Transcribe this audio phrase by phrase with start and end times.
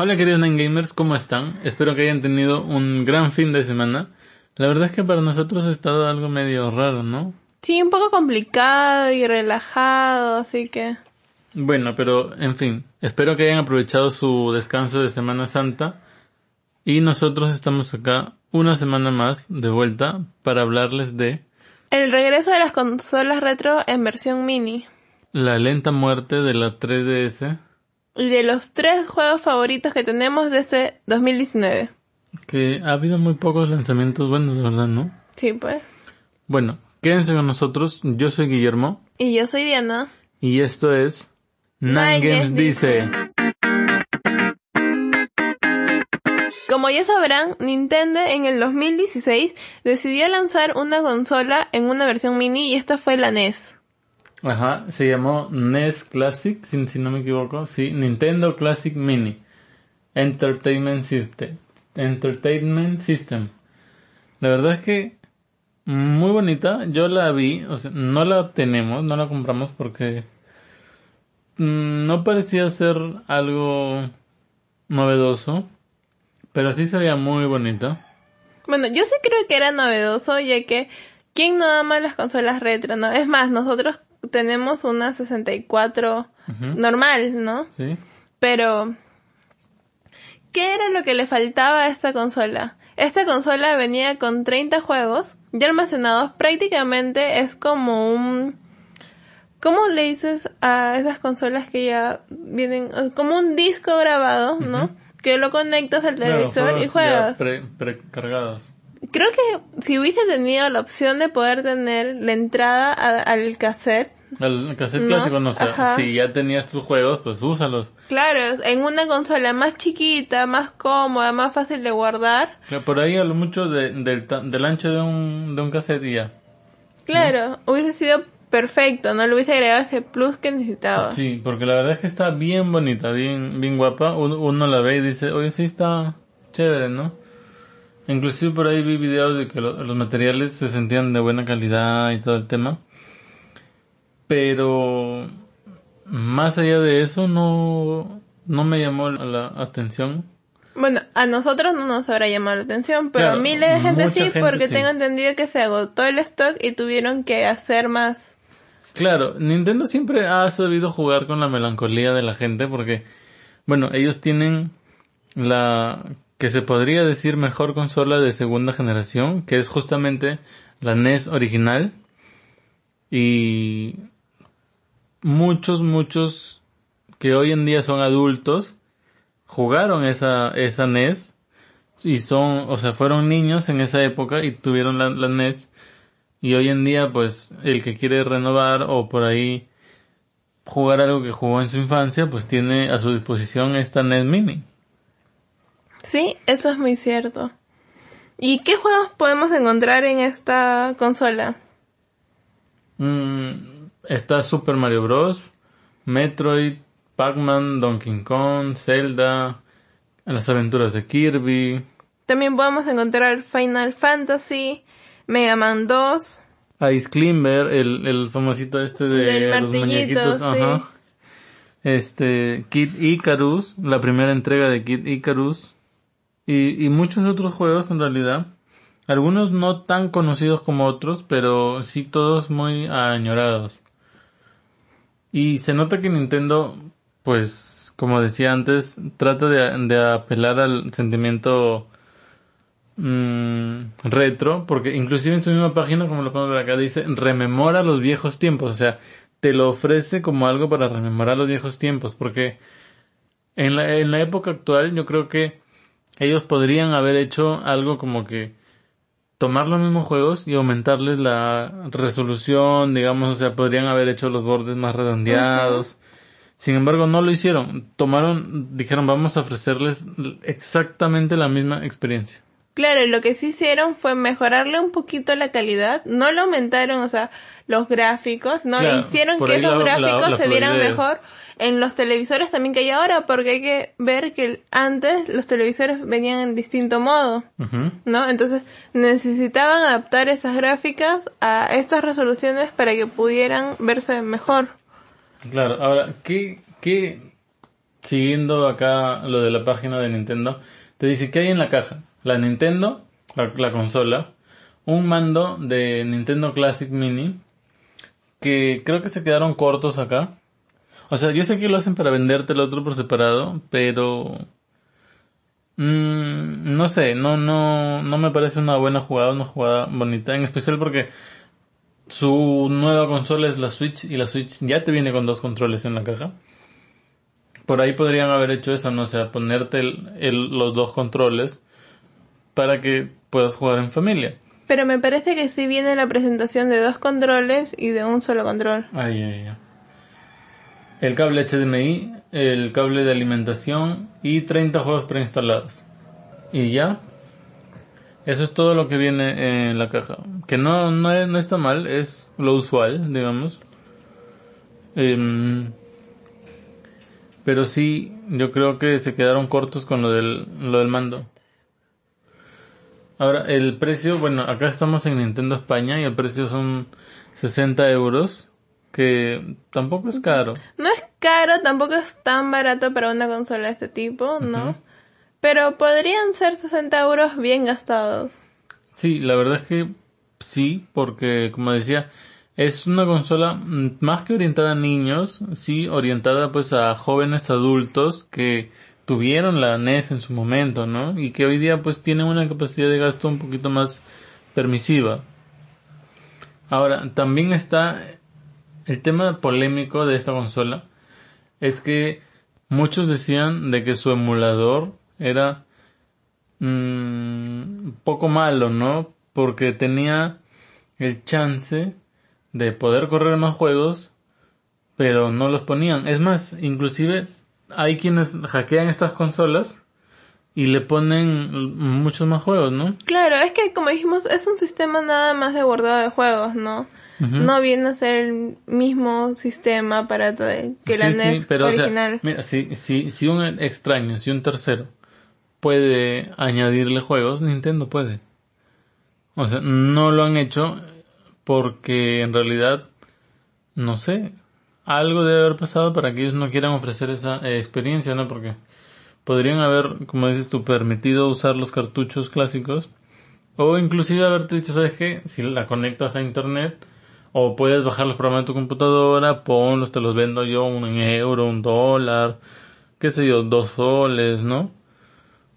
[0.00, 1.58] Hola queridos Nine Gamers, ¿cómo están?
[1.64, 4.10] Espero que hayan tenido un gran fin de semana.
[4.54, 7.34] La verdad es que para nosotros ha estado algo medio raro, ¿no?
[7.62, 10.96] Sí, un poco complicado y relajado, así que...
[11.52, 16.00] Bueno, pero en fin, espero que hayan aprovechado su descanso de Semana Santa
[16.84, 21.42] y nosotros estamos acá una semana más de vuelta para hablarles de
[21.90, 24.86] El regreso de las consolas retro en versión mini.
[25.32, 27.58] la lenta muerte de la 3DS
[28.18, 31.88] Y de los tres juegos favoritos que tenemos de este 2019.
[32.46, 35.10] que ha habido muy pocos lanzamientos buenos, la verdad, ¿no?
[35.36, 35.82] Sí, pues.
[36.46, 40.10] Bueno, quédense con nosotros, yo soy Guillermo Y yo soy Diana.
[40.40, 41.28] y esto es
[41.80, 43.10] Nine Nine Games Games dice.
[46.68, 52.72] Como ya sabrán, Nintendo en el 2016 decidió lanzar una consola en una versión mini
[52.72, 53.74] y esta fue la NES.
[54.42, 59.42] Ajá, se llamó NES Classic, si, si no me equivoco, sí, Nintendo Classic Mini
[60.14, 61.56] Entertainment System.
[61.96, 63.48] Entertainment System.
[64.40, 65.16] La verdad es que
[65.84, 70.22] muy bonita, yo la vi, o sea, no la tenemos, no la compramos porque
[71.56, 74.10] mm, no parecía ser algo
[74.88, 75.68] novedoso,
[76.52, 78.06] pero sí se veía muy bonita.
[78.66, 80.88] Bueno, yo sí creo que era novedoso, ya que
[81.32, 83.10] ¿quién no ama las consolas retro, no?
[83.10, 83.98] Es más, nosotros
[84.30, 86.26] tenemos una 64
[86.76, 87.66] normal, ¿no?
[87.76, 87.96] ¿Sí?
[88.38, 88.94] Pero,
[90.52, 92.76] ¿qué era lo que le faltaba a esta consola?
[92.96, 98.56] Esta consola venía con 30 juegos ya almacenados, prácticamente es como un...
[99.60, 102.90] ¿Cómo le dices a esas consolas que ya vienen?
[103.10, 104.90] Como un disco grabado, ¿no?
[105.20, 107.36] Que lo conectas al Claro, televisor y juegas.
[107.38, 108.62] pre- precargados.
[109.12, 114.12] Creo que si hubiese tenido la opción de poder tener la entrada a- al cassette,
[114.40, 115.96] El cassette No, clásico, no sé, ajá.
[115.96, 117.90] si ya tenías tus juegos, pues úsalos.
[118.08, 123.16] claro, en una consola más chiquita, más cómoda, más fácil de guardar, Pero Por ahí
[123.16, 126.32] a lo mucho de- del, del ancho de un, de un cassette y ya.
[127.04, 131.12] claro, hubiese sido perfecto, no le hubiese agregado ese plus que necesitaba.
[131.12, 134.12] Sí, porque la verdad es que está bien bonita, bien, bien guapa.
[134.16, 136.16] Uno, uno la ve y dice, oye, sí está
[136.52, 137.12] chévere, ¿no?
[138.08, 142.10] Inclusive por ahí vi videos de que lo- los materiales se sentían de buena calidad
[142.10, 142.78] y todo el tema.
[144.26, 145.26] Pero
[146.04, 150.24] más allá de eso no, no me llamó la atención.
[150.74, 154.10] Bueno, a nosotros no nos habrá llamado la atención, pero Claro, a miles de gente
[154.10, 154.74] sí, gente porque sí.
[154.74, 158.36] tengo entendido que se agotó el stock y tuvieron que hacer más.
[158.94, 163.04] Claro, Nintendo siempre ha sabido jugar con la melancolía de la gente porque,
[163.66, 164.70] bueno, ellos tienen
[165.34, 166.04] la
[166.38, 170.38] que se podría decir mejor consola de segunda generación, que es justamente
[170.80, 171.92] la NES original.
[173.10, 173.96] Y
[175.22, 176.62] muchos, muchos
[177.18, 178.76] que hoy en día son adultos
[179.46, 181.32] jugaron esa, esa NES
[182.04, 185.68] y son, o sea, fueron niños en esa época y tuvieron la, la NES
[186.40, 189.66] y hoy en día, pues, el que quiere renovar o por ahí
[190.64, 194.62] jugar algo que jugó en su infancia, pues tiene a su disposición esta NES Mini.
[196.08, 197.50] Sí, eso es muy cierto.
[198.38, 201.56] ¿Y qué juegos podemos encontrar en esta consola?
[202.96, 205.52] Mm, está Super Mario Bros.,
[206.06, 206.78] Metroid,
[207.14, 209.60] Pac-Man, Donkey Kong, Zelda,
[210.24, 211.84] las aventuras de Kirby,
[212.24, 214.84] También podemos encontrar Final Fantasy,
[215.26, 216.42] Mega Man 2,
[216.90, 220.42] Ice Climber, el, el famosito este de los muñequitos, sí.
[220.42, 220.88] ajá.
[221.82, 225.74] Este, Kid Icarus, la primera entrega de Kid Icarus.
[226.48, 228.46] Y, y muchos otros juegos en realidad.
[229.06, 233.82] Algunos no tan conocidos como otros, pero sí todos muy añorados.
[235.30, 236.74] Y se nota que Nintendo,
[237.22, 241.86] pues, como decía antes, trata de, de apelar al sentimiento
[242.96, 247.82] mm, retro, porque inclusive en su misma página, como lo podemos ver acá, dice rememora
[247.82, 249.00] los viejos tiempos, o sea,
[249.40, 252.58] te lo ofrece como algo para rememorar los viejos tiempos, porque
[253.54, 255.60] en la, en la época actual yo creo que
[256.18, 258.52] ellos podrían haber hecho algo como que
[259.38, 264.42] tomar los mismos juegos y aumentarles la resolución, digamos, o sea, podrían haber hecho los
[264.42, 265.96] bordes más redondeados.
[266.56, 267.88] Sin embargo, no lo hicieron.
[267.94, 270.04] Tomaron, dijeron, vamos a ofrecerles
[270.42, 272.42] exactamente la misma experiencia.
[272.74, 277.08] Claro, lo que sí hicieron fue mejorarle un poquito la calidad, no lo aumentaron, o
[277.08, 277.30] sea,
[277.66, 281.20] los gráficos, no Claro, hicieron que esos la- gráficos la se vieran mejor
[281.58, 286.04] en los televisores también que hay ahora, porque hay que ver que antes los televisores
[286.06, 287.44] venían en distinto modo.
[288.04, 288.28] ¿no?
[288.28, 288.62] Entonces
[288.92, 294.68] necesitaban adaptar esas gráficas a estas resoluciones para que pudieran verse mejor.
[295.50, 297.28] Claro, ahora, ¿qué, qué
[298.08, 300.60] siguiendo acá lo de la página de Nintendo,
[300.96, 302.02] te dice que hay en la caja.
[302.22, 303.02] La Nintendo,
[303.36, 304.30] la, la consola,
[304.86, 307.38] un mando de Nintendo Classic Mini,
[308.40, 310.38] que creo que se quedaron cortos acá.
[311.10, 314.38] O sea, yo sé que lo hacen para venderte el otro por separado, pero
[315.76, 320.44] mm, no sé, no, no, no me parece una buena jugada, una jugada bonita, en
[320.44, 321.08] especial porque
[322.08, 325.84] su nueva consola es la Switch y la Switch ya te viene con dos controles
[325.84, 326.32] en la caja.
[327.64, 331.62] Por ahí podrían haber hecho eso, no o sea, ponerte el, los dos controles
[332.54, 334.36] para que puedas jugar en familia.
[334.66, 338.42] Pero me parece que sí viene la presentación de dos controles y de un solo
[338.44, 338.86] control.
[338.92, 339.56] Ahí, ahí, ahí.
[341.00, 345.82] El cable HDMI, el cable de alimentación y 30 juegos preinstalados.
[346.52, 347.00] Y ya.
[348.26, 350.18] Eso es todo lo que viene en la caja.
[350.46, 353.60] Que no, no, no está mal, es lo usual, digamos.
[354.96, 355.70] Em,
[357.44, 361.24] pero sí, yo creo que se quedaron cortos con lo del, lo del mando.
[363.18, 366.86] Ahora, el precio, bueno, acá estamos en Nintendo España y el precio son
[367.34, 368.47] 60 euros,
[368.98, 370.54] que tampoco es caro.
[370.76, 374.74] No es caro, tampoco es tan barato para una consola de este tipo, ¿no?
[375.40, 378.32] Pero podrían ser 60 euros bien gastados.
[378.94, 379.88] Sí, la verdad es que
[380.40, 382.10] sí, porque como decía,
[382.56, 383.54] es una consola
[384.00, 388.72] más que orientada a niños, sí, orientada pues a jóvenes adultos que
[389.04, 391.16] tuvieron la NES en su momento, ¿no?
[391.16, 394.02] Y que hoy día pues tienen una capacidad de gasto un poquito más
[394.56, 395.20] permisiva.
[396.68, 398.17] Ahora, también está
[398.88, 400.84] el tema polémico de esta consola,
[401.60, 402.22] es que
[402.70, 405.66] muchos decían de que su emulador era
[406.58, 409.12] mmm, poco malo, ¿no?
[409.34, 410.38] Porque tenía
[410.98, 411.94] el chance
[412.52, 414.10] de poder correr más juegos,
[414.96, 416.08] pero no los ponían.
[416.08, 417.28] Es más, inclusive
[417.68, 419.76] hay quienes hackean estas consolas
[420.54, 422.96] y le ponen muchos más juegos, ¿no?
[423.04, 426.86] Claro, es que como dijimos, es un sistema nada más de guardado de juegos, ¿no?
[427.20, 430.48] No viene a ser el mismo sistema para todo
[430.84, 432.20] que la NES pero, original.
[432.22, 434.86] mira, si, si, si un extraño, si un tercero
[435.60, 438.20] puede añadirle juegos, Nintendo puede.
[439.34, 440.80] O sea, no lo han hecho
[441.44, 442.84] porque en realidad,
[443.74, 444.32] no sé,
[444.84, 448.28] algo debe haber pasado para que ellos no quieran ofrecer esa eh, experiencia, ¿no?
[448.28, 448.54] Porque
[449.24, 452.90] podrían haber, como dices tú, permitido usar los cartuchos clásicos
[453.56, 455.22] o inclusive haberte dicho, ¿sabes qué?
[455.26, 456.76] Si la conectas a internet
[457.32, 461.46] o puedes bajar los programas de tu computadora, ponlos, te los vendo yo un euro,
[461.46, 462.38] un dólar,
[462.98, 464.70] qué sé yo, dos soles, ¿no?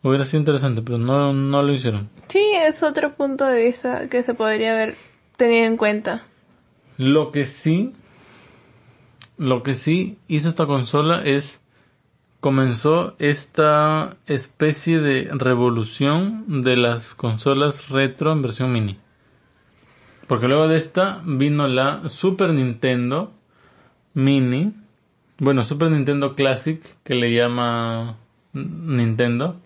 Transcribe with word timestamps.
Hubiera 0.04 0.26
sido 0.26 0.40
interesante, 0.40 0.82
pero 0.82 0.98
no, 0.98 1.34
no 1.34 1.62
lo 1.62 1.74
hicieron. 1.74 2.10
Sí, 2.28 2.44
es 2.56 2.82
otro 2.82 3.14
punto 3.14 3.46
de 3.46 3.66
vista 3.66 4.10
que 4.10 4.24
se 4.24 4.34
podría 4.34 4.74
haber 4.74 4.96
tenido 5.38 5.66
en 5.66 5.78
cuenta. 5.78 6.24
Lo 6.98 7.32
que 7.32 7.46
sí 7.46 7.94
lo 9.42 9.64
que 9.64 9.74
sí 9.74 10.20
hizo 10.28 10.50
esta 10.50 10.68
consola 10.68 11.24
es 11.24 11.62
comenzó 12.42 13.16
esta 13.18 14.18
especie 14.28 15.00
de 15.00 15.30
revolución 15.32 16.62
de 16.62 16.78
las 16.78 17.16
consolas 17.16 17.90
retro 17.90 18.32
en 18.32 18.44
versión 18.44 18.72
mini. 18.72 19.00
Porque 20.32 20.48
luego 20.48 20.70
de 20.70 20.78
esta 20.78 21.22
vino 21.26 21.68
la 21.68 22.08
Super 22.08 22.52
Nintendo 22.52 23.34
Mini, 24.14 24.74
bueno, 25.40 25.66
Super 25.66 25.92
Nintendo 25.92 26.36
Classic, 26.36 26.82
que 27.04 27.16
le 27.16 27.34
llama 27.34 28.16
Nintendo, 28.54 29.60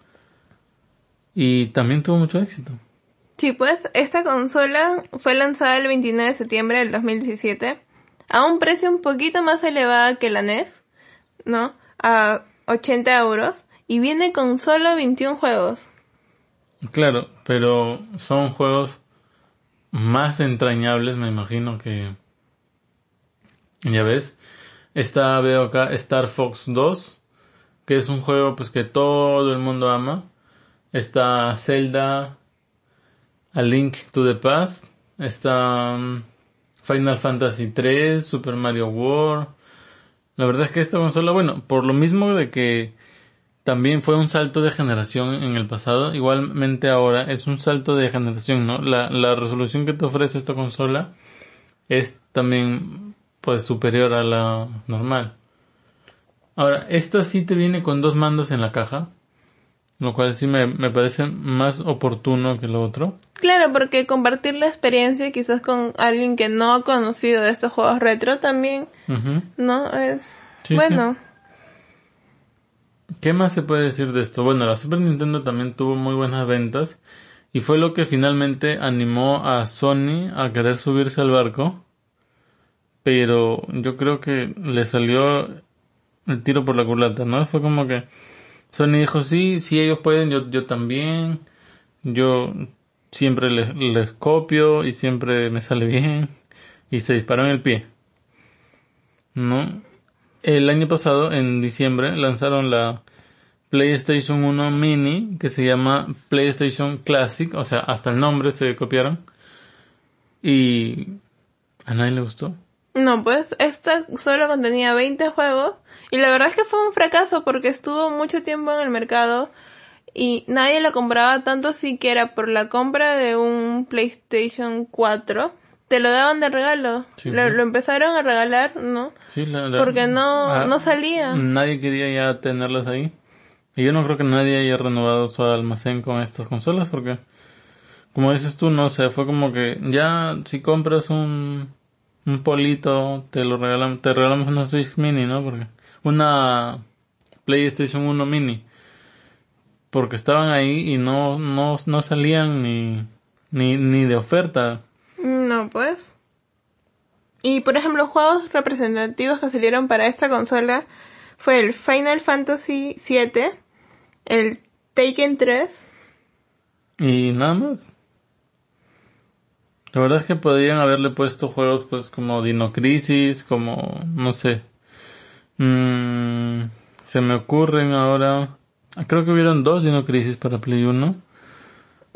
y 1.36 1.68
también 1.68 2.02
tuvo 2.02 2.18
mucho 2.18 2.40
éxito. 2.40 2.72
Sí, 3.38 3.52
pues 3.52 3.78
esta 3.94 4.24
consola 4.24 5.04
fue 5.20 5.36
lanzada 5.36 5.78
el 5.78 5.86
29 5.86 6.30
de 6.30 6.34
septiembre 6.34 6.80
del 6.80 6.92
2017 6.92 7.80
a 8.32 8.44
un 8.44 8.58
precio 8.58 8.90
un 8.90 9.04
poquito 9.04 9.44
más 9.44 9.64
elevado 9.64 10.18
que 10.18 10.32
la 10.32 10.42
NES, 10.42 10.82
¿no? 11.46 11.76
A 12.02 12.42
80 12.66 13.16
euros 13.20 13.66
y 13.86 14.00
viene 14.00 14.34
con 14.34 14.58
solo 14.58 14.96
21 14.96 15.36
juegos. 15.36 15.90
Claro, 16.92 17.30
pero 17.44 18.00
son 18.18 18.50
juegos 18.50 18.98
más 19.96 20.40
entrañables, 20.40 21.18
me 21.18 21.28
imagino 21.28 21.78
que... 21.78 22.16
Ya 23.82 24.04
ves, 24.04 24.38
está, 24.94 25.40
veo 25.42 25.64
acá 25.64 25.92
Star 25.94 26.28
Fox 26.28 26.66
2, 26.68 27.22
que 27.86 27.98
es 27.98 28.10
un 28.10 28.22
juego 28.22 28.56
pues 28.56 28.70
que 28.70 28.84
todo 28.84 29.54
el 29.54 29.60
mundo 29.60 29.90
ama. 29.90 30.24
Está 30.92 31.56
Zelda, 31.58 32.38
A 33.54 33.62
Link 33.62 33.98
to 34.12 34.26
the 34.26 34.36
Past, 34.36 34.86
está... 35.18 35.96
Um, 35.96 36.24
Final 36.86 37.18
Fantasy 37.18 37.72
3, 37.72 38.24
Super 38.24 38.56
Mario 38.56 38.88
World. 38.90 39.48
La 40.36 40.46
verdad 40.46 40.66
es 40.66 40.72
que 40.72 40.82
esta 40.82 41.00
consola, 41.00 41.32
bueno, 41.32 41.64
por 41.66 41.84
lo 41.84 41.94
mismo 41.94 42.36
de 42.36 42.52
que 42.52 42.94
también 43.66 44.02
fue 44.02 44.16
un 44.16 44.30
salto 44.30 44.62
de 44.62 44.72
generación 44.72 45.44
en 45.44 45.58
el 45.58 45.68
pasado, 45.68 46.16
igualmente 46.16 46.88
ahora 46.90 47.24
es 47.24 47.48
un 47.48 47.58
salto 47.58 47.98
de 47.98 48.10
generación, 48.10 48.66
¿no? 48.66 48.78
La, 48.78 49.10
la 49.10 49.36
resolución 49.36 49.86
que 49.86 49.92
te 49.92 50.06
ofrece 50.06 50.38
esta 50.38 50.54
consola 50.54 51.16
es 51.90 52.18
también 52.32 53.16
pues 53.42 53.64
superior 53.64 54.14
a 54.14 54.24
la 54.24 54.68
normal. 54.88 55.34
Ahora, 56.56 56.86
esta 56.88 57.26
sí 57.26 57.44
te 57.44 57.56
viene 57.56 57.84
con 57.84 58.02
dos 58.02 58.16
mandos 58.16 58.52
en 58.52 58.62
la 58.62 58.72
caja 58.72 59.10
lo 60.00 60.14
cual 60.14 60.36
sí 60.36 60.46
me, 60.46 60.68
me 60.68 60.90
parece 60.90 61.26
más 61.26 61.80
oportuno 61.80 62.60
que 62.60 62.68
lo 62.68 62.82
otro. 62.82 63.18
Claro, 63.34 63.72
porque 63.72 64.06
compartir 64.06 64.56
la 64.56 64.68
experiencia 64.68 65.32
quizás 65.32 65.62
con 65.62 65.94
alguien 65.98 66.36
que 66.36 66.50
no 66.50 66.74
ha 66.74 66.82
conocido 66.82 67.42
de 67.42 67.50
estos 67.50 67.72
juegos 67.72 68.00
retro 68.00 68.40
también, 68.40 68.88
¿no? 69.58 69.90
Es 69.92 70.42
bueno. 70.70 71.16
¿Qué 73.22 73.34
más 73.34 73.54
se 73.54 73.62
puede 73.62 73.84
decir 73.84 74.12
de 74.12 74.22
esto? 74.22 74.44
Bueno, 74.44 74.66
la 74.66 74.76
Super 74.76 75.00
Nintendo 75.00 75.44
también 75.44 75.74
tuvo 75.74 75.96
muy 75.96 76.14
buenas 76.14 76.48
ventas 76.48 77.00
y 77.54 77.62
fue 77.62 77.78
lo 77.78 77.94
que 77.94 78.06
finalmente 78.06 78.78
animó 78.80 79.46
a 79.48 79.66
Sony 79.66 80.30
a 80.36 80.52
querer 80.54 80.78
subirse 80.78 81.22
al 81.22 81.32
barco. 81.32 81.84
Pero 83.04 83.66
yo 83.70 83.98
creo 83.98 84.20
que 84.20 84.54
le 84.62 84.86
salió 84.86 85.48
el 86.28 86.44
tiro 86.44 86.66
por 86.66 86.76
la 86.76 86.86
culata, 86.86 87.26
¿no? 87.26 87.46
Fue 87.46 87.62
como 87.62 87.88
que 87.88 88.06
Sony 88.70 89.00
dijo, 89.00 89.22
sí, 89.22 89.60
si 89.60 89.80
ellos 89.80 90.00
pueden, 90.04 90.30
yo, 90.30 90.50
yo 90.50 90.66
también. 90.66 91.40
Yo 92.04 92.54
siempre 93.12 93.50
les, 93.50 93.76
les 93.76 94.14
copio 94.14 94.84
y 94.84 94.94
siempre 94.94 95.50
me 95.50 95.62
sale 95.62 95.86
bien. 95.86 96.30
Y 96.92 97.02
se 97.02 97.14
disparó 97.14 97.46
en 97.46 97.52
el 97.52 97.62
pie. 97.62 97.88
¿No? 99.34 99.82
el 100.46 100.70
año 100.70 100.88
pasado, 100.88 101.32
en 101.32 101.60
diciembre, 101.60 102.16
lanzaron 102.16 102.70
la 102.70 103.02
PlayStation 103.70 104.44
1 104.44 104.72
Mini, 104.72 105.38
que 105.40 105.50
se 105.50 105.66
llama 105.66 106.08
PlayStation 106.30 106.98
Classic, 106.98 107.54
o 107.54 107.64
sea, 107.64 107.80
hasta 107.80 108.10
el 108.12 108.20
nombre 108.20 108.52
se 108.52 108.76
copiaron. 108.76 109.26
Y 110.42 111.08
a 111.86 111.94
nadie 111.94 112.12
le 112.12 112.22
gustó. 112.22 112.54
No, 112.94 113.24
pues 113.24 113.56
esta 113.60 114.06
solo 114.18 114.48
contenía 114.48 114.94
20 114.94 115.30
juegos 115.30 115.74
y 116.12 116.18
la 116.18 116.30
verdad 116.30 116.50
es 116.50 116.56
que 116.56 116.64
fue 116.64 116.86
un 116.88 116.94
fracaso 116.94 117.44
porque 117.44 117.68
estuvo 117.68 118.10
mucho 118.10 118.42
tiempo 118.44 118.72
en 118.74 118.80
el 118.80 118.90
mercado 118.90 119.50
y 120.14 120.46
nadie 120.48 120.80
lo 120.80 120.94
compraba 120.94 121.44
tanto 121.44 121.74
siquiera 121.74 122.36
por 122.36 122.48
la 122.48 122.70
compra 122.70 123.16
de 123.18 123.36
un 123.36 123.86
PlayStation 123.90 124.86
4. 124.86 125.52
Te 125.90 126.00
lo 126.00 126.10
daban 126.10 126.40
de 126.40 126.50
regalo. 126.50 127.06
Sí, 127.18 127.32
lo, 127.32 127.42
empezaron 127.44 128.16
a 128.16 128.22
regalar, 128.22 128.76
¿no? 128.78 129.12
Sí, 129.34 129.46
la- 129.46 129.68
la- 129.68 129.78
Porque 129.78 130.08
no, 130.08 130.66
no 130.66 130.80
salía. 130.80 131.34
Nadie 131.36 131.82
quería 131.82 132.12
ya 132.14 132.40
tenerlas 132.40 132.88
ahí. 132.88 133.12
Y 133.76 133.84
yo 133.84 133.92
no 133.92 134.04
creo 134.06 134.18
que 134.18 134.24
nadie 134.24 134.58
haya 134.58 134.78
renovado 134.78 135.28
su 135.28 135.44
almacén 135.44 136.02
con 136.02 136.22
estas 136.22 136.48
consolas 136.48 136.88
porque, 136.88 137.20
como 138.14 138.32
dices 138.32 138.58
tú, 138.58 138.70
no 138.70 138.90
sé, 138.90 139.10
fue 139.10 139.26
como 139.26 139.52
que 139.52 139.78
ya 139.92 140.38
si 140.46 140.62
compras 140.62 141.10
un, 141.10 141.74
un 142.26 142.44
polito, 142.44 143.26
te 143.32 143.44
lo 143.44 143.58
regalan, 143.58 144.00
te 144.00 144.14
regalamos 144.14 144.48
una 144.48 144.66
Switch 144.66 144.96
Mini, 144.96 145.26
¿no? 145.26 145.44
Porque, 145.44 145.68
una 146.04 146.80
PlayStation 147.46 148.04
1 148.04 148.26
Mini. 148.26 148.64
Porque 149.90 150.16
estaban 150.16 150.50
ahí 150.50 150.94
y 150.94 150.98
no, 150.98 151.40
no, 151.40 151.78
no 151.86 152.02
salían 152.02 152.64
ni, 152.64 153.06
ni, 153.52 153.78
ni 153.78 154.06
de 154.06 154.16
oferta. 154.16 154.82
No, 155.18 155.70
pues. 155.70 156.12
Y 157.42 157.62
por 157.62 157.78
ejemplo, 157.78 158.08
juegos 158.08 158.52
representativos 158.52 159.40
que 159.40 159.50
salieron 159.50 159.88
para 159.88 160.08
esta 160.08 160.30
consola 160.30 160.86
fue 161.38 161.60
el 161.60 161.74
Final 161.74 162.20
Fantasy 162.20 162.96
VII, 163.08 163.52
el 164.26 164.60
Taken 164.94 165.38
3, 165.38 165.88
Y 167.00 167.32
nada 167.34 167.54
más. 167.54 167.92
La 169.94 170.02
verdad 170.02 170.20
es 170.20 170.26
que 170.26 170.36
podrían 170.36 170.80
haberle 170.80 171.10
puesto 171.12 171.48
juegos 171.50 171.86
pues 171.86 172.10
como 172.10 172.42
Dino 172.42 172.74
Crisis, 172.74 173.44
como 173.44 174.00
no 174.14 174.34
sé. 174.34 174.62
Mm, 175.58 176.64
se 177.04 177.22
me 177.22 177.36
ocurren 177.36 177.94
ahora. 177.94 178.58
Creo 179.08 179.24
que 179.26 179.32
hubieron 179.32 179.64
dos 179.64 179.84
Dino 179.84 180.06
Crisis 180.06 180.38
para 180.38 180.58
Play 180.60 180.84
1. 180.84 181.16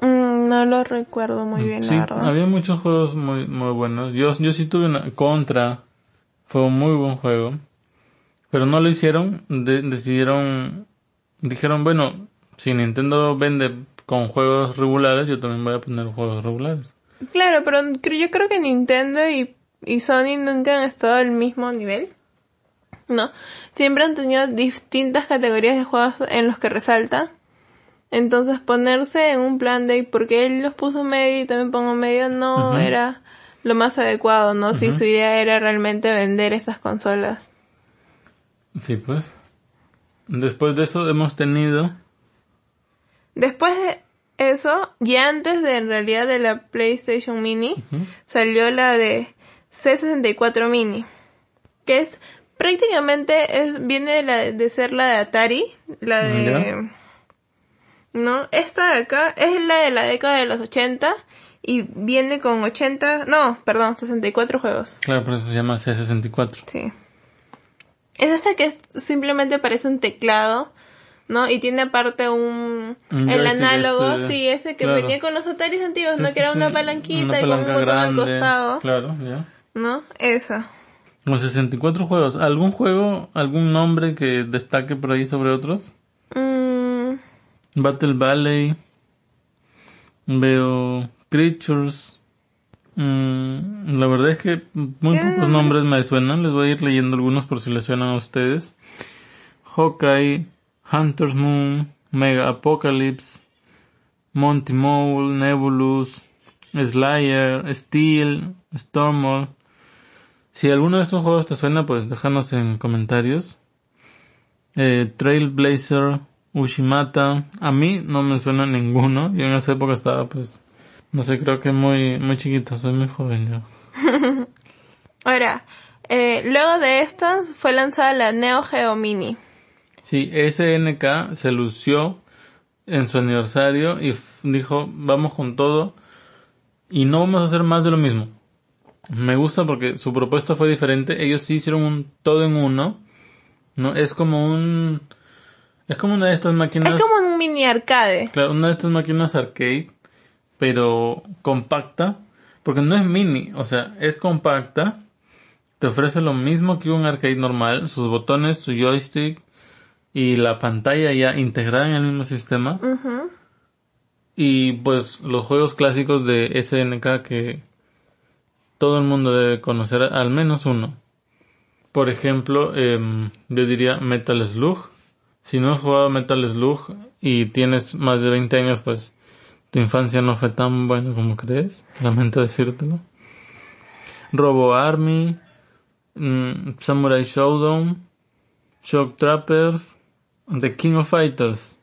Mm, 0.01 0.47
no 0.49 0.65
lo 0.65 0.83
recuerdo 0.83 1.45
muy 1.45 1.63
bien, 1.63 1.83
sí, 1.83 1.89
la 1.95 2.01
verdad. 2.01 2.27
había 2.27 2.45
muchos 2.45 2.81
juegos 2.81 3.15
muy 3.15 3.47
muy 3.47 3.71
buenos. 3.71 4.13
Yo 4.13 4.31
yo 4.37 4.51
sí 4.53 4.65
tuve 4.65 4.85
una 4.85 5.11
Contra. 5.11 5.81
Fue 6.47 6.61
un 6.61 6.77
muy 6.79 6.95
buen 6.95 7.15
juego. 7.15 7.53
Pero 8.49 8.65
no 8.65 8.79
lo 8.79 8.89
hicieron, 8.89 9.43
de- 9.47 9.83
decidieron 9.83 10.87
dijeron, 11.41 11.83
bueno, 11.83 12.27
si 12.57 12.73
Nintendo 12.73 13.37
vende 13.37 13.75
con 14.05 14.27
juegos 14.27 14.77
regulares, 14.77 15.27
yo 15.27 15.39
también 15.39 15.63
voy 15.63 15.73
a 15.75 15.81
poner 15.81 16.07
juegos 16.07 16.43
regulares. 16.43 16.93
Claro, 17.31 17.63
pero 17.63 17.81
yo 17.93 18.31
creo 18.31 18.49
que 18.49 18.59
Nintendo 18.59 19.29
y, 19.29 19.55
y 19.85 19.99
Sony 19.99 20.37
nunca 20.39 20.77
han 20.77 20.83
estado 20.83 21.15
al 21.15 21.31
mismo 21.31 21.71
nivel. 21.71 22.09
No, 23.07 23.31
siempre 23.75 24.03
han 24.03 24.15
tenido 24.15 24.47
distintas 24.47 25.27
categorías 25.27 25.75
de 25.77 25.83
juegos 25.83 26.15
en 26.29 26.47
los 26.47 26.59
que 26.59 26.69
resalta. 26.69 27.31
Entonces 28.11 28.59
ponerse 28.59 29.31
en 29.31 29.39
un 29.39 29.57
plan 29.59 29.87
de 29.87 30.03
porque 30.03 30.45
él 30.45 30.61
los 30.61 30.73
puso 30.73 31.03
medio 31.03 31.41
y 31.41 31.45
también 31.45 31.71
pongo 31.71 31.93
medio 31.93 32.29
no 32.29 32.77
era 32.77 33.21
lo 33.63 33.75
más 33.75 33.99
adecuado, 33.99 34.53
¿no? 34.53 34.73
Si 34.73 34.91
su 34.91 35.03
idea 35.03 35.41
era 35.41 35.59
realmente 35.59 36.11
vender 36.13 36.53
esas 36.53 36.79
consolas. 36.79 37.49
Sí, 38.81 38.95
pues. 38.95 39.25
Después 40.29 40.75
de 40.75 40.83
eso 40.83 41.09
hemos 41.09 41.35
tenido... 41.35 41.91
Después 43.33 43.75
de 43.75 44.03
eso, 44.37 44.93
y 44.99 45.15
antes 45.15 45.61
de 45.63 45.77
en 45.77 45.87
realidad 45.87 46.27
de 46.27 46.39
la 46.39 46.67
PlayStation 46.67 47.41
Mini, 47.41 47.83
salió 48.25 48.69
la 48.69 48.95
de 48.95 49.33
C64 49.71 50.69
Mini, 50.69 51.05
que 51.85 52.01
es 52.01 52.19
prácticamente 52.57 53.61
es 53.61 53.85
viene 53.85 54.13
de, 54.13 54.23
la, 54.23 54.51
de 54.51 54.69
ser 54.69 54.93
la 54.93 55.07
de 55.07 55.15
Atari, 55.15 55.65
la 55.99 56.23
de 56.23 56.89
no, 58.13 58.47
esta 58.51 58.93
de 58.93 59.03
acá 59.03 59.29
es 59.29 59.63
la 59.65 59.75
de 59.81 59.91
la 59.91 60.03
década 60.03 60.37
de 60.37 60.45
los 60.45 60.59
80 60.61 61.13
y 61.61 61.83
viene 61.93 62.39
con 62.39 62.63
80, 62.63 63.25
no, 63.25 63.59
perdón, 63.63 63.97
64 63.97 64.59
juegos. 64.59 64.97
Claro, 65.01 65.23
por 65.23 65.35
eso 65.35 65.49
se 65.49 65.55
llama 65.55 65.75
C64. 65.75 66.63
Sí. 66.65 66.91
Es 68.19 68.31
esta 68.31 68.53
que 68.55 68.65
es- 68.65 68.79
simplemente 68.95 69.57
parece 69.59 69.87
un 69.87 69.99
teclado, 69.99 70.71
¿no? 71.27 71.49
Y 71.49 71.59
tiene 71.59 71.83
aparte 71.83 72.29
un... 72.29 72.97
El 73.11 73.47
análogo, 73.47 74.11
este, 74.11 74.27
sí, 74.27 74.47
ese 74.47 74.75
que 74.75 74.83
claro. 74.85 75.01
venía 75.01 75.19
con 75.19 75.33
los 75.33 75.47
Ataris 75.47 75.81
antiguos, 75.81 76.15
Sí, 76.17 76.21
¿no? 76.21 76.27
sí, 76.27 76.33
que 76.33 76.39
era 76.41 76.51
una 76.51 76.71
palanquita 76.71 77.23
Una 77.25 77.39
y 77.41 77.45
con 77.45 77.51
un 77.51 77.57
botón 77.65 77.75
al 77.75 77.85
grande, 77.85 78.21
costado, 78.21 78.79
Claro, 78.81 79.15
ya. 79.23 79.45
¿no? 79.73 80.03
Esa. 80.19 80.69
Con 81.25 81.39
64 81.39 82.05
juegos. 82.07 82.35
¿Algún 82.35 82.71
juego, 82.71 83.29
algún 83.33 83.71
nombre 83.73 84.15
que 84.15 84.43
destaque 84.43 84.95
por 84.95 85.11
ahí 85.11 85.25
sobre 85.25 85.51
otros? 85.51 85.93
Mm, 86.35 87.13
Battle 87.75 88.13
Valley. 88.13 88.75
Veo 90.25 91.09
Creatures. 91.29 92.18
Mm, 93.01 93.97
la 93.97 94.07
verdad 94.07 94.31
es 94.31 94.39
que 94.39 94.61
muy 94.73 95.17
pocos 95.17 95.47
nombres 95.47 95.85
me 95.85 96.03
suenan. 96.03 96.43
Les 96.43 96.51
voy 96.51 96.67
a 96.67 96.71
ir 96.71 96.81
leyendo 96.81 97.15
algunos 97.15 97.45
por 97.45 97.61
si 97.61 97.71
les 97.71 97.85
suenan 97.85 98.09
a 98.09 98.17
ustedes. 98.17 98.75
Hawkeye, 99.63 100.47
Hunter's 100.91 101.33
Moon, 101.33 101.93
Mega 102.11 102.49
Apocalypse, 102.49 103.39
Monty 104.33 104.73
Mole, 104.73 105.33
Nebulous, 105.33 106.21
Slayer, 106.73 107.73
Steel, 107.73 108.53
Stormwall. 108.75 109.47
Si 110.51 110.69
alguno 110.69 110.97
de 110.97 111.03
estos 111.03 111.23
juegos 111.23 111.45
te 111.45 111.55
suena, 111.55 111.85
pues 111.85 112.09
déjanos 112.09 112.51
en 112.51 112.77
comentarios. 112.77 113.61
Eh, 114.75 115.09
Trailblazer, 115.15 116.19
Ushimata. 116.51 117.47
A 117.61 117.71
mí 117.71 118.03
no 118.05 118.23
me 118.23 118.39
suena 118.39 118.65
ninguno. 118.65 119.33
Yo 119.33 119.45
en 119.45 119.53
esa 119.53 119.71
época 119.71 119.93
estaba, 119.93 120.27
pues, 120.27 120.61
no 121.11 121.23
sé, 121.23 121.39
creo 121.39 121.59
que 121.59 121.71
muy, 121.71 122.19
muy 122.19 122.37
chiquito. 122.37 122.77
Soy 122.77 122.93
muy 122.93 123.07
joven 123.07 123.47
yo. 123.47 123.61
Ahora, 125.25 125.65
eh, 126.07 126.43
luego 126.45 126.79
de 126.79 127.01
esta 127.01 127.41
fue 127.41 127.73
lanzada 127.73 128.13
la 128.13 128.31
Neo 128.31 128.63
Geo 128.63 128.95
Mini. 128.95 129.37
Sí, 130.01 130.31
SNK 130.31 131.33
se 131.33 131.51
lució 131.51 132.19
en 132.85 133.07
su 133.07 133.17
aniversario 133.17 134.01
y 134.01 134.15
dijo, 134.43 134.87
vamos 134.89 135.33
con 135.33 135.55
todo 135.55 135.95
y 136.89 137.05
no 137.05 137.19
vamos 137.19 137.41
a 137.41 137.45
hacer 137.45 137.63
más 137.63 137.83
de 137.83 137.91
lo 137.91 137.97
mismo. 137.97 138.27
Me 139.09 139.35
gusta 139.35 139.65
porque 139.65 139.97
su 139.97 140.13
propuesta 140.13 140.55
fue 140.55 140.69
diferente. 140.69 141.23
Ellos 141.23 141.41
sí 141.41 141.55
hicieron 141.55 141.81
un 141.81 142.11
todo 142.23 142.45
en 142.45 142.55
uno. 142.55 142.99
No, 143.75 143.95
es 143.95 144.13
como 144.13 144.45
un, 144.45 145.01
es 145.87 145.97
como 145.97 146.13
una 146.13 146.27
de 146.27 146.33
estas 146.33 146.53
máquinas. 146.53 146.93
Es 146.93 147.01
como 147.01 147.27
un 147.27 147.37
mini 147.37 147.65
arcade. 147.65 148.29
Claro, 148.31 148.51
una 148.51 148.67
de 148.67 148.73
estas 148.73 148.91
máquinas 148.91 149.35
arcade, 149.35 149.87
pero 150.59 151.23
compacta, 151.41 152.19
porque 152.61 152.81
no 152.81 152.95
es 152.95 153.03
mini, 153.03 153.51
o 153.55 153.63
sea, 153.63 153.95
es 153.99 154.17
compacta, 154.17 154.99
te 155.79 155.87
ofrece 155.87 156.21
lo 156.21 156.33
mismo 156.33 156.77
que 156.77 156.91
un 156.91 157.05
arcade 157.05 157.37
normal, 157.37 157.87
sus 157.87 158.07
botones, 158.07 158.57
su 158.57 158.73
joystick 158.73 159.41
y 160.13 160.35
la 160.35 160.59
pantalla 160.59 161.13
ya 161.13 161.35
integrada 161.39 161.87
en 161.87 161.93
el 161.93 162.03
mismo 162.03 162.25
sistema, 162.25 162.79
y 164.35 164.73
pues 164.73 165.21
los 165.21 165.45
juegos 165.45 165.73
clásicos 165.73 166.25
de 166.25 166.61
SNK 166.61 167.23
que 167.23 167.63
todo 168.77 168.97
el 168.97 169.05
mundo 169.05 169.33
debe 169.33 169.61
conocer, 169.61 170.01
al 170.01 170.29
menos 170.29 170.65
uno. 170.65 170.95
Por 171.91 172.09
ejemplo, 172.09 172.75
em, 172.75 173.31
yo 173.49 173.65
diría 173.65 173.97
Metal 173.97 174.45
Slug. 174.47 174.89
Si 175.41 175.59
no 175.59 175.71
has 175.71 175.79
jugado 175.79 176.09
Metal 176.09 176.47
Slug 176.47 176.95
y 177.19 177.47
tienes 177.47 177.95
más 177.95 178.21
de 178.21 178.29
20 178.29 178.57
años, 178.57 178.81
pues 178.81 179.13
tu 179.71 179.79
infancia 179.79 180.21
no 180.21 180.35
fue 180.35 180.49
tan 180.49 180.87
buena 180.87 181.13
como 181.13 181.35
crees. 181.35 181.85
Lamento 182.01 182.41
decírtelo. 182.41 182.99
Robo 184.31 184.75
Army, 184.75 185.37
mm, 186.15 186.77
Samurai 186.79 187.23
Showdown, 187.23 188.07
Shock 188.83 189.17
Trappers, 189.17 190.01
The 190.59 190.75
King 190.75 190.95
of 190.95 191.09
Fighters. 191.09 191.77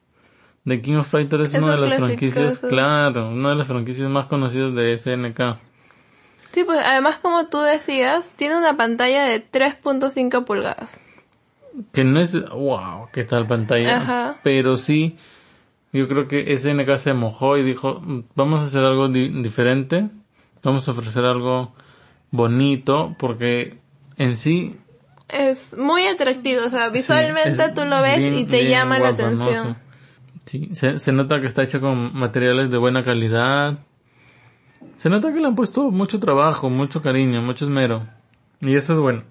The 0.64 0.82
King 0.82 0.96
of 0.96 1.08
Fighters 1.08 1.50
es 1.50 1.54
Es 1.54 1.62
una 1.62 1.76
de 1.76 1.88
las 1.88 1.98
franquicias, 1.98 2.58
claro, 2.58 3.28
una 3.28 3.50
de 3.50 3.54
las 3.54 3.68
franquicias 3.68 4.10
más 4.10 4.26
conocidas 4.26 4.74
de 4.74 4.98
SNK. 4.98 5.58
Sí, 6.50 6.64
pues 6.64 6.80
además 6.84 7.18
como 7.18 7.46
tú 7.46 7.60
decías, 7.60 8.32
tiene 8.32 8.56
una 8.56 8.76
pantalla 8.76 9.24
de 9.26 9.44
3.5 9.48 10.44
pulgadas. 10.44 11.00
Que 11.92 12.02
no 12.02 12.20
es, 12.20 12.32
wow, 12.32 13.08
qué 13.12 13.24
tal 13.24 13.46
pantalla. 13.46 13.98
Ajá. 13.98 14.40
Pero 14.42 14.76
sí, 14.76 15.16
yo 15.92 16.08
creo 16.08 16.28
que 16.28 16.52
SNK 16.56 16.98
se 16.98 17.14
mojó 17.14 17.56
y 17.56 17.62
dijo, 17.62 18.00
"Mm, 18.00 18.24
vamos 18.34 18.60
a 18.60 18.66
hacer 18.66 18.84
algo 18.84 19.08
di- 19.08 19.42
diferente. 19.42 20.08
Vamos 20.62 20.86
a 20.88 20.90
ofrecer 20.92 21.24
algo 21.24 21.72
bonito 22.30 23.14
porque 23.18 23.78
en 24.16 24.36
sí 24.36 24.76
Es 25.28 25.76
muy 25.76 26.04
atractivo, 26.06 26.64
o 26.66 26.70
sea, 26.70 26.88
visualmente 26.88 27.64
es 27.64 27.74
tú 27.74 27.84
lo 27.84 28.00
ves 28.00 28.18
bien- 28.18 28.34
y 28.36 28.44
te 28.44 28.68
llama 28.70 28.98
la 29.00 29.08
atención. 29.08 29.76
Sí, 30.44 30.68
se, 30.74 31.00
se 31.00 31.10
nota 31.10 31.40
que 31.40 31.48
está 31.48 31.64
hecho 31.64 31.80
con 31.80 32.16
materiales 32.16 32.70
de 32.70 32.78
buena 32.78 33.02
calidad. 33.02 33.80
Se 34.94 35.10
nota 35.10 35.32
que 35.32 35.40
le 35.40 35.46
han 35.46 35.56
puesto 35.56 35.90
mucho 35.90 36.20
trabajo, 36.20 36.70
mucho 36.70 37.02
cariño, 37.02 37.42
mucho 37.42 37.64
esmero. 37.64 38.06
Y 38.60 38.76
eso 38.76 38.92
es 38.92 39.00
bueno. 39.00 39.24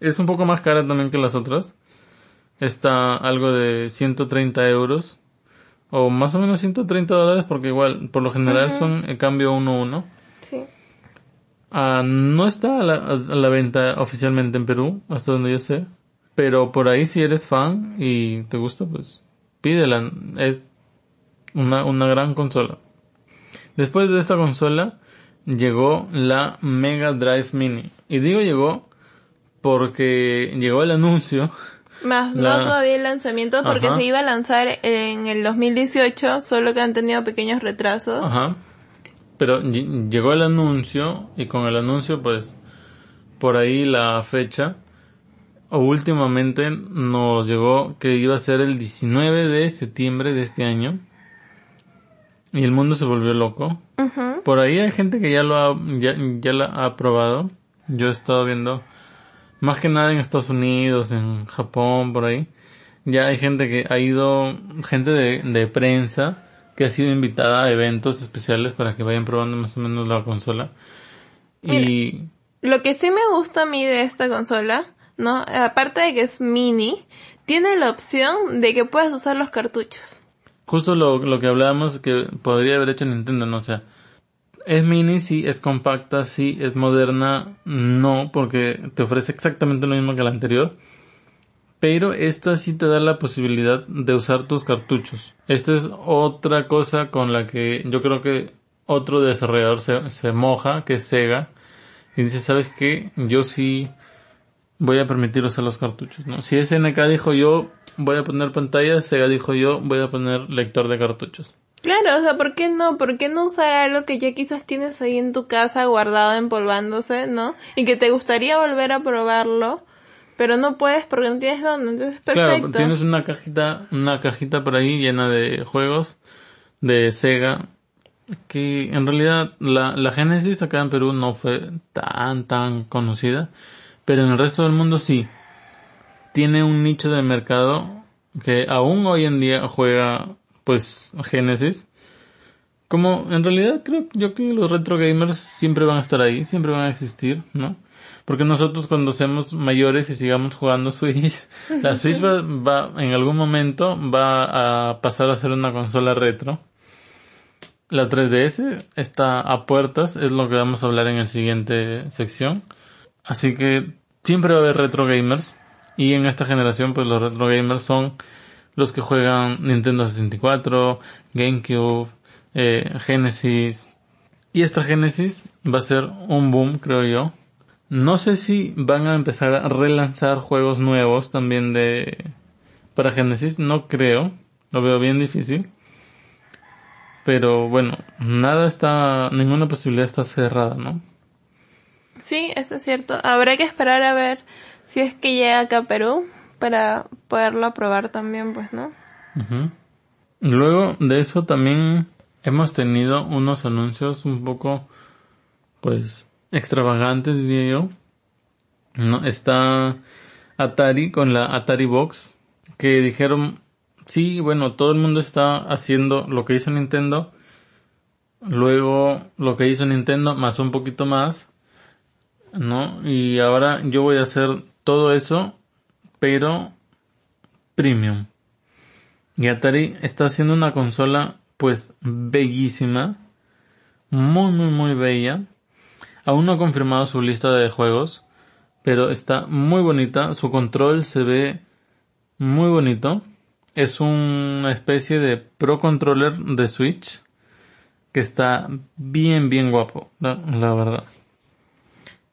Es 0.00 0.18
un 0.18 0.26
poco 0.26 0.44
más 0.44 0.60
cara 0.62 0.84
también 0.84 1.10
que 1.12 1.18
las 1.18 1.36
otras. 1.36 1.76
Está 2.58 3.14
algo 3.16 3.52
de 3.52 3.88
130 3.88 4.68
euros. 4.68 5.19
O 5.90 6.10
más 6.10 6.34
o 6.34 6.38
menos 6.38 6.60
130 6.60 7.14
dólares 7.14 7.44
porque 7.48 7.68
igual, 7.68 8.08
por 8.10 8.22
lo 8.22 8.30
general 8.30 8.72
son 8.72 9.04
el 9.08 9.18
cambio 9.18 9.52
1-1. 9.52 10.04
Sí. 10.40 10.64
Ah, 11.70 12.02
no 12.04 12.46
está 12.46 12.80
a 12.80 12.82
la, 12.82 12.94
a 12.94 13.16
la 13.16 13.48
venta 13.48 13.94
oficialmente 13.98 14.58
en 14.58 14.66
Perú, 14.66 15.02
hasta 15.08 15.32
donde 15.32 15.52
yo 15.52 15.58
sé. 15.58 15.86
Pero 16.34 16.72
por 16.72 16.88
ahí 16.88 17.06
si 17.06 17.22
eres 17.22 17.46
fan 17.46 17.96
y 17.98 18.44
te 18.44 18.56
gusta, 18.56 18.86
pues 18.86 19.22
pídela. 19.60 20.10
Es 20.38 20.62
una, 21.54 21.84
una 21.84 22.06
gran 22.06 22.34
consola. 22.34 22.78
Después 23.76 24.08
de 24.10 24.18
esta 24.18 24.36
consola 24.36 24.98
llegó 25.46 26.08
la 26.12 26.58
Mega 26.60 27.12
Drive 27.12 27.48
Mini. 27.52 27.90
Y 28.08 28.20
digo 28.20 28.40
llegó 28.40 28.88
porque 29.60 30.54
llegó 30.58 30.82
el 30.82 30.90
anuncio. 30.92 31.50
Más 32.04 32.34
La- 32.34 32.58
no 32.58 32.64
todavía 32.64 32.96
el 32.96 33.02
lanzamiento 33.02 33.62
porque 33.62 33.88
Ajá. 33.88 33.96
se 33.98 34.04
iba 34.04 34.18
a 34.20 34.22
lanzar 34.22 34.68
en 34.82 35.26
el 35.26 35.42
2018, 35.42 36.40
solo 36.40 36.72
que 36.74 36.80
han 36.80 36.92
tenido 36.94 37.22
pequeños 37.24 37.62
retrasos. 37.62 38.22
Ajá. 38.24 38.56
Pero 39.36 39.60
ll- 39.62 40.08
llegó 40.10 40.32
el 40.32 40.42
anuncio 40.42 41.30
y 41.36 41.46
con 41.46 41.66
el 41.66 41.76
anuncio 41.76 42.22
pues 42.22 42.54
por 43.38 43.56
ahí 43.56 43.84
la 43.84 44.22
fecha 44.22 44.76
o 45.70 45.78
últimamente 45.78 46.70
nos 46.70 47.46
llegó 47.46 47.96
que 47.98 48.16
iba 48.16 48.34
a 48.34 48.38
ser 48.38 48.60
el 48.60 48.78
19 48.78 49.46
de 49.48 49.70
septiembre 49.70 50.32
de 50.34 50.42
este 50.42 50.64
año 50.64 50.98
y 52.52 52.64
el 52.64 52.72
mundo 52.72 52.94
se 52.96 53.04
volvió 53.04 53.32
loco. 53.32 53.80
Por 54.44 54.58
ahí 54.58 54.78
hay 54.78 54.90
gente 54.90 55.20
que 55.20 55.30
ya 55.30 55.42
lo 55.42 55.56
ha, 55.56 55.78
ya, 56.00 56.14
ya 56.40 56.52
la 56.52 56.64
ha 56.66 56.96
probado. 56.96 57.50
Yo 57.88 58.08
he 58.08 58.10
estado 58.10 58.44
viendo 58.44 58.82
más 59.60 59.78
que 59.80 59.88
nada 59.88 60.12
en 60.12 60.18
Estados 60.18 60.50
Unidos, 60.50 61.10
en 61.12 61.46
Japón, 61.46 62.12
por 62.12 62.24
ahí. 62.24 62.46
Ya 63.04 63.26
hay 63.26 63.38
gente 63.38 63.68
que 63.68 63.86
ha 63.88 63.98
ido, 63.98 64.56
gente 64.84 65.10
de, 65.10 65.42
de 65.42 65.66
prensa 65.66 66.46
que 66.76 66.84
ha 66.84 66.90
sido 66.90 67.10
invitada 67.12 67.64
a 67.64 67.70
eventos 67.70 68.22
especiales 68.22 68.72
para 68.72 68.96
que 68.96 69.02
vayan 69.02 69.24
probando 69.24 69.56
más 69.56 69.76
o 69.76 69.80
menos 69.80 70.08
la 70.08 70.24
consola. 70.24 70.70
Y 71.62 72.22
Lo 72.62 72.82
que 72.82 72.94
sí 72.94 73.10
me 73.10 73.20
gusta 73.34 73.62
a 73.62 73.66
mí 73.66 73.84
de 73.84 74.02
esta 74.02 74.28
consola, 74.28 74.86
¿no? 75.18 75.44
Aparte 75.46 76.00
de 76.00 76.14
que 76.14 76.22
es 76.22 76.40
mini, 76.40 77.04
tiene 77.44 77.76
la 77.76 77.90
opción 77.90 78.60
de 78.60 78.72
que 78.72 78.84
puedas 78.86 79.12
usar 79.12 79.36
los 79.36 79.50
cartuchos. 79.50 80.20
justo 80.66 80.94
lo, 80.94 81.18
lo 81.18 81.40
que 81.40 81.48
hablábamos 81.48 81.98
que 81.98 82.28
podría 82.42 82.76
haber 82.76 82.90
hecho 82.90 83.04
Nintendo, 83.04 83.44
¿no? 83.44 83.56
O 83.58 83.60
sea, 83.60 83.82
es 84.66 84.84
mini, 84.84 85.20
sí, 85.20 85.46
es 85.46 85.60
compacta, 85.60 86.24
sí, 86.24 86.58
es 86.60 86.76
moderna, 86.76 87.56
no, 87.64 88.30
porque 88.32 88.90
te 88.94 89.02
ofrece 89.02 89.32
exactamente 89.32 89.86
lo 89.86 89.96
mismo 89.96 90.14
que 90.14 90.22
la 90.22 90.30
anterior. 90.30 90.76
Pero 91.78 92.12
esta 92.12 92.56
sí 92.56 92.74
te 92.74 92.86
da 92.86 93.00
la 93.00 93.18
posibilidad 93.18 93.86
de 93.86 94.14
usar 94.14 94.46
tus 94.46 94.64
cartuchos. 94.64 95.34
Esta 95.48 95.74
es 95.74 95.88
otra 95.90 96.68
cosa 96.68 97.10
con 97.10 97.32
la 97.32 97.46
que 97.46 97.82
yo 97.86 98.02
creo 98.02 98.20
que 98.20 98.52
otro 98.84 99.20
desarrollador 99.20 99.80
se, 99.80 100.10
se 100.10 100.32
moja, 100.32 100.84
que 100.84 100.94
es 100.94 101.04
Sega, 101.04 101.48
y 102.16 102.24
dice, 102.24 102.40
¿sabes 102.40 102.70
qué? 102.76 103.12
Yo 103.16 103.42
sí 103.42 103.88
voy 104.78 104.98
a 104.98 105.06
permitir 105.06 105.44
usar 105.44 105.62
los 105.62 105.78
cartuchos, 105.78 106.26
¿no? 106.26 106.42
Si 106.42 106.56
SNK 106.56 106.98
dijo 107.08 107.32
yo 107.32 107.70
voy 107.96 108.16
a 108.16 108.24
poner 108.24 108.50
pantalla, 108.50 109.00
Sega 109.02 109.28
dijo 109.28 109.54
yo 109.54 109.80
voy 109.80 110.00
a 110.00 110.10
poner 110.10 110.50
lector 110.50 110.88
de 110.88 110.98
cartuchos. 110.98 111.56
Claro, 111.82 112.18
o 112.18 112.22
sea, 112.22 112.36
¿por 112.36 112.54
qué 112.54 112.68
no? 112.68 112.98
¿Por 112.98 113.16
qué 113.16 113.28
no 113.28 113.46
usar 113.46 113.72
algo 113.72 114.04
que 114.04 114.18
ya 114.18 114.32
quizás 114.32 114.64
tienes 114.64 115.00
ahí 115.00 115.16
en 115.16 115.32
tu 115.32 115.46
casa 115.46 115.84
guardado 115.86 116.34
empolvándose, 116.34 117.26
¿no? 117.26 117.54
Y 117.74 117.84
que 117.84 117.96
te 117.96 118.10
gustaría 118.10 118.58
volver 118.58 118.92
a 118.92 119.00
probarlo, 119.00 119.84
pero 120.36 120.58
no 120.58 120.76
puedes 120.76 121.06
porque 121.06 121.30
no 121.30 121.38
tienes 121.38 121.62
dónde, 121.62 121.92
entonces 121.92 122.20
perfecto. 122.20 122.56
Claro, 122.58 122.70
tienes 122.70 123.00
una 123.00 123.24
cajita, 123.24 123.86
una 123.90 124.20
cajita 124.20 124.62
por 124.62 124.76
ahí 124.76 124.98
llena 124.98 125.28
de 125.30 125.64
juegos 125.64 126.18
de 126.82 127.12
Sega 127.12 127.68
que 128.48 128.90
en 128.92 129.06
realidad 129.06 129.54
la, 129.58 129.96
la 129.96 130.12
Genesis 130.12 130.62
acá 130.62 130.80
en 130.80 130.90
Perú 130.90 131.12
no 131.12 131.34
fue 131.34 131.70
tan 131.92 132.44
tan 132.44 132.84
conocida, 132.84 133.50
pero 134.04 134.24
en 134.24 134.30
el 134.32 134.38
resto 134.38 134.62
del 134.62 134.72
mundo 134.72 134.98
sí. 134.98 135.26
Tiene 136.32 136.62
un 136.62 136.84
nicho 136.84 137.10
de 137.10 137.22
mercado 137.22 138.04
que 138.44 138.66
aún 138.68 139.04
hoy 139.06 139.24
en 139.24 139.40
día 139.40 139.66
juega 139.66 140.36
pues 140.70 141.10
Genesis. 141.24 141.88
Como 142.86 143.26
en 143.28 143.42
realidad 143.42 143.82
creo 143.84 144.06
yo 144.12 144.34
que 144.34 144.52
los 144.52 144.70
retro 144.70 144.98
gamers 144.98 145.36
siempre 145.36 145.84
van 145.84 145.98
a 145.98 146.00
estar 146.00 146.20
ahí, 146.20 146.44
siempre 146.44 146.70
van 146.70 146.82
a 146.82 146.90
existir, 146.90 147.42
¿no? 147.54 147.74
Porque 148.24 148.44
nosotros 148.44 148.86
cuando 148.86 149.10
seamos 149.10 149.52
mayores 149.52 150.10
y 150.10 150.14
sigamos 150.14 150.54
jugando 150.54 150.90
Switch, 150.92 151.42
la 151.82 151.96
Switch 151.96 152.22
va, 152.22 152.40
va 152.42 153.02
en 153.02 153.12
algún 153.14 153.36
momento 153.36 153.98
va 154.14 154.90
a 154.90 155.00
pasar 155.00 155.28
a 155.30 155.34
ser 155.34 155.50
una 155.50 155.72
consola 155.72 156.14
retro. 156.14 156.60
La 157.88 158.08
3DS 158.08 158.84
está 158.94 159.40
a 159.40 159.66
puertas, 159.66 160.14
es 160.14 160.30
lo 160.30 160.48
que 160.48 160.54
vamos 160.54 160.84
a 160.84 160.86
hablar 160.86 161.08
en 161.08 161.16
el 161.16 161.26
siguiente 161.26 162.08
sección. 162.10 162.62
Así 163.24 163.56
que 163.56 163.90
siempre 164.22 164.52
va 164.52 164.60
a 164.60 164.62
haber 164.62 164.76
retro 164.76 165.04
gamers 165.04 165.56
y 165.96 166.14
en 166.14 166.26
esta 166.26 166.44
generación 166.44 166.94
pues 166.94 167.08
los 167.08 167.20
retro 167.20 167.48
gamers 167.48 167.82
son 167.82 168.14
los 168.76 168.92
que 168.92 169.00
juegan 169.00 169.58
Nintendo 169.60 170.06
64, 170.06 171.00
GameCube, 171.34 172.08
eh, 172.54 172.98
Genesis. 173.00 173.94
Y 174.52 174.62
esta 174.62 174.82
Genesis 174.82 175.48
va 175.66 175.78
a 175.78 175.82
ser 175.82 176.04
un 176.28 176.50
boom, 176.50 176.78
creo 176.78 177.04
yo. 177.04 177.32
No 177.88 178.18
sé 178.18 178.36
si 178.36 178.72
van 178.76 179.06
a 179.06 179.14
empezar 179.14 179.54
a 179.54 179.68
relanzar 179.68 180.38
juegos 180.38 180.78
nuevos 180.78 181.30
también 181.30 181.72
de 181.72 182.24
para 182.94 183.12
Genesis, 183.12 183.58
no 183.58 183.88
creo, 183.88 184.32
lo 184.70 184.82
veo 184.82 184.98
bien 184.98 185.18
difícil. 185.18 185.70
Pero 187.24 187.68
bueno, 187.68 187.98
nada 188.18 188.66
está, 188.66 189.30
ninguna 189.30 189.68
posibilidad 189.68 190.06
está 190.06 190.24
cerrada, 190.24 190.74
¿no? 190.74 191.00
Sí, 192.18 192.52
eso 192.56 192.76
es 192.76 192.82
cierto. 192.82 193.18
Habrá 193.22 193.56
que 193.56 193.62
esperar 193.62 194.02
a 194.02 194.14
ver 194.14 194.40
si 194.86 195.00
es 195.00 195.14
que 195.14 195.34
llega 195.34 195.60
acá 195.60 195.78
a 195.78 195.82
Perú 195.84 196.26
para 196.60 197.06
poderlo 197.26 197.66
aprobar 197.66 198.10
también, 198.10 198.52
pues, 198.52 198.72
¿no? 198.72 198.92
Ujú. 199.34 199.70
Luego 200.40 200.96
de 201.00 201.18
eso 201.18 201.44
también 201.44 202.06
hemos 202.44 202.72
tenido 202.72 203.24
unos 203.24 203.64
anuncios 203.64 204.24
un 204.24 204.44
poco, 204.44 204.88
pues, 205.80 206.28
extravagantes, 206.52 207.36
diría 207.36 207.70
yo. 207.70 207.88
No, 208.94 209.24
está 209.24 209.96
Atari 210.56 211.10
con 211.10 211.32
la 211.32 211.56
Atari 211.56 211.86
Box, 211.86 212.34
que 212.76 213.00
dijeron, 213.00 213.60
sí, 214.06 214.40
bueno, 214.40 214.74
todo 214.74 214.92
el 214.92 214.98
mundo 214.98 215.20
está 215.20 215.56
haciendo 215.56 216.26
lo 216.28 216.44
que 216.44 216.54
hizo 216.54 216.70
Nintendo, 216.70 217.32
luego 218.40 219.22
lo 219.36 219.56
que 219.56 219.68
hizo 219.68 219.86
Nintendo 219.86 220.34
más 220.34 220.58
un 220.58 220.70
poquito 220.70 221.06
más, 221.06 221.48
¿no? 222.52 223.06
Y 223.08 223.38
ahora 223.40 223.80
yo 223.82 224.02
voy 224.02 224.18
a 224.18 224.22
hacer 224.22 224.48
todo 224.84 225.12
eso, 225.12 225.54
pero 226.20 226.72
premium. 227.74 228.26
Y 229.36 229.48
Atari 229.48 229.96
está 230.02 230.26
haciendo 230.26 230.54
una 230.54 230.72
consola 230.72 231.38
pues 231.56 231.94
bellísima, 232.00 233.16
muy 234.10 234.52
muy 234.52 234.70
muy 234.70 234.94
bella. 234.94 235.44
Aún 236.24 236.46
no 236.46 236.52
ha 236.52 236.58
confirmado 236.58 237.06
su 237.06 237.22
lista 237.22 237.50
de 237.50 237.70
juegos, 237.70 238.24
pero 238.84 239.10
está 239.10 239.46
muy 239.46 239.82
bonita, 239.82 240.34
su 240.34 240.50
control 240.50 241.04
se 241.04 241.24
ve 241.24 241.60
muy 242.38 242.68
bonito. 242.68 243.22
Es 243.74 244.00
una 244.00 244.72
especie 244.72 245.18
de 245.18 245.38
Pro 245.38 245.80
Controller 245.80 246.36
de 246.36 246.68
Switch 246.68 247.22
que 248.12 248.20
está 248.20 248.68
bien 248.96 249.48
bien 249.48 249.70
guapo, 249.70 250.10
la, 250.20 250.34
la 250.34 250.74
verdad. 250.74 251.04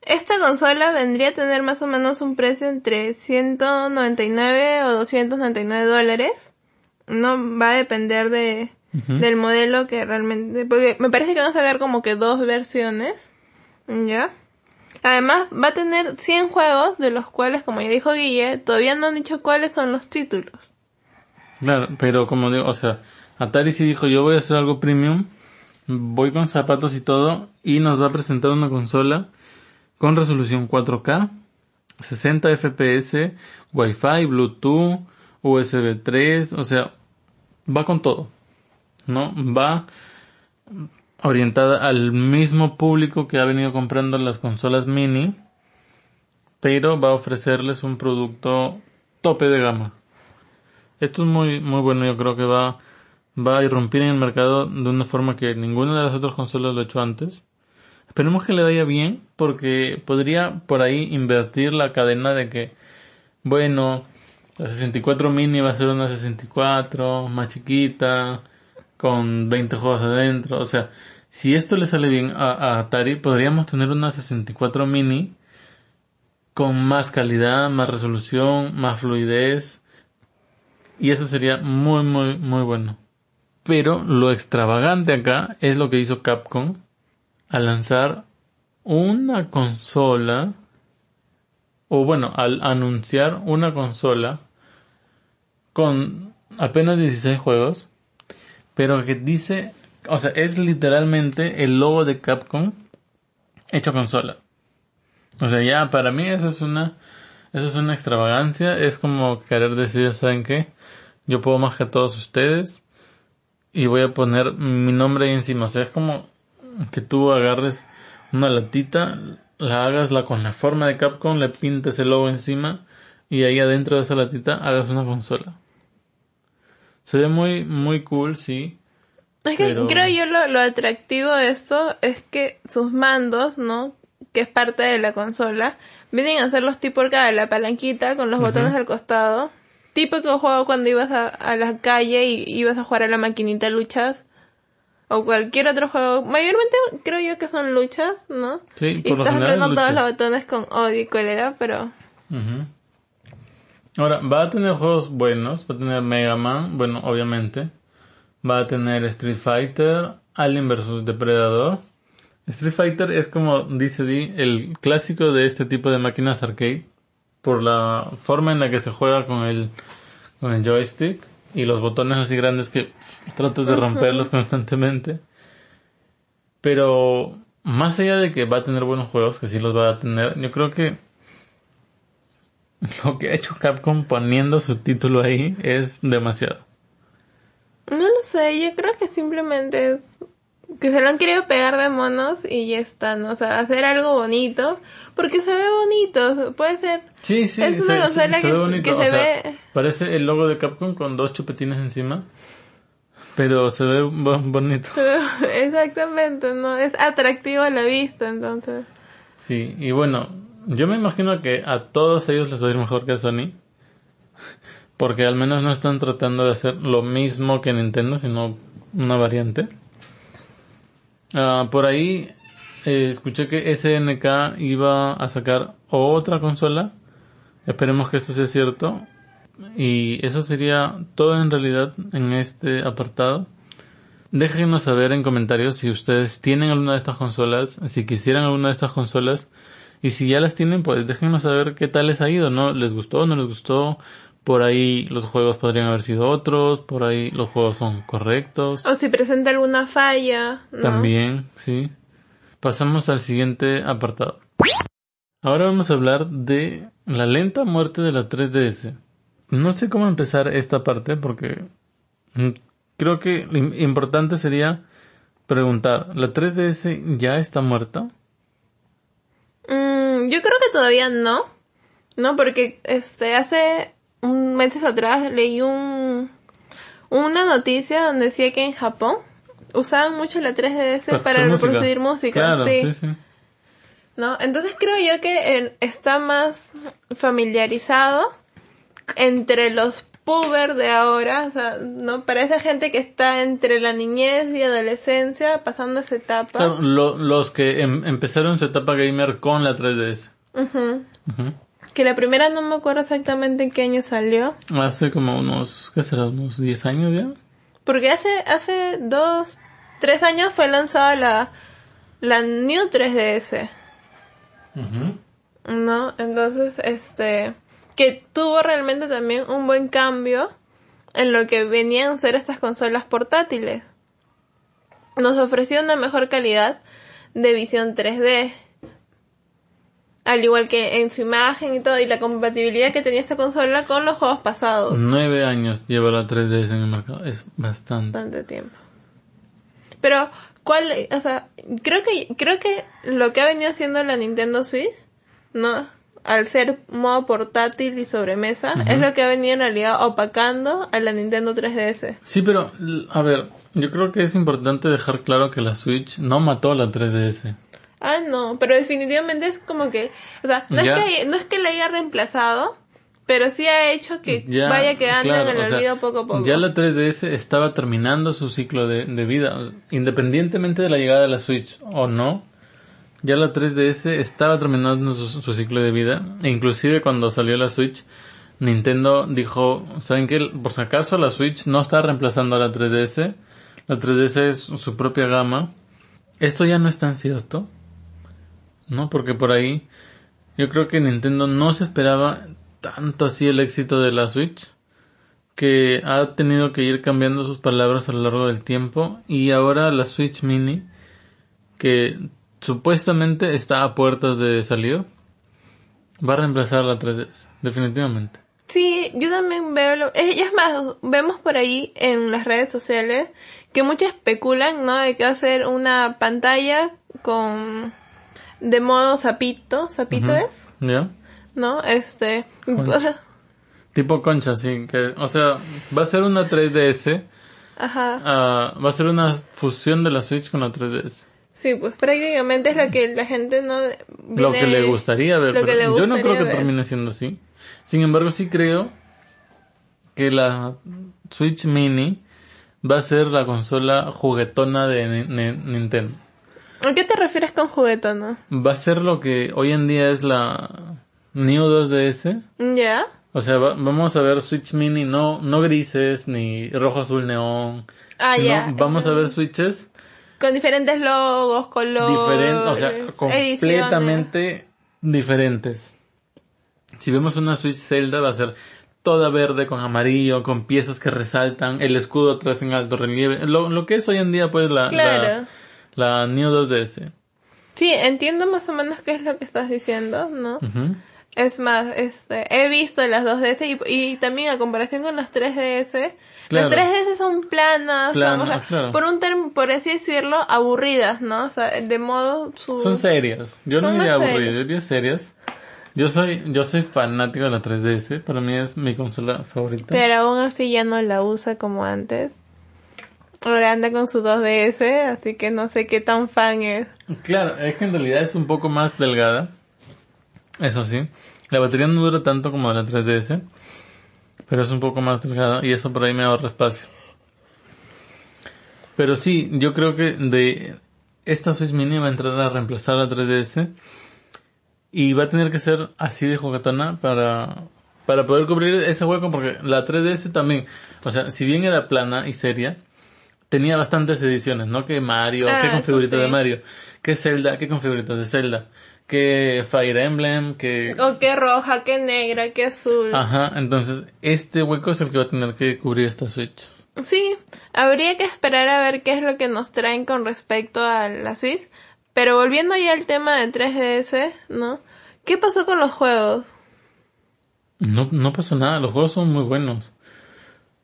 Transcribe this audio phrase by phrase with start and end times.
[0.08, 6.54] Esta consola vendría a tener más o menos un precio entre 199 o 299 dólares.
[7.08, 11.54] No va a depender de, del modelo que realmente, porque me parece que van a
[11.54, 13.34] sacar como que dos versiones,
[13.88, 14.32] ¿ya?
[15.04, 19.08] Además va a tener 100 juegos, de los cuales, como ya dijo Guille, todavía no
[19.08, 20.72] han dicho cuáles son los títulos.
[21.60, 23.02] Claro, pero como digo, o sea,
[23.40, 25.26] Atari sí dijo yo voy a hacer algo premium,
[25.86, 29.30] voy con zapatos y todo, y nos va a presentar una consola
[29.98, 31.32] con resolución 4K
[32.00, 33.34] 60 FPS,
[33.74, 35.00] Wi-Fi, Bluetooth,
[35.42, 36.94] USB 3, o sea,
[37.68, 38.28] va con todo,
[39.08, 39.34] ¿no?
[39.36, 39.88] Va
[41.24, 45.34] orientada al mismo público que ha venido comprando las consolas mini,
[46.60, 48.80] pero va a ofrecerles un producto
[49.22, 49.94] tope de gama.
[51.00, 52.78] Esto es muy, muy bueno, yo creo que va,
[53.38, 56.74] va a irrumpir en el mercado de una forma que ninguna de las otras consolas
[56.74, 57.47] lo ha hecho antes.
[58.08, 62.72] Esperemos que le vaya bien, porque podría por ahí invertir la cadena de que,
[63.44, 64.06] bueno,
[64.58, 68.42] la 64 mini va a ser una 64 más chiquita,
[68.98, 70.60] con 20 juegos adentro.
[70.60, 70.90] O sea,
[71.30, 75.34] si esto le sale bien a, Atari, podríamos tener una 64 mini
[76.54, 79.82] con más calidad, más resolución, más fluidez.
[81.00, 82.98] Y eso sería muy, muy, muy bueno.
[83.64, 86.76] Pero lo extravagante acá es lo que hizo Capcom
[87.50, 88.26] al lanzar
[88.84, 90.54] una consola,
[91.90, 94.40] o bueno, al anunciar una consola
[95.74, 97.88] con apenas 16 juegos,
[98.74, 99.74] pero que dice,
[100.08, 102.74] o sea, es literalmente el logo de Capcom
[103.72, 104.38] hecho consola.
[105.40, 106.98] O sea, ya para mí eso es una,
[107.54, 110.68] eso es una extravagancia, es como querer decir, ¿saben qué?
[111.26, 112.84] Yo puedo más que todos ustedes
[113.74, 115.66] y voy a poner mi nombre ahí encima.
[115.66, 116.28] O sea, es como
[116.92, 117.86] que tú agarres
[118.34, 119.18] una latita,
[119.58, 122.86] la hagas la con la forma de Capcom, le pintes el logo encima
[123.30, 125.56] y ahí adentro de esa latita hagas una consola.
[127.04, 128.78] Se ve muy, muy cool, sí.
[129.44, 133.96] Es que creo yo lo, lo atractivo de esto es que sus mandos, ¿no?
[134.34, 135.78] Que es parte de la consola,
[136.12, 139.52] vienen a ser los tipo acá de la palanquita con los botones al costado.
[139.94, 143.70] Típico juego cuando ibas a, a la calle y ibas a jugar a la maquinita
[143.70, 144.26] luchas.
[145.10, 146.24] O cualquier otro juego.
[146.24, 148.60] Mayormente creo yo que son luchas, ¿no?
[148.76, 151.92] Sí, y estás apretando todos los botones con odio y cólera, pero...
[153.98, 155.66] Ahora, va a tener juegos buenos.
[155.70, 157.70] Va a tener Mega Man, bueno, obviamente.
[158.48, 161.06] Va a tener Street Fighter, Alien vs.
[161.06, 161.80] Depredador.
[162.46, 166.86] Street Fighter es como dice Di, el clásico de este tipo de máquinas arcade.
[167.42, 169.70] Por la forma en la que se juega con el,
[170.42, 171.22] con el joystick
[171.58, 172.92] y los botones así grandes que
[173.36, 175.20] tratas de romperlos constantemente.
[176.62, 180.00] Pero más allá de que va a tener buenos juegos, que sí los va a
[180.00, 180.98] tener, yo creo que
[183.04, 186.60] lo que ha hecho Capcom poniendo su título ahí es demasiado.
[187.90, 190.20] No lo sé, yo creo que simplemente es
[190.80, 194.14] que se lo han querido pegar de monos y ya están, o sea, hacer algo
[194.14, 194.80] bonito,
[195.16, 197.02] porque se ve bonito, puede ser.
[197.22, 198.98] Sí, sí, es una consola que, bonito.
[198.98, 199.58] que se sea, ve.
[199.74, 202.26] Parece el logo de Capcom con dos chupetines encima,
[203.36, 204.90] pero se ve bo- bonito.
[205.54, 208.86] Exactamente, no es atractivo a la vista, entonces.
[209.38, 210.30] Sí, y bueno,
[210.68, 213.54] yo me imagino que a todos ellos les va a ir mejor que a Sony,
[214.98, 218.58] porque al menos no están tratando de hacer lo mismo que Nintendo, sino
[218.94, 219.68] una variante.
[221.34, 222.30] Ah, por ahí
[222.86, 226.94] eh, escuché que SNK iba a sacar otra consola.
[227.66, 229.02] Esperemos que esto sea cierto.
[229.76, 233.48] Y eso sería todo en realidad en este apartado.
[234.32, 238.74] Déjenos saber en comentarios si ustedes tienen alguna de estas consolas, si quisieran alguna de
[238.74, 239.50] estas consolas.
[240.02, 242.72] Y si ya las tienen, pues déjenos saber qué tal les ha ido, ¿no?
[242.74, 243.26] ¿Les gustó?
[243.26, 243.98] ¿No les gustó?
[244.48, 248.86] Por ahí los juegos podrían haber sido otros, por ahí los juegos son correctos.
[248.86, 250.84] O si presenta alguna falla, ¿no?
[250.84, 251.92] También, sí.
[252.62, 254.40] Pasamos al siguiente apartado.
[255.42, 258.94] Ahora vamos a hablar de la lenta muerte de la 3DS.
[259.50, 261.66] No sé cómo empezar esta parte porque
[262.36, 262.52] mm,
[262.96, 264.86] creo que lo im- importante sería
[265.46, 268.08] preguntar, ¿la 3DS ya está muerta?
[269.68, 271.42] Mm, yo creo que todavía no,
[272.16, 276.30] no, porque este hace un meses atrás leí un
[277.10, 279.16] una noticia donde decía que en Japón
[279.74, 282.82] usaban mucho la 3DS para reproducir música, Claro, sí.
[282.84, 283.08] sí, sí.
[284.18, 284.38] ¿no?
[284.40, 286.74] Entonces creo yo que eh, está más
[287.16, 288.24] familiarizado
[289.16, 292.26] entre los puber de ahora, o sea, ¿no?
[292.26, 296.58] Para esa gente que está entre la niñez y adolescencia, pasando esa etapa.
[296.58, 300.32] Claro, lo- los que em- empezaron su etapa gamer con la 3DS.
[300.54, 301.06] Ujú.
[301.30, 301.54] Ujú.
[301.98, 304.54] Que la primera no me acuerdo exactamente en qué año salió.
[304.80, 306.26] Hace como unos, ¿qué será?
[306.28, 307.28] Unos 10 años ya.
[307.86, 309.58] Porque hace, hace dos,
[310.00, 311.50] tres años fue lanzada la,
[312.22, 313.72] la New 3DS.
[314.76, 315.18] Ujú.
[315.74, 316.14] ¿no?
[316.20, 317.56] Entonces, este,
[317.96, 320.52] que tuvo realmente también un buen cambio
[321.16, 323.82] en lo que venían a ser estas consolas portátiles.
[325.16, 326.80] Nos ofreció una mejor calidad
[327.34, 328.54] de visión 3D.
[330.28, 333.86] Al igual que en su imagen y todo, y la compatibilidad que tenía esta consola
[333.86, 335.00] con los juegos pasados.
[335.00, 337.24] Nueve años lleva la 3DS en el mercado.
[337.24, 338.12] Es bastante.
[338.12, 338.76] Bastante tiempo.
[340.02, 340.30] Pero,
[340.66, 341.08] ¿cuál?
[341.16, 341.48] O sea,
[341.82, 344.92] creo que, creo que lo que ha venido haciendo la Nintendo Switch,
[345.54, 345.88] ¿no?
[346.26, 351.00] Al ser modo portátil y sobremesa, es lo que ha venido en realidad opacando a
[351.00, 352.18] la Nintendo 3DS.
[352.24, 352.70] Sí, pero,
[353.12, 356.76] a ver, yo creo que es importante dejar claro que la Switch no mató a
[356.76, 357.56] la 3DS.
[358.00, 360.12] Ah, no, pero definitivamente es como que,
[360.44, 360.98] o sea, no, Ya.
[360.98, 362.76] es, que, no es que la haya reemplazado,
[363.26, 366.28] pero sí ha hecho que Ya, vaya quedando claro, en el sea, olvido poco a
[366.28, 366.46] poco.
[366.46, 369.58] Ya la 3DS estaba terminando su ciclo de, de vida.
[369.92, 372.44] Independientemente de la llegada de la Switch o no,
[373.24, 376.22] ya la 3DS estaba terminando su, su ciclo de vida.
[376.44, 378.04] E inclusive cuando salió la Switch,
[378.60, 380.40] Nintendo dijo, ¿saben qué?
[380.62, 383.34] Por si acaso la Switch no está reemplazando a la 3DS.
[383.88, 385.72] La 3DS es su propia gama.
[386.40, 387.68] Esto ya no es tan cierto.
[388.88, 389.10] ¿No?
[389.10, 389.88] Porque por ahí
[390.58, 392.46] yo creo que Nintendo no se esperaba
[392.82, 394.72] tanto así el éxito de la Switch
[395.56, 399.92] que ha tenido que ir cambiando sus palabras a lo largo del tiempo y ahora
[399.92, 400.84] la Switch Mini
[401.78, 402.18] que
[402.62, 405.06] supuestamente está a puertas de salir
[406.28, 410.14] va a reemplazar la 3DS definitivamente Sí, yo también veo lo...
[410.14, 413.30] es más, vemos por ahí en las redes sociales
[413.72, 414.98] que muchos especulan, ¿no?
[414.98, 417.94] De que va a ser una pantalla con...
[418.60, 421.10] de modo zapito, zapito es, ¿ya?
[421.56, 421.82] ¿no?
[421.84, 422.46] Este...
[422.66, 422.98] Concha.
[422.98, 423.20] o sea,
[423.94, 425.58] tipo concha sí que o sea
[425.98, 427.24] va a ser una 3DS
[427.78, 428.22] ajá.
[428.24, 432.70] ah, va a ser una fusión de la Switch con la 3DS Sí, pues prácticamente
[432.70, 433.80] es lo que la gente no...
[433.80, 436.44] lo que viene- le gustaría ver lo que pero le yo no gustaría creo que
[436.44, 436.56] ver.
[436.58, 437.40] termine siendo así
[437.84, 438.92] sin embargo sí creo
[440.14, 440.76] que la
[441.32, 442.22] Switch Mini
[442.90, 446.16] va a ser la consola juguetona de Ni- Ni- Nintendo.
[446.90, 448.38] ¿A qué te refieres con juguetona?
[448.52, 450.96] Va a ser lo que hoy en día es la
[451.34, 452.42] New 2DS.
[452.76, 453.06] ¿Ya?
[453.34, 457.86] O sea, va- vamos a ver Switch Mini no, no grises ni rojo azul neón.
[458.20, 458.74] Ah, ya.
[458.76, 459.90] Vamos a ver Switches
[460.40, 462.10] Con diferentes logos, colores.
[462.10, 463.14] diferentes, o sea, ediciones.
[463.16, 464.68] completamente
[465.02, 465.92] diferentes.
[467.00, 468.56] Si vemos una Switch Zelda va a ser
[469.04, 473.70] toda verde con amarillo, con piezas que resaltan, el escudo atrás en alto relieve, lo,
[473.70, 475.24] lo que es hoy en día pues la, Claro.
[475.42, 475.48] la,
[475.98, 477.12] la New 2DS.
[477.76, 480.60] Sí, entiendo más o menos qué es lo que estás diciendo, ¿no?
[481.36, 486.14] Es más, este, he visto las 2DS y, y también a comparación con las 3DS,
[486.48, 486.70] Claro.
[486.70, 488.92] las 3DS son planas, son, Planas, o sea, claro.
[488.92, 491.46] por un term- por así decirlo, aburridas, ¿no?
[491.46, 492.80] O sea, de modo su...
[492.80, 493.60] Son serias.
[493.66, 495.34] Yo no diría aburridas, yo diría serias.
[495.94, 499.86] Yo soy, yo soy fanático de la 3DS, para mí es mi consola favorita.
[499.90, 502.34] Pero aún así ya no la usa como antes.
[503.42, 506.88] Ahora anda con su 2DS, así que no sé qué tan fan es.
[507.24, 509.50] Claro, es que en realidad es un poco más delgada.
[510.60, 511.08] Eso sí.
[511.50, 513.42] La batería no dura tanto como la 3DS.
[514.50, 516.88] Pero es un poco más delgada y eso por ahí me ahorra espacio.
[518.96, 520.76] Pero sí, yo creo que de
[521.26, 523.70] esta Switch Mini va a entrar a reemplazar la 3DS.
[524.92, 527.66] Y va a tener que ser así de juguetona para,
[528.06, 530.66] para poder cubrir ese hueco porque la 3DS también,
[531.04, 532.78] o sea, si bien era plana y seria,
[533.50, 534.86] tenía bastantes ediciones, ¿no?
[534.86, 536.28] Que Mario, Ah, que con de.
[536.28, 536.62] Mario,
[537.02, 538.70] que Zelda, que con figuritas de Zelda,
[539.08, 540.96] que Fire Emblem, que...
[541.00, 543.14] O qué roja, qué negra, qué azul.
[543.16, 546.68] Ajá, entonces este hueco es el que va a tener que cubrir esta Switch.
[547.02, 547.38] Sí,
[547.74, 551.36] habría que esperar a ver qué es lo que nos traen con respecto a la
[551.36, 551.70] Switch.
[552.14, 554.80] Pero volviendo ya al tema de 3DS, ¿no?
[555.24, 556.48] ¿Qué pasó con los juegos?
[557.80, 559.92] No, no pasó nada, los juegos son muy buenos.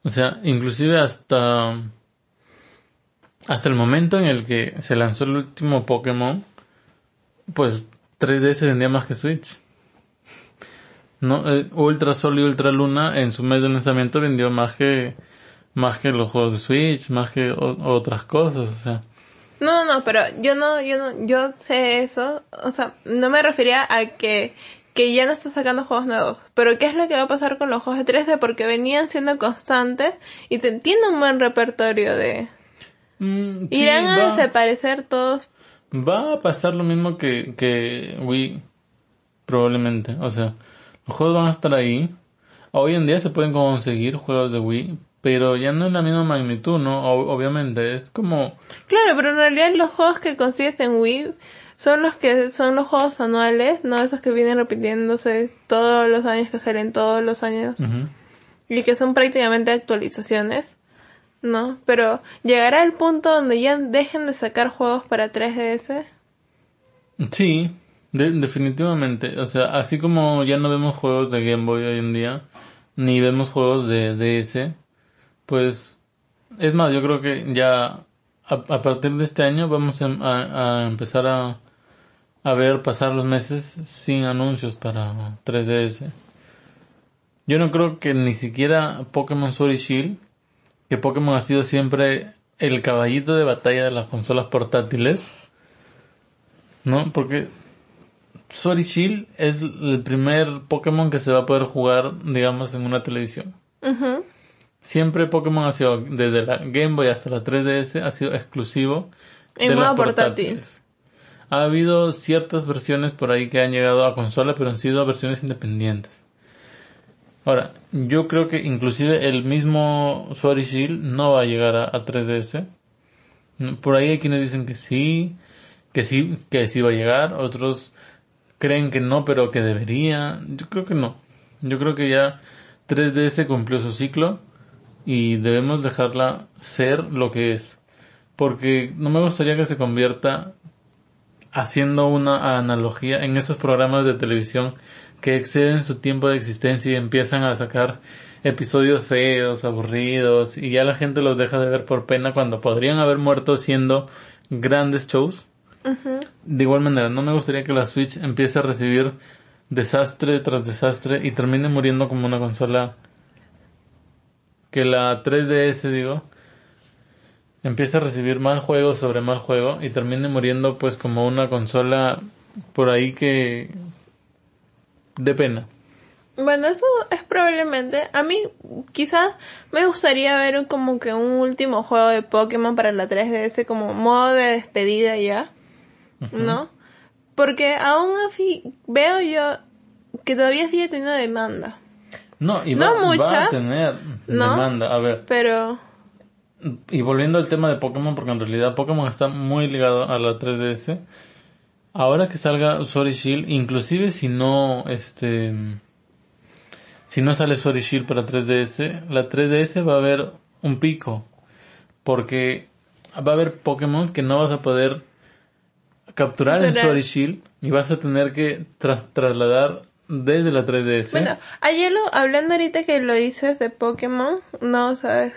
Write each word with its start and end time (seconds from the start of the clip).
O 0.03 0.09
sea, 0.09 0.39
inclusive 0.43 0.99
hasta... 1.01 1.75
Hasta 3.47 3.69
el 3.69 3.75
momento 3.75 4.19
en 4.19 4.25
el 4.25 4.45
que 4.45 4.75
se 4.79 4.95
lanzó 4.95 5.25
el 5.25 5.31
último 5.31 5.85
Pokémon, 5.85 6.43
pues 7.53 7.87
3DS 8.19 8.61
vendía 8.61 8.89
más 8.89 9.05
que 9.05 9.15
Switch. 9.15 9.57
No, 11.19 11.49
eh, 11.49 11.67
Ultra 11.73 12.13
Sol 12.13 12.39
y 12.39 12.43
Ultra 12.43 12.71
Luna 12.71 13.19
en 13.19 13.31
su 13.31 13.43
mes 13.43 13.61
de 13.61 13.69
lanzamiento 13.69 14.21
vendió 14.21 14.49
más 14.49 14.73
que 14.73 15.15
más 15.73 15.97
que 15.97 16.09
los 16.09 16.31
juegos 16.31 16.53
de 16.53 16.59
Switch, 16.59 17.09
más 17.09 17.31
que 17.31 17.51
otras 17.51 18.23
cosas, 18.23 18.69
o 18.69 18.83
sea. 18.83 19.01
No, 19.59 19.85
no, 19.85 20.03
pero 20.03 20.21
yo 20.41 20.55
no, 20.55 20.81
yo 20.81 20.97
no, 20.97 21.25
yo 21.25 21.51
sé 21.53 22.03
eso, 22.03 22.43
o 22.63 22.71
sea, 22.71 22.93
no 23.05 23.29
me 23.29 23.41
refería 23.41 23.87
a 23.89 24.05
que, 24.05 24.53
que 24.93 25.13
ya 25.13 25.25
no 25.25 25.31
está 25.31 25.49
sacando 25.49 25.85
juegos 25.85 26.05
nuevos, 26.05 26.37
pero 26.53 26.77
qué 26.77 26.87
es 26.87 26.95
lo 26.95 27.07
que 27.07 27.15
va 27.15 27.23
a 27.23 27.27
pasar 27.27 27.57
con 27.57 27.69
los 27.69 27.81
juegos 27.81 28.05
de 28.05 28.13
3D 28.13 28.39
porque 28.39 28.65
venían 28.65 29.09
siendo 29.09 29.37
constantes 29.37 30.13
y 30.49 30.59
te, 30.59 30.73
tienen 30.79 31.13
un 31.13 31.19
buen 31.19 31.39
repertorio 31.39 32.15
de, 32.15 32.49
Mm, 33.23 33.67
sí, 33.69 33.83
irán 33.83 34.05
a 34.07 34.35
desaparecer 34.35 35.03
todos, 35.03 35.49
Va 35.95 36.33
a 36.33 36.41
pasar 36.41 36.73
lo 36.75 36.83
mismo 36.83 37.17
que, 37.17 37.53
que 37.55 38.17
Wii, 38.21 38.61
probablemente. 39.45 40.15
O 40.19 40.29
sea, 40.31 40.55
los 41.07 41.15
juegos 41.15 41.35
van 41.35 41.47
a 41.47 41.51
estar 41.51 41.73
ahí. 41.73 42.09
Hoy 42.71 42.95
en 42.95 43.05
día 43.05 43.19
se 43.19 43.29
pueden 43.29 43.53
conseguir 43.53 44.15
juegos 44.15 44.51
de 44.51 44.59
Wii, 44.59 44.97
pero 45.21 45.55
ya 45.55 45.71
no 45.71 45.85
es 45.87 45.93
la 45.93 46.01
misma 46.01 46.23
magnitud, 46.23 46.79
¿no? 46.79 47.03
O- 47.13 47.31
obviamente, 47.31 47.93
es 47.93 48.09
como... 48.09 48.53
claro, 48.87 49.15
pero 49.15 49.29
en 49.29 49.35
realidad 49.37 49.71
los 49.75 49.91
juegos 49.91 50.19
que 50.19 50.35
consigues 50.35 50.79
en 50.79 50.95
Wii 50.95 51.33
son 51.75 52.01
los 52.01 52.15
que 52.15 52.49
son 52.51 52.75
los 52.75 52.87
juegos 52.87 53.21
anuales, 53.21 53.83
no 53.83 54.01
esos 54.01 54.21
que 54.21 54.31
vienen 54.31 54.57
repitiéndose 54.57 55.51
todos 55.67 56.09
los 56.09 56.25
años 56.25 56.49
que 56.49 56.57
salen 56.59 56.91
todos 56.91 57.21
los 57.23 57.43
años. 57.43 57.77
y 58.67 58.81
que 58.81 58.95
son 58.95 59.13
prácticamente 59.13 59.71
actualizaciones, 59.71 60.79
¿no? 61.43 61.77
Pero 61.85 62.21
llegará 62.43 62.81
el 62.83 62.93
punto 62.93 63.31
donde 63.31 63.61
ya 63.61 63.77
dejen 63.77 64.25
de 64.25 64.33
sacar 64.33 64.69
juegos 64.69 65.03
para 65.05 65.31
3DS. 65.31 66.05
Sí, 67.31 67.71
De- 68.11 68.31
definitivamente, 68.31 69.39
o 69.39 69.45
sea, 69.45 69.65
así 69.79 69.97
como 69.99 70.43
ya 70.43 70.57
no 70.57 70.69
vemos 70.69 70.95
juegos 70.95 71.31
de 71.31 71.43
Game 71.43 71.65
Boy 71.65 71.83
hoy 71.83 71.99
en 71.99 72.13
día, 72.13 72.43
ni 72.95 73.19
vemos 73.21 73.49
juegos 73.49 73.87
de 73.87 74.15
DS, 74.15 74.73
pues 75.45 75.99
es 76.59 76.73
más, 76.75 76.91
yo 76.93 77.01
creo 77.01 77.21
que 77.21 77.53
ya 77.53 78.05
a, 78.45 78.81
partir 78.81 79.13
de 79.13 79.23
este 79.23 79.43
año 79.43 79.67
vamos 79.67 80.01
a, 80.01 80.87
empezar 80.87 81.25
a, 81.27 81.59
a 82.43 82.53
ver 82.53 82.83
pasar 82.83 83.13
los 83.13 83.25
meses 83.25 83.63
sin 83.63 84.25
anuncios 84.25 84.75
para 84.75 85.37
3DS. 85.45 86.11
Yo 87.47 87.59
no 87.59 87.71
creo 87.71 87.99
que 87.99 88.13
ni 88.13 88.33
siquiera 88.35 89.05
Pokémon 89.11 89.53
Sword 89.53 89.75
Shield, 89.77 90.17
que 90.89 90.97
Pokémon 90.97 91.35
ha 91.35 91.41
sido 91.41 91.63
siempre 91.63 92.33
el 92.59 92.81
caballito 92.81 93.35
de 93.35 93.43
batalla 93.43 93.85
de 93.85 93.91
las 93.91 94.07
consolas 94.07 94.45
portátiles, 94.47 95.31
¿no? 96.83 97.11
Porque 97.11 97.47
Sword 98.49 98.79
y 98.79 98.83
Shield 98.83 99.27
es 99.37 99.61
el 99.61 100.01
primer 100.03 100.47
Pokémon 100.67 101.09
que 101.09 101.19
se 101.19 101.31
va 101.31 101.39
a 101.39 101.45
poder 101.45 101.63
jugar, 101.63 102.23
digamos, 102.23 102.73
en 102.73 102.85
una 102.85 103.03
televisión. 103.03 103.53
Siempre 104.81 105.27
Pokémon 105.27 105.65
ha 105.65 105.71
sido, 105.71 105.97
desde 105.97 106.45
la 106.45 106.57
Game 106.57 106.95
Boy 106.95 107.07
hasta 107.07 107.29
la 107.29 107.43
3DS, 107.43 108.01
ha 108.01 108.11
sido 108.11 108.33
exclusivo 108.33 109.09
En 109.57 109.69
de 109.69 109.75
modo 109.75 109.95
portátil. 109.95 110.45
portátiles. 110.45 110.81
Ha 111.49 111.63
habido 111.63 112.11
ciertas 112.11 112.65
versiones 112.65 113.13
por 113.13 113.31
ahí 113.31 113.49
que 113.49 113.61
han 113.61 113.71
llegado 113.71 114.05
a 114.05 114.15
consola, 114.15 114.55
pero 114.55 114.69
han 114.69 114.77
sido 114.79 115.05
versiones 115.05 115.43
independientes. 115.43 116.22
Ahora, 117.45 117.73
yo 117.91 118.27
creo 118.27 118.47
que 118.47 118.59
inclusive 118.59 119.27
el 119.27 119.43
mismo 119.43 120.29
y 120.31 120.63
Shield 120.63 121.03
no 121.03 121.33
va 121.33 121.41
a 121.41 121.45
llegar 121.45 121.75
a, 121.75 121.85
a 121.85 122.05
3DS. 122.05 122.67
Por 123.81 123.95
ahí 123.95 124.09
hay 124.09 124.19
quienes 124.19 124.41
dicen 124.41 124.65
que 124.65 124.75
sí, 124.75 125.35
que 125.91 126.03
sí, 126.05 126.37
que 126.49 126.67
sí 126.67 126.81
va 126.81 126.89
a 126.89 126.93
llegar. 126.93 127.33
Otros 127.33 127.93
creen 128.59 128.91
que 128.91 129.01
no, 129.01 129.25
pero 129.25 129.51
que 129.51 129.61
debería. 129.61 130.41
Yo 130.47 130.69
creo 130.69 130.85
que 130.85 130.95
no. 130.95 131.17
Yo 131.61 131.79
creo 131.79 131.95
que 131.95 132.09
ya 132.09 132.41
3DS 132.87 133.45
cumplió 133.47 133.79
su 133.81 133.91
ciclo 133.91 134.39
y 135.05 135.37
debemos 135.37 135.83
dejarla 135.83 136.47
ser 136.61 137.11
lo 137.11 137.31
que 137.31 137.53
es. 137.53 137.79
Porque 138.37 138.93
no 138.95 139.09
me 139.09 139.21
gustaría 139.21 139.57
que 139.57 139.65
se 139.65 139.77
convierta 139.77 140.53
haciendo 141.51 142.07
una 142.07 142.57
analogía 142.57 143.23
en 143.23 143.37
esos 143.37 143.57
programas 143.57 144.05
de 144.05 144.15
televisión 144.15 144.73
que 145.23 145.37
exceden 145.37 145.85
su 145.85 145.99
tiempo 145.99 146.27
de 146.27 146.35
existencia 146.35 146.91
y 146.91 146.95
empiezan 146.95 147.43
a 147.43 147.55
sacar 147.55 148.01
episodios 148.43 149.03
feos, 149.03 149.63
aburridos 149.63 150.57
y 150.57 150.69
ya 150.69 150.83
la 150.83 150.95
gente 150.95 151.21
los 151.21 151.37
deja 151.37 151.59
de 151.59 151.69
ver 151.69 151.85
por 151.85 152.05
pena 152.05 152.33
cuando 152.33 152.59
podrían 152.59 152.97
haber 152.99 153.19
muerto 153.19 153.55
siendo 153.55 154.09
grandes 154.49 155.07
shows. 155.07 155.47
De 156.43 156.63
igual 156.65 156.81
manera, 156.81 157.07
no 157.07 157.21
me 157.21 157.31
gustaría 157.31 157.63
que 157.63 157.71
la 157.71 157.85
Switch 157.85 158.17
empiece 158.17 158.59
a 158.59 158.63
recibir 158.63 159.13
desastre 159.69 160.41
tras 160.41 160.67
desastre 160.67 161.25
y 161.25 161.31
termine 161.31 161.69
muriendo 161.69 162.09
como 162.09 162.27
una 162.27 162.39
consola 162.39 162.97
que 164.71 164.83
la 164.83 165.23
3DS, 165.23 165.89
digo, 165.89 166.23
empiece 167.63 167.95
a 167.95 168.01
recibir 168.01 168.41
mal 168.41 168.59
juego 168.59 168.93
sobre 168.93 169.21
mal 169.21 169.39
juego 169.39 169.79
y 169.81 169.89
termine 169.89 170.27
muriendo 170.27 170.77
pues 170.77 170.97
como 170.97 171.25
una 171.25 171.47
consola 171.47 172.19
por 172.73 172.89
ahí 172.89 173.13
que 173.13 173.69
de 175.17 175.35
pena. 175.35 175.67
Bueno, 176.35 176.67
eso 176.67 176.85
es 177.11 177.23
probablemente. 177.23 178.09
A 178.13 178.23
mí 178.23 178.37
quizás 178.91 179.35
me 179.71 179.85
gustaría 179.85 180.37
ver 180.37 180.67
como 180.67 180.99
que 180.99 181.13
un 181.13 181.33
último 181.33 181.83
juego 181.83 182.07
de 182.07 182.23
Pokémon 182.23 182.75
para 182.75 182.91
la 182.91 183.07
3DS 183.07 183.65
como 183.65 183.93
modo 183.93 184.33
de 184.33 184.43
despedida 184.43 185.15
ya. 185.17 185.51
¿No? 186.31 186.69
Porque 187.35 187.75
aún 187.75 188.11
así 188.27 188.73
veo 188.87 189.19
yo 189.19 189.57
que 190.23 190.35
todavía 190.35 190.69
sigue 190.69 190.87
teniendo 190.87 191.11
demanda. 191.11 191.77
No, 192.39 192.65
y 192.65 192.75
No 192.75 192.93
va, 193.17 193.45
a 193.45 193.49
tener 193.49 193.95
¿no? 194.27 194.51
demanda. 194.51 194.93
A 194.93 194.97
ver, 194.99 195.23
Pero 195.27 195.79
y 196.89 197.01
volviendo 197.01 197.37
al 197.39 197.47
tema 197.47 197.69
de 197.69 197.75
Pokémon, 197.75 198.15
porque 198.15 198.31
en 198.31 198.39
realidad 198.39 198.75
Pokémon 198.75 199.07
está 199.07 199.27
muy 199.27 199.67
ligado 199.67 200.09
a 200.09 200.17
la 200.19 200.39
3DS. 200.39 200.99
Ahora 201.93 202.27
que 202.27 202.37
salga 202.37 202.83
Sword 202.85 203.07
y 203.09 203.13
Shield, 203.13 203.49
inclusive 203.49 204.11
si 204.11 204.27
no, 204.27 204.85
este, 204.87 205.53
si 207.05 207.21
no 207.21 207.35
sale 207.35 207.55
Sword 207.57 207.77
y 207.77 207.81
Shield 207.81 208.07
para 208.07 208.25
3DS, 208.25 209.07
la 209.09 209.29
3DS 209.29 209.87
va 209.87 209.93
a 209.93 209.97
haber 209.97 210.31
un 210.61 210.79
pico. 210.79 211.25
Porque 212.03 212.67
va 213.15 213.31
a 213.31 213.35
haber 213.35 213.59
Pokémon 213.59 214.09
que 214.09 214.23
no 214.23 214.39
vas 214.43 214.51
a 214.51 214.61
poder 214.61 215.03
capturar 216.15 216.57
en 216.59 216.73
Capturar. 216.73 216.85
Sword 216.85 216.97
y 216.97 217.01
Shield 217.01 217.43
y 217.61 217.71
vas 217.71 217.91
a 217.91 217.97
tener 217.99 218.31
que 218.33 218.65
tras- 218.79 219.09
trasladar 219.13 219.83
desde 220.07 220.51
la 220.51 220.65
3DS. 220.65 221.11
bueno, 221.11 221.37
ayer 221.61 221.91
lo, 221.91 221.99
hablando 222.13 222.53
ahorita 222.55 222.83
que 222.83 222.99
lo 222.99 223.13
dices 223.13 223.57
de 223.59 223.69
Pokémon, 223.69 224.39
no 224.61 224.95
sabes. 224.95 225.33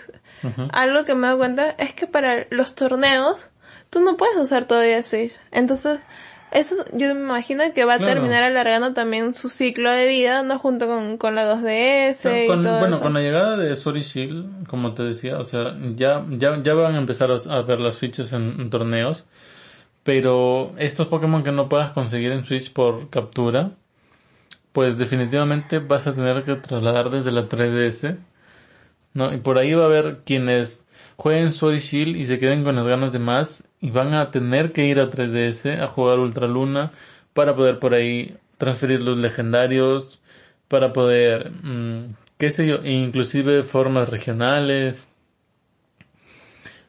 Algo 0.71 1.03
que 1.05 1.15
me 1.15 1.21
he 1.21 1.25
dado 1.27 1.37
cuenta 1.39 1.69
es 1.71 1.93
que 1.93 2.05
para 2.05 2.45
los 2.51 2.75
torneos 2.75 3.49
tú 3.89 4.01
no 4.01 4.17
puedes 4.17 4.37
usar 4.37 4.65
todavía 4.65 5.01
Switch. 5.03 5.33
Entonces, 5.51 5.99
eso 6.51 6.75
yo 6.93 7.13
me 7.13 7.21
imagino 7.21 7.63
que 7.73 7.85
va 7.85 7.95
a 7.95 7.97
Claro. 7.97 8.13
terminar 8.13 8.43
alargando 8.43 8.93
también 8.93 9.33
su 9.35 9.49
ciclo 9.49 9.91
de 9.91 10.07
vida, 10.07 10.43
¿no? 10.43 10.57
Junto 10.59 10.87
con, 10.87 11.17
con 11.17 11.35
la 11.35 11.43
2DS 11.45 12.21
Claro, 12.21 12.37
y 12.43 12.47
con- 12.47 12.61
todo 12.63 12.79
bueno, 12.79 12.95
eso. 12.95 13.03
con 13.03 13.13
la 13.13 13.19
llegada 13.21 13.57
de 13.57 13.75
Sword 13.75 13.97
y 13.97 14.01
Shield, 14.03 14.67
como 14.67 14.93
te 14.93 15.03
decía, 15.03 15.37
o 15.39 15.43
sea, 15.43 15.75
ya, 15.95 16.25
ya, 16.29 16.61
ya 16.63 16.73
van 16.73 16.95
a 16.95 16.99
empezar 16.99 17.31
a, 17.31 17.35
a 17.35 17.61
ver 17.63 17.79
las 17.79 17.97
fichas 17.97 18.31
en, 18.33 18.55
en 18.59 18.69
torneos, 18.69 19.25
pero 20.03 20.73
estos 20.77 21.07
Pokémon 21.07 21.43
que 21.43 21.51
no 21.51 21.69
puedas 21.69 21.91
conseguir 21.91 22.31
en 22.31 22.45
Switch 22.45 22.71
por 22.73 23.09
captura, 23.09 23.71
pues 24.71 24.97
definitivamente 24.97 25.79
vas 25.79 26.07
a 26.07 26.13
tener 26.13 26.43
que 26.43 26.55
trasladar 26.55 27.09
desde 27.09 27.31
la 27.31 27.43
3DS, 27.47 28.15
¿no? 29.13 29.33
Y 29.33 29.37
por 29.37 29.57
ahí 29.57 29.73
va 29.73 29.83
a 29.83 29.87
haber 29.87 30.19
quienes 30.25 30.87
jueguen 31.17 31.51
Sword 31.51 31.75
y 31.75 31.79
Shield 31.79 32.15
y 32.15 32.25
se 32.25 32.39
queden 32.39 32.63
con 32.63 32.75
las 32.75 32.85
ganas 32.85 33.11
de 33.13 33.19
más 33.19 33.63
y 33.79 33.91
van 33.91 34.13
a 34.13 34.31
tener 34.31 34.71
que 34.71 34.85
ir 34.85 34.99
a 34.99 35.09
3DS 35.09 35.81
a 35.81 35.87
jugar 35.87 36.19
Ultra 36.19 36.47
Luna 36.47 36.91
para 37.33 37.55
poder 37.55 37.79
por 37.79 37.93
ahí 37.93 38.35
transferir 38.57 39.01
los 39.01 39.17
legendarios, 39.17 40.21
para 40.67 40.93
poder, 40.93 41.51
mm, 41.51 42.07
qué 42.37 42.51
sé 42.51 42.67
yo, 42.67 42.77
inclusive 42.83 43.63
formas 43.63 44.09
regionales, 44.09 45.07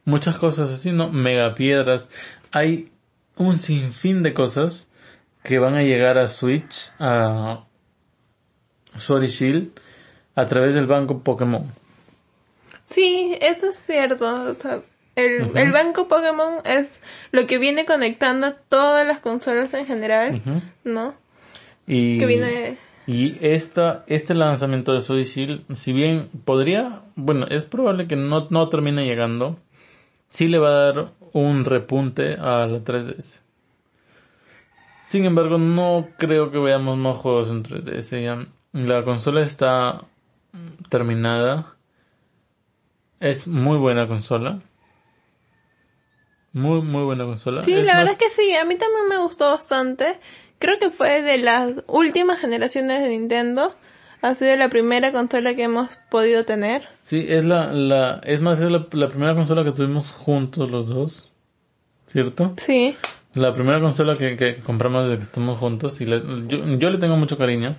muchas 0.05 0.38
cosas 0.38 0.70
así, 0.70 0.90
¿no? 0.92 1.11
Megapiedras. 1.11 2.09
Hay 2.51 2.90
un 3.37 3.59
sinfín 3.59 4.22
de 4.22 4.33
cosas 4.33 4.88
que 5.42 5.59
van 5.59 5.74
a 5.74 5.83
llegar 5.83 6.18
a 6.18 6.29
Switch, 6.29 6.90
a 6.98 7.64
Sword 8.96 9.24
y 9.24 9.29
Shield, 9.29 9.81
a 10.35 10.46
través 10.46 10.74
del 10.74 10.87
banco 10.87 11.22
Pokémon. 11.22 11.70
Sí, 12.87 13.37
eso 13.40 13.68
es 13.68 13.77
cierto. 13.77 14.57
El, 15.19 15.57
el 15.57 15.73
banco 15.73 16.09
Pokémon 16.09 16.61
es 16.65 17.03
lo 17.33 17.47
que 17.47 17.59
viene 17.59 17.85
conectando 17.85 18.55
todas 18.69 19.07
las 19.07 19.21
consolas 19.21 19.75
en 19.75 19.87
general. 19.87 20.41
¿no? 20.85 21.15
Y, 21.87 22.19
Que 22.19 22.27
viene... 22.27 22.79
y 23.07 23.37
esta, 23.41 24.05
este 24.07 24.35
lanzamiento 24.35 24.93
de 24.93 25.21
y 25.21 25.25
Shield, 25.25 25.75
si 25.75 25.93
bien 25.93 26.29
podría, 26.45 27.03
bueno, 27.17 27.47
es 27.49 27.65
probable 27.65 28.07
que 28.07 28.17
no, 28.17 28.47
no 28.51 28.69
termine 28.69 29.07
llegando, 29.07 29.59
sí 30.29 30.49
le 30.49 30.59
va 30.59 30.69
a 30.69 30.93
dar 30.93 31.13
un 31.33 31.65
repunte 31.65 32.35
a 32.35 32.67
la 32.67 32.79
3DS. 32.79 33.41
Sin 35.03 35.25
embargo, 35.25 35.57
no 35.59 36.09
creo 36.19 36.51
que 36.51 36.59
veamos 36.59 36.99
más 36.99 37.17
juegos 37.17 37.49
en 37.51 37.63
3DS. 37.65 38.23
Ya. 38.23 38.47
La 38.73 39.03
consola 39.05 39.41
está 39.41 40.03
terminada. 40.91 41.75
Es 43.19 43.49
muy 43.49 43.79
buena 43.79 44.07
consola. 44.07 44.61
Muy, 46.53 46.81
muy 46.83 47.05
buena 47.05 47.25
consola. 47.25 47.63
Sí, 47.63 47.73
Es 47.75 47.85
la 47.87 47.95
más- 47.95 48.05
verdad 48.05 48.17
es 48.21 48.35
que 48.37 48.43
sí, 48.43 48.55
a 48.57 48.65
mí 48.65 48.77
también 48.77 49.09
me 49.09 49.19
gustó 49.19 49.51
bastante. 49.53 50.19
Creo 50.59 50.79
que 50.79 50.91
fue 50.91 51.23
de 51.23 51.39
las 51.39 51.83
últimas 51.87 52.41
generaciones 52.41 53.03
de 53.03 53.11
Nintendo. 53.11 53.75
Ha 54.22 54.35
sido 54.35 54.57
la 54.57 54.68
primera 54.68 55.12
consola 55.12 55.55
que 55.55 55.62
hemos 55.62 55.97
podido 56.11 56.45
tener. 56.45 56.89
Sí, 57.03 57.25
es 57.29 57.45
la, 57.45 57.72
la, 57.72 58.20
es 58.25 58.41
más, 58.41 58.59
es 58.61 58.70
la, 58.70 58.87
la 58.93 59.09
primera 59.09 59.35
consola 59.35 59.62
que 59.62 59.70
tuvimos 59.72 60.11
juntos 60.11 60.70
los 60.70 60.89
dos. 60.89 61.31
¿Cierto? 62.09 62.55
Sí. 62.57 62.97
La 63.35 63.53
primera 63.53 63.79
consola 63.81 64.16
que, 64.16 64.37
que 64.37 64.57
compramos 64.57 65.05
desde 65.05 65.18
que 65.18 65.22
estamos 65.25 65.59
juntos 65.59 66.01
y 66.01 66.07
le- 66.07 66.22
yo, 66.49 66.64
yo 66.79 66.91
le 66.91 66.99
tengo 66.99 67.16
mucho 67.16 67.37
cariño. 67.39 67.77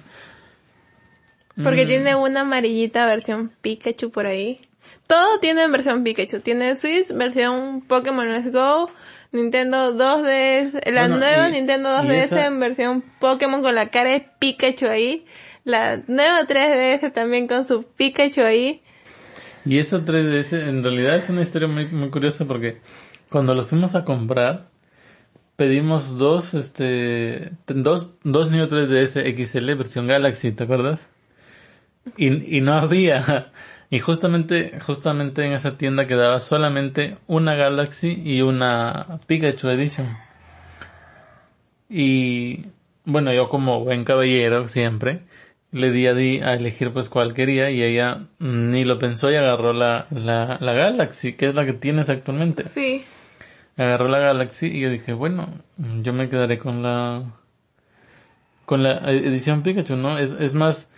Porque 1.62 1.86
tiene 1.86 2.16
una 2.16 2.41
amarillita 2.41 3.06
versión 3.06 3.52
Pikachu 3.62 4.12
por 4.12 4.26
ahí. 4.28 4.60
Todo 5.08 5.40
tiene 5.40 5.64
en 5.64 5.72
versión 5.72 6.04
Pikachu. 6.04 6.40
Tiene 6.42 6.76
Switch, 6.76 7.12
versión 7.14 7.82
Pokémon 7.82 8.28
Let's 8.32 8.52
Go, 8.52 8.90
Nintendo 9.32 9.94
2DS, 9.96 10.74
la 10.92 11.02
Bueno, 11.02 11.18
nueva 11.18 11.50
y- 11.50 11.52
Nintendo 11.54 11.90
y 11.90 12.08
2DS 12.08 12.24
esa- 12.24 12.46
en 12.48 12.60
versión 12.60 13.04
Pokémon 13.20 13.62
con 13.62 13.74
la 13.76 13.90
cara 13.90 14.12
de 14.12 14.26
Pikachu 14.40 14.88
ahí. 14.88 15.26
La 15.64 16.02
nueva 16.08 16.46
3DS 16.48 17.12
también 17.12 17.48
con 17.48 17.68
su 17.68 17.84
Pikachu 17.84 18.42
ahí. 18.44 18.82
Y 19.66 19.78
esta 19.80 19.98
3DS 20.06 20.54
en 20.70 20.84
realidad 20.84 21.16
es 21.18 21.30
una 21.30 21.42
historia 21.42 21.68
muy, 21.68 21.88
muy 21.88 22.10
curiosa 22.10 22.46
porque 22.46 22.78
cuando 23.30 23.54
los 23.54 23.68
fuimos 23.68 23.94
a 23.96 24.06
comprar, 24.06 24.70
pedimos 25.56 26.18
dos, 26.18 26.54
este, 26.54 27.52
dos, 27.68 28.12
dos 28.24 28.50
Neo 28.50 28.68
3DS 28.68 29.22
XL 29.36 29.76
versión 29.76 30.08
Galaxy, 30.08 30.52
¿te 30.54 30.64
acuerdas? 30.64 31.02
Y, 32.18 32.58
y 32.58 32.62
no 32.62 32.74
había. 32.76 33.52
Y 33.92 34.00
justamente, 34.00 34.80
justamente 34.80 35.46
en 35.46 35.54
esa 35.54 35.76
tienda 35.78 36.06
quedaba 36.06 36.40
solamente 36.40 37.18
una 37.28 37.56
Galaxy 37.56 38.22
y 38.24 38.42
una 38.42 39.20
Pikachu 39.26 39.70
Edition. 39.70 40.16
Y 41.90 42.68
bueno, 43.06 43.34
yo 43.34 43.50
como 43.50 43.84
buen 43.84 44.04
caballero 44.04 44.68
siempre, 44.68 45.24
le 45.72 45.92
di 45.92 46.06
a 46.06 46.14
Di 46.14 46.40
a 46.40 46.54
elegir 46.54 46.94
pues 46.94 47.10
cuál 47.10 47.34
quería 47.34 47.72
y 47.72 47.82
ella 47.82 48.28
ni 48.38 48.84
lo 48.86 49.00
pensó 49.00 49.32
y 49.32 49.36
agarró 49.36 49.74
la, 49.74 50.06
la, 50.12 50.58
la 50.60 50.74
Galaxy, 50.74 51.34
que 51.34 51.48
es 51.48 51.56
la 51.56 51.66
que 51.66 51.74
tienes 51.74 52.10
actualmente. 52.10 52.64
Sí. 52.66 53.04
Agarró 53.76 54.08
la 54.08 54.20
Galaxy 54.20 54.68
y 54.68 54.82
yo 54.82 54.92
dije, 54.92 55.14
bueno, 55.14 55.50
yo 56.04 56.14
me 56.14 56.30
quedaré 56.30 56.60
con 56.60 56.84
la, 56.84 57.24
con 58.66 58.84
la 58.84 59.00
edición 59.12 59.64
Pikachu, 59.64 59.96
¿no? 59.96 60.20
Es, 60.20 60.34
es 60.34 60.54
más, 60.54 60.90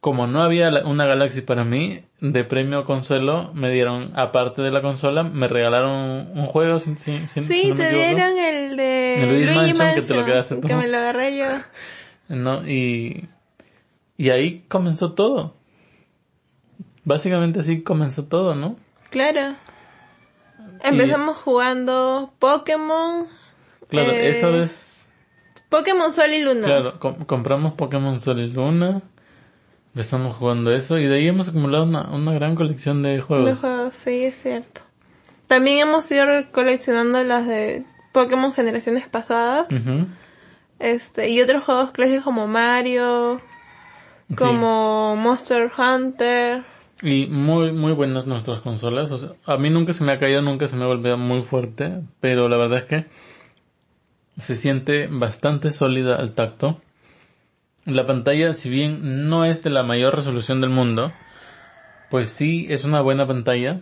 como 0.00 0.26
no 0.26 0.42
había 0.42 0.70
una 0.86 1.04
Galaxy 1.06 1.42
para 1.42 1.64
mí, 1.64 2.04
de 2.20 2.44
premio 2.44 2.84
consuelo, 2.86 3.50
me 3.54 3.70
dieron, 3.70 4.12
aparte 4.18 4.62
de 4.62 4.70
la 4.70 4.80
consola, 4.80 5.22
me 5.22 5.46
regalaron 5.46 6.30
un 6.34 6.46
juego 6.46 6.80
sin, 6.80 6.96
sin, 6.98 7.28
sin- 7.28 7.44
Sí, 7.44 7.68
no 7.70 7.76
te 7.76 7.90
dieron 7.92 8.38
el 8.38 8.76
de 8.76 9.14
El 9.22 9.28
Luigi 9.28 9.44
Luigi 9.54 9.72
Mansion, 9.74 9.94
que 9.94 10.00
te 10.02 10.14
lo 10.14 10.24
quedaste 10.24 10.56
tú. 10.56 10.68
que 10.68 10.74
me 10.74 10.88
lo 10.88 10.96
agarré 10.98 11.36
yo. 11.36 11.44
¿no? 12.28 12.66
Y, 12.66 13.28
y 14.16 14.30
ahí 14.30 14.64
comenzó 14.68 15.12
todo. 15.12 15.54
Básicamente 17.04 17.60
así 17.60 17.82
comenzó 17.82 18.24
todo, 18.24 18.54
¿no? 18.54 18.76
Claro. 19.10 19.54
Empezamos 20.82 21.36
jugando 21.38 22.32
Pokémon. 22.38 23.26
Claro, 23.88 24.10
eh, 24.12 24.30
esa 24.30 24.48
vez, 24.48 25.10
Pokémon 25.68 26.12
Sol 26.12 26.32
y 26.32 26.40
Luna. 26.42 26.62
claro, 26.62 26.98
com- 27.00 27.24
compramos 27.24 27.72
Pokémon 27.74 28.20
Sol 28.20 28.40
y 28.40 28.50
Luna, 28.50 29.02
empezamos 29.94 30.36
jugando 30.36 30.70
eso 30.72 30.98
y 30.98 31.06
de 31.06 31.16
ahí 31.16 31.28
hemos 31.28 31.48
acumulado 31.48 31.84
una, 31.84 32.10
una 32.10 32.32
gran 32.32 32.54
colección 32.54 33.02
de 33.02 33.10
De 33.10 33.20
juegos. 33.20 33.58
juegos, 33.58 33.96
sí, 33.96 34.24
es 34.24 34.40
cierto. 34.42 34.82
También 35.46 35.78
hemos 35.78 36.10
ido 36.12 36.26
coleccionando 36.52 37.22
las 37.24 37.46
de 37.46 37.84
Pokémon 38.12 38.52
generaciones 38.52 39.08
pasadas. 39.08 39.68
Este, 40.78 41.28
y 41.30 41.40
otros 41.42 41.64
juegos 41.64 41.90
clásicos 41.90 42.24
como 42.24 42.46
Mario, 42.46 43.40
Sí. 44.28 44.36
como 44.36 45.16
Monster 45.16 45.70
Hunter. 45.76 46.62
Y 47.02 47.26
muy, 47.26 47.72
muy 47.72 47.92
buenas 47.92 48.26
nuestras 48.26 48.60
consolas. 48.60 49.10
O 49.10 49.18
sea, 49.18 49.30
a 49.44 49.56
mí 49.56 49.70
nunca 49.70 49.92
se 49.92 50.04
me 50.04 50.12
ha 50.12 50.18
caído, 50.20 50.40
nunca 50.40 50.68
se 50.68 50.76
me 50.76 50.84
ha 50.84 50.86
golpeado 50.86 51.18
muy 51.18 51.42
fuerte, 51.42 52.00
pero 52.20 52.48
la 52.48 52.56
verdad 52.56 52.78
es 52.78 52.84
que 52.84 53.06
se 54.38 54.54
siente 54.54 55.08
bastante 55.10 55.72
sólida 55.72 56.14
al 56.16 56.34
tacto. 56.34 56.80
La 57.86 58.06
pantalla, 58.06 58.52
si 58.54 58.68
bien 58.70 59.28
no 59.28 59.44
es 59.44 59.62
de 59.62 59.70
la 59.70 59.82
mayor 59.82 60.14
resolución 60.16 60.60
del 60.60 60.70
mundo, 60.70 61.12
pues 62.10 62.30
sí 62.30 62.66
es 62.70 62.84
una 62.84 63.00
buena 63.00 63.26
pantalla. 63.26 63.80